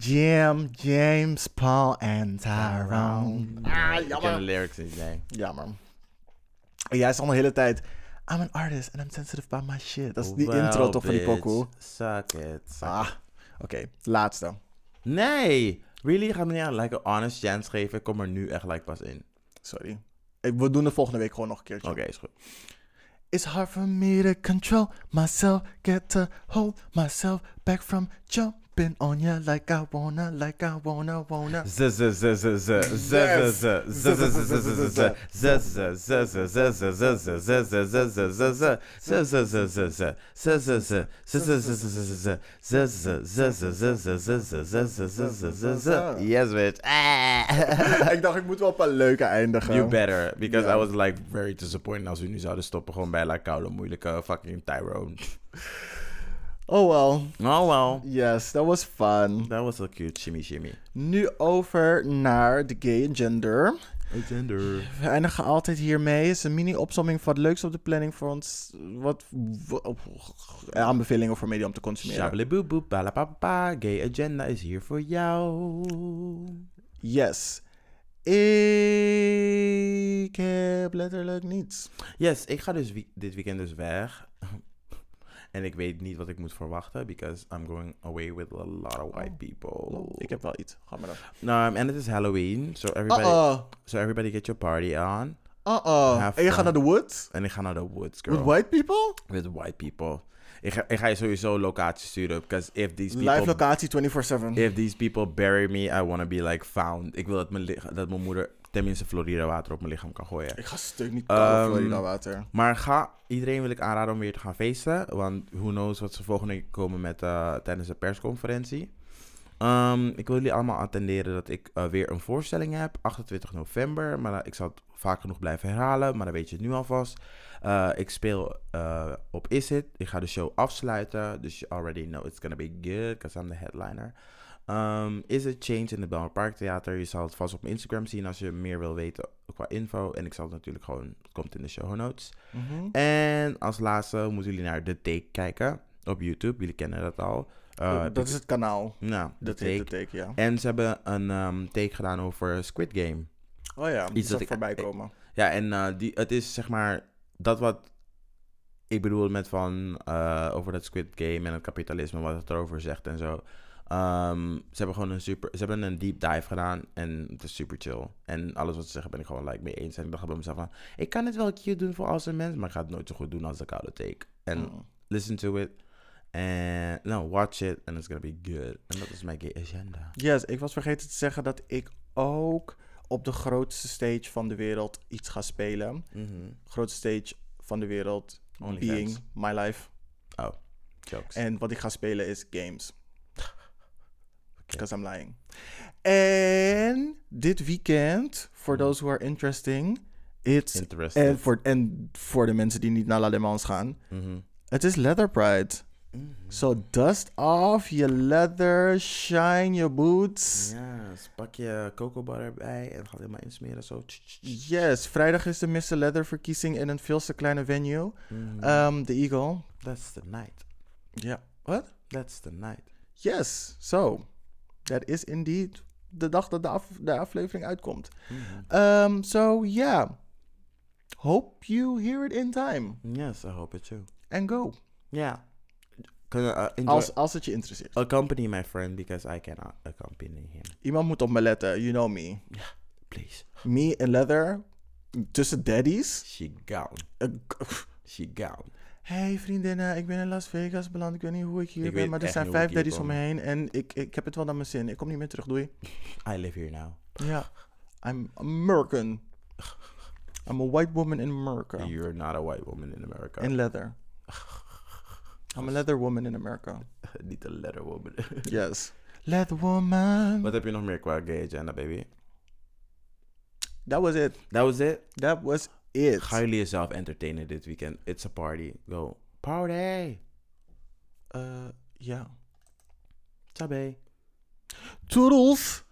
Jim, 0.00 0.68
James, 0.72 1.46
Paul 1.46 1.98
en 1.98 2.36
Tyrone. 2.36 3.46
Ah, 3.62 3.72
jammer. 3.72 4.00
Ik 4.00 4.18
ken 4.20 4.34
de 4.34 4.40
lyrics 4.40 4.76
niet, 4.76 4.96
nee. 4.96 5.22
Jammer. 5.26 5.66
En 6.88 6.98
jij 6.98 7.12
zong 7.12 7.28
de 7.28 7.34
hele 7.34 7.52
tijd... 7.52 7.82
I'm 8.32 8.40
an 8.40 8.52
artist 8.52 8.90
and 8.92 9.02
I'm 9.02 9.10
sensitive 9.10 9.46
about 9.50 9.70
my 9.70 9.78
shit. 9.78 10.14
Dat 10.14 10.24
is 10.24 10.32
die 10.34 10.56
intro 10.56 10.88
toch 10.88 11.04
van 11.04 11.14
die 11.14 11.24
pokoe. 11.24 11.66
Suck 11.78 12.32
it. 12.32 12.76
Ah, 12.80 13.08
oké. 13.58 13.84
Laatste. 14.02 14.54
Nee. 15.02 15.82
Really? 16.02 16.32
Ga 16.32 16.44
me 16.44 16.52
niet 16.52 16.62
aan 16.62 16.74
like, 16.74 16.94
een 16.94 17.12
honest 17.12 17.38
chance 17.38 17.70
geven. 17.70 17.98
Ik 17.98 18.04
kom 18.04 18.20
er 18.20 18.28
nu 18.28 18.48
echt 18.48 18.64
like 18.64 18.82
pas 18.82 19.00
in. 19.00 19.24
Sorry. 19.62 20.00
We 20.40 20.70
doen 20.70 20.84
de 20.84 20.90
volgende 20.90 21.18
week 21.18 21.34
gewoon 21.34 21.48
nog 21.48 21.58
een 21.58 21.64
keertje. 21.64 21.90
Oké, 21.90 22.02
is 22.02 22.16
goed. 22.16 22.30
It's 23.28 23.44
hard 23.44 23.68
for 23.68 23.88
me 23.88 24.22
to 24.22 24.40
control 24.40 24.90
myself, 25.10 25.62
get 25.82 26.08
to 26.08 26.26
hold 26.46 26.80
myself 26.92 27.40
back 27.62 27.82
from 27.82 28.08
jump 28.24 28.54
On 28.80 29.18
like 29.44 29.70
I 29.70 29.84
wanna, 29.90 30.30
like 30.30 30.62
I 30.62 30.78
wanna, 30.82 31.24
wanna. 31.28 31.64
Yes, 46.18 46.50
bitch. 46.52 46.78
ik 48.12 48.22
dacht, 48.22 48.36
ik 48.36 48.46
moet 48.46 48.58
wel 48.58 48.68
op 48.68 48.80
een 48.80 48.88
leuke 48.88 49.24
eindigen. 49.24 49.74
You 49.74 49.88
better, 49.88 50.32
because 50.38 50.68
I 50.68 50.74
was 50.76 50.88
like 50.90 51.14
very 51.30 51.54
disappointed 51.54 52.08
als 52.08 52.20
we 52.20 52.28
nu 52.28 52.38
zouden 52.38 52.64
stoppen 52.64 52.94
gewoon 52.94 53.10
bij 53.10 53.24
La 53.24 53.36
Koude 53.36 53.68
moeilijke 53.68 54.22
fucking 54.24 54.62
Tyrone. 54.64 55.14
Oh 56.72 56.88
well. 56.88 57.26
Oh 57.50 57.66
well. 57.68 58.00
Yes, 58.04 58.50
that 58.50 58.64
was 58.64 58.84
fun. 58.84 59.46
That 59.48 59.62
was 59.64 59.76
so 59.76 59.86
cute. 59.88 60.20
Shimmy 60.20 60.42
shimmy. 60.42 60.72
Nu 60.92 61.28
over 61.38 62.06
naar 62.06 62.66
de 62.66 62.76
gay 62.78 63.04
en 63.04 63.16
gender. 63.16 63.74
Gender. 64.26 64.58
We 65.00 65.08
eindigen 65.08 65.44
altijd 65.44 65.78
hiermee. 65.78 66.26
Het 66.26 66.36
is 66.36 66.42
een 66.44 66.54
mini-opsomming 66.54 67.20
van 67.20 67.32
het 67.32 67.42
leukste 67.42 67.66
op 67.66 67.72
de 67.72 67.78
planning 67.78 68.14
voor 68.14 68.28
ons. 68.30 68.72
Wat, 68.94 69.24
wat 69.68 69.96
aanbevelingen 70.70 71.36
voor 71.36 71.48
media 71.48 71.66
om 71.66 71.72
te 71.72 71.80
consumeren. 71.80 72.22
Shabbly 72.36 72.82
balapapa. 72.88 73.74
Gay 73.78 74.08
agenda 74.10 74.44
is 74.44 74.62
hier 74.62 74.82
voor 74.82 75.00
jou. 75.00 75.84
Yes. 77.00 77.62
Ik 78.22 78.32
heb 80.36 80.94
letterlijk 80.94 81.44
niets. 81.44 81.90
Yes, 82.18 82.44
ik 82.44 82.60
ga 82.60 82.72
dus 82.72 82.92
wie- 82.92 83.10
dit 83.14 83.34
weekend 83.34 83.58
dus 83.58 83.74
weg. 83.74 84.28
En 85.50 85.64
ik 85.64 85.74
weet 85.74 86.00
niet 86.00 86.16
wat 86.16 86.28
ik 86.28 86.38
moet 86.38 86.52
verwachten. 86.52 87.06
Because 87.06 87.44
I'm 87.52 87.66
going 87.66 87.94
away 88.00 88.34
with 88.34 88.52
a 88.52 88.64
lot 88.64 88.98
of 88.98 89.10
white 89.14 89.36
people. 89.38 89.70
Oh, 89.70 90.14
ik 90.16 90.28
heb 90.28 90.42
wel 90.42 90.54
iets. 90.56 90.76
Ga 90.86 90.96
maar 90.96 91.06
dan. 91.06 91.16
Nou, 91.38 91.74
en 91.74 91.86
het 91.86 91.96
is 91.96 92.06
Halloween. 92.06 92.70
So 92.72 92.88
everybody, 92.88 93.62
so 93.84 93.98
everybody 93.98 94.30
get 94.30 94.46
your 94.46 94.60
party 94.60 94.94
on. 94.94 95.36
Uh-oh. 95.64 96.30
En 96.34 96.44
je 96.44 96.50
gaat 96.50 96.64
naar 96.64 96.72
de 96.72 96.80
woods? 96.80 97.28
En 97.32 97.44
ik 97.44 97.50
ga 97.50 97.60
naar 97.60 97.74
de 97.74 97.88
woods, 97.88 98.20
girl. 98.22 98.36
With 98.36 98.44
white 98.44 98.68
people? 98.68 99.14
With 99.26 99.52
white 99.52 99.72
people. 99.72 100.20
Ik 100.60 100.72
ga, 100.72 100.84
ik 100.88 100.98
ga 100.98 101.06
je 101.06 101.14
sowieso 101.14 101.58
locatie 101.58 102.08
sturen. 102.08 102.40
Because 102.40 102.70
if 102.72 102.94
these 102.94 103.16
people... 103.16 103.34
Live 103.34 103.46
locatie 103.46 103.88
24-7. 103.88 104.52
If 104.54 104.74
these 104.74 104.96
people 104.96 105.26
bury 105.26 105.70
me, 105.70 106.00
I 106.00 106.02
want 106.02 106.20
to 106.20 106.26
be 106.26 106.42
like 106.42 106.64
found. 106.64 107.16
Ik 107.16 107.26
wil 107.26 107.36
dat 107.36 107.50
mijn, 107.50 107.66
dat 107.94 108.08
mijn 108.08 108.22
moeder 108.22 108.50
tenminste 108.70 109.04
Florida 109.04 109.46
water 109.46 109.72
op 109.72 109.78
mijn 109.80 109.92
lichaam 109.92 110.12
kan 110.12 110.26
gooien. 110.26 110.56
Ik 110.56 110.64
ga 110.64 110.76
stuk 110.76 111.12
niet 111.12 111.26
koud 111.26 111.40
Ehm, 111.40 111.70
Florida 111.72 112.00
water. 112.00 112.44
Maar 112.50 112.76
ga, 112.76 113.10
iedereen 113.26 113.60
wil 113.60 113.70
ik 113.70 113.80
aanraden 113.80 114.14
om 114.14 114.20
weer 114.20 114.32
te 114.32 114.38
gaan 114.38 114.54
feesten. 114.54 115.16
Want 115.16 115.50
who 115.50 115.68
knows 115.68 116.00
wat 116.00 116.14
ze 116.14 116.22
volgende 116.24 116.52
week 116.52 116.66
komen 116.70 117.00
met 117.00 117.22
eh, 117.22 117.54
tijdens 117.54 117.88
de 117.88 117.94
persconferentie. 117.94 118.92
Ehm, 119.58 120.06
ik 120.06 120.26
wil 120.26 120.36
jullie 120.36 120.52
allemaal 120.52 120.78
attenderen 120.78 121.34
dat 121.34 121.48
ik 121.48 121.70
eh, 121.74 121.86
weer 121.86 122.10
een 122.10 122.20
voorstelling 122.20 122.74
heb. 122.74 122.96
28 123.00 123.52
november. 123.52 124.20
Maar 124.20 124.46
ik 124.46 124.54
zal 124.54 124.68
het 124.68 124.82
vaak 124.94 125.20
genoeg 125.20 125.38
blijven 125.38 125.68
herhalen. 125.68 126.16
Maar 126.16 126.24
dan 126.24 126.34
weet 126.34 126.50
je 126.50 126.56
het 126.56 126.64
nu 126.64 126.72
alvast. 126.72 127.20
Eh, 127.62 127.90
ik 127.94 128.10
speel 128.10 128.56
op 129.30 129.48
Is 129.48 129.70
It. 129.70 129.86
Ik 129.96 130.08
ga 130.08 130.20
de 130.20 130.26
show 130.26 130.52
afsluiten. 130.54 131.40
Dus 131.42 131.58
you 131.58 131.72
already 131.72 132.06
know 132.06 132.26
it's 132.26 132.38
gonna 132.40 132.56
be 132.56 132.78
good. 132.82 133.18
Because 133.18 133.38
I'm 133.38 133.48
the 133.48 133.54
headliner. 133.54 134.14
Ehm, 134.70 135.20
is 135.26 135.44
It 135.44 135.64
Change 135.64 135.84
in 135.86 136.00
de 136.00 136.06
Belmer 136.06 136.30
Park 136.30 136.56
Theater. 136.56 136.96
Je 136.96 137.04
zal 137.04 137.22
het 137.22 137.34
vast 137.34 137.54
op 137.54 137.64
Instagram 137.66 138.06
zien 138.06 138.26
als 138.26 138.38
je 138.38 138.52
meer 138.52 138.78
wil 138.78 138.94
weten 138.94 139.28
qua 139.54 139.68
info. 139.68 140.10
En 140.12 140.26
ik 140.26 140.34
zal 140.34 140.44
het 140.44 140.54
natuurlijk 140.54 140.84
gewoon... 140.84 141.14
Het 141.22 141.32
komt 141.32 141.54
in 141.54 141.62
de 141.62 141.68
show 141.68 141.94
notes. 141.94 142.32
Mhm. 142.50 142.88
En 142.92 143.58
als 143.58 143.78
laatste 143.78 144.28
moeten 144.30 144.50
jullie 144.52 144.66
naar 144.66 144.82
The 144.82 145.00
Take 145.02 145.26
kijken 145.32 145.80
op 146.04 146.20
YouTube. 146.20 146.58
Jullie 146.58 146.74
kennen 146.74 147.00
dat 147.00 147.16
al. 147.20 147.48
Eh, 147.74 148.02
heb 148.02 148.14
dat 148.14 148.26
is 148.28 148.32
het 148.32 148.46
kanaal. 148.46 148.96
Nou, 148.98 149.28
de 149.38 149.44
Dat 149.44 149.58
de 149.58 149.64
take. 149.64 149.84
take, 149.84 150.16
ja. 150.16 150.32
En 150.34 150.58
ze 150.58 150.66
hebben 150.66 151.00
een 151.04 151.30
ehm, 151.30 151.66
take 151.66 151.94
gedaan 151.94 152.20
over 152.20 152.64
Squid 152.64 152.90
Game. 152.94 153.24
Oh 153.76 153.88
ja, 153.90 154.08
Iets 154.12 154.28
dat 154.28 154.40
ik- 154.40 154.48
voorbij 154.48 154.70
ik- 154.70 154.76
komen. 154.76 155.12
Ja, 155.34 155.50
en 155.50 155.72
eh, 155.72 155.86
die, 155.96 156.10
het 156.14 156.32
is 156.32 156.54
zeg 156.54 156.68
maar 156.68 157.04
dat 157.36 157.58
wat 157.60 157.90
ik 158.88 159.02
bedoel 159.02 159.28
met 159.28 159.48
van 159.48 160.00
eh, 160.04 160.50
over 160.54 160.72
dat 160.72 160.84
Squid 160.84 161.06
Game 161.14 161.46
en 161.46 161.52
het 161.52 161.62
kapitalisme, 161.62 162.20
wat 162.20 162.34
het 162.36 162.50
erover 162.50 162.80
zegt 162.80 163.06
en 163.06 163.18
zo. 163.18 163.42
Ehm, 163.90 164.54
ze 164.54 164.76
hebben 164.76 164.94
gewoon 164.94 165.10
een 165.10 165.20
super, 165.20 165.48
ze 165.52 165.58
hebben 165.58 165.82
een 165.82 165.98
deep 165.98 166.20
dive 166.20 166.42
gedaan 166.46 166.82
en 166.94 167.26
het 167.30 167.42
is 167.42 167.54
super 167.54 167.76
chill. 167.80 168.06
En 168.24 168.54
alles 168.54 168.76
wat 168.76 168.84
ze 168.84 168.90
zeggen 168.90 169.10
ben 169.10 169.20
ik 169.20 169.26
gewoon 169.26 169.44
like 169.48 169.62
mee 169.62 169.74
eens. 169.74 169.96
En 169.96 170.04
ik 170.04 170.10
dacht 170.10 170.26
bij 170.26 170.36
mezelf 170.36 170.56
van, 170.56 170.70
ik 170.96 171.08
kan 171.08 171.26
het 171.26 171.36
wel 171.36 171.52
cute 171.52 171.76
doen 171.76 171.94
voor 171.94 172.06
als 172.06 172.26
een 172.26 172.36
mens, 172.36 172.56
maar 172.56 172.66
ik 172.68 172.74
ga 172.74 172.80
het 172.80 172.90
nooit 172.90 173.08
zo 173.08 173.14
goed 173.14 173.30
doen 173.30 173.44
als 173.44 173.58
de 173.58 173.64
koude 173.64 173.92
take. 173.92 174.18
En 174.44 174.58
Mm. 174.58 174.84
listen 175.06 175.36
to 175.36 175.56
it. 175.56 175.70
En 176.30 177.00
no, 177.02 177.28
watch 177.28 177.60
it 177.60 177.78
and 177.84 177.96
it's 177.96 178.06
gonna 178.06 178.20
be 178.20 178.38
good. 178.42 178.76
En 178.86 178.98
dat 178.98 179.10
is 179.10 179.22
mijn 179.22 179.40
gay 179.40 179.62
agenda. 179.62 180.10
Yes, 180.12 180.44
ik 180.44 180.58
was 180.58 180.72
vergeten 180.72 181.08
te 181.08 181.14
zeggen 181.14 181.44
dat 181.44 181.62
ik 181.66 181.90
ook 182.14 182.76
op 183.08 183.24
de 183.24 183.32
grootste 183.32 183.88
stage 183.88 184.30
van 184.30 184.48
de 184.48 184.54
wereld 184.54 184.98
iets 185.08 185.28
ga 185.28 185.42
spelen. 185.42 186.04
Mhm. 186.12 186.26
Grootste 186.64 186.98
stage 186.98 187.34
van 187.60 187.80
de 187.80 187.86
wereld, 187.86 188.42
OnlyFans. 188.60 188.86
being 188.90 189.18
my 189.34 189.52
life. 189.52 189.88
Oh, 190.36 190.48
jokes. 191.00 191.34
En 191.36 191.58
wat 191.58 191.70
ik 191.70 191.78
ga 191.78 191.88
spelen 191.88 192.26
is 192.26 192.46
games. 192.50 192.92
Because 194.70 194.94
I'm 194.94 195.02
lying. 195.06 195.34
En 196.02 197.14
dit 197.28 197.64
weekend, 197.64 198.48
for 198.52 198.74
Mhm. 198.74 198.82
those 198.84 199.00
who 199.04 199.12
are 199.12 199.24
interesting, 199.24 200.00
it's 200.42 200.74
Interested. 200.74 201.26
en 201.26 201.38
voor, 201.38 201.60
en 201.62 202.08
voor 202.12 202.46
de 202.46 202.52
mensen 202.54 202.80
die 202.80 202.90
niet 202.90 203.06
naar 203.06 203.20
La 203.20 203.30
Demans 203.30 203.64
gaan, 203.64 203.98
Mhm. 204.08 204.38
het 204.68 204.84
is 204.84 204.94
Leather 204.94 205.30
Pride. 205.30 205.68
Mhm. 206.12 206.24
So 206.48 206.84
dust 206.90 207.30
off 207.34 207.88
je 207.88 208.08
leather, 208.12 209.00
shine 209.00 209.72
je 209.72 209.88
boots. 209.88 210.70
Ja, 210.74 211.08
dus 211.10 211.30
pak 211.36 211.54
je 211.54 211.92
cocoa 211.94 212.22
butter 212.22 212.44
erbij 212.44 212.92
en 212.92 213.08
ga 213.08 213.16
helemaal 213.16 213.40
insmeren 213.40 213.84
zo. 213.84 214.02
Yes, 214.40 215.06
vrijdag 215.06 215.46
is 215.46 215.58
de 215.58 215.66
Mr. 215.66 215.96
Leather 215.96 216.26
verkiezing 216.26 216.78
in 216.78 216.88
een 216.88 216.98
veel 216.98 217.20
te 217.20 217.32
kleine 217.34 217.64
venue. 217.64 218.12
Mhm. 218.28 218.64
Um, 218.68 219.04
de 219.04 219.12
Eagle. 219.14 219.56
That's 219.82 220.12
the 220.12 220.22
night. 220.24 220.64
Ja. 221.10 221.42
What? 221.62 221.92
That's 222.06 222.38
the 222.40 222.52
night. 222.52 222.82
Yes, 223.12 223.76
so 223.78 224.26
that 224.90 225.08
is 225.08 225.24
indeed 225.24 225.82
de 226.08 226.28
dag 226.28 226.48
dat 226.48 226.62
de, 226.62 226.68
af- 226.68 226.98
de 227.00 227.18
aflevering 227.18 227.66
uitkomt. 227.66 228.08
Mhm. 228.28 228.76
Um, 228.76 229.22
so 229.22 229.64
yeah, 229.64 230.10
hope 231.16 231.64
you 231.66 232.00
hear 232.02 232.24
it 232.24 232.32
in 232.32 232.50
time 232.50 232.94
Yes, 233.02 233.44
I 233.44 233.48
hope 233.48 233.76
it 233.76 233.84
too. 233.84 234.04
and 234.28 234.48
go. 234.50 234.72
Yeah. 235.08 235.36
Uh, 236.34 236.66
enjoy, 236.74 236.94
Als, 236.94 237.14
als 237.14 237.32
het 237.32 237.44
je 237.44 237.52
interesseert. 237.52 237.94
accompany 237.94 238.46
my 238.46 238.64
friend 238.64 238.94
because 238.96 239.34
I 239.36 239.40
cannot 239.40 239.72
accompany 239.82 240.46
him. 240.50 240.60
Iemand 240.80 241.06
moet 241.08 241.22
op 241.22 241.30
me 241.30 241.40
letten, 241.40 241.80
you 241.80 241.92
know 241.92 242.08
me. 242.08 242.38
Please. 243.08 243.44
Me 243.64 243.96
en 243.96 244.10
leather, 244.10 244.62
tussen 245.30 245.64
daddies. 245.64 246.22
She 246.34 246.52
gone. 246.64 246.96
K- 247.46 247.86
She 248.06 248.30
gone. 248.34 248.64
Hey 249.10 249.38
vriendinnen, 249.38 249.96
ik 249.96 250.06
ben 250.06 250.18
in 250.18 250.28
Las 250.28 250.48
Vegas 250.48 250.90
beland. 250.90 251.14
Ik 251.14 251.22
weet 251.22 251.32
niet 251.32 251.44
hoe 251.44 251.62
ik 251.62 251.70
hier 251.70 251.84
Ik 251.84 251.92
ben, 251.94 252.10
maar 252.10 252.22
er 252.22 252.28
zijn 252.28 252.50
vijf 252.50 252.70
daddies 252.70 252.98
om 252.98 253.06
me 253.06 253.14
heen 253.14 253.38
en 253.40 253.68
ik, 253.70 253.92
ik 253.92 254.14
heb 254.14 254.24
het 254.24 254.34
wel 254.34 254.44
naar 254.44 254.54
mijn 254.54 254.66
zin. 254.66 254.88
Ik 254.88 254.96
kom 254.96 255.08
niet 255.08 255.18
meer 255.18 255.28
terug, 255.28 255.44
doei. 255.46 255.70
I 256.28 256.36
live 256.36 256.58
here 256.58 256.70
now. 256.70 256.92
Ja, 257.12 257.50
I'm 258.06 258.30
American. 258.34 259.20
I'm 260.50 260.60
a 260.60 260.66
white 260.66 260.92
woman 260.92 261.20
in 261.20 261.30
America. 261.30 261.84
You're 261.84 262.12
not 262.12 262.34
a 262.34 262.42
white 262.42 262.64
woman 262.64 262.94
in 262.94 263.04
America. 263.04 263.40
In 263.40 263.54
leather. 263.54 263.94
I'm 265.56 265.68
a 265.68 265.70
leather 265.70 265.98
woman 265.98 266.26
in 266.26 266.34
America. 266.34 266.78
Niet 267.24 267.44
een 267.44 267.60
letter 267.60 267.82
woman. 267.82 268.12
Yes. 268.42 268.92
Leather 269.22 269.56
woman. 269.56 270.42
Wat 270.42 270.52
heb 270.52 270.64
je 270.64 270.70
nog 270.70 270.82
meer 270.82 270.98
qua 270.98 271.20
gay 271.20 271.44
agenda, 271.44 271.72
baby? 271.72 272.04
That 273.88 274.00
was 274.00 274.14
it. 274.14 274.38
That 274.48 274.64
was 274.64 274.80
it? 274.80 275.00
That 275.14 275.42
was 275.42 275.68
it. 275.90 276.22
Ga 276.22 276.40
jullie 276.40 276.58
jezelf 276.58 276.90
entertainen 276.90 277.46
dit 277.46 277.64
weekend? 277.64 277.98
It's 278.04 278.24
a 278.24 278.28
party. 278.28 278.72
Go. 278.86 279.16
Party. 279.40 280.18
Uh, 281.36 281.68
ja. 281.96 282.36
Tabé. 283.52 283.96
Toodles. 285.06 285.84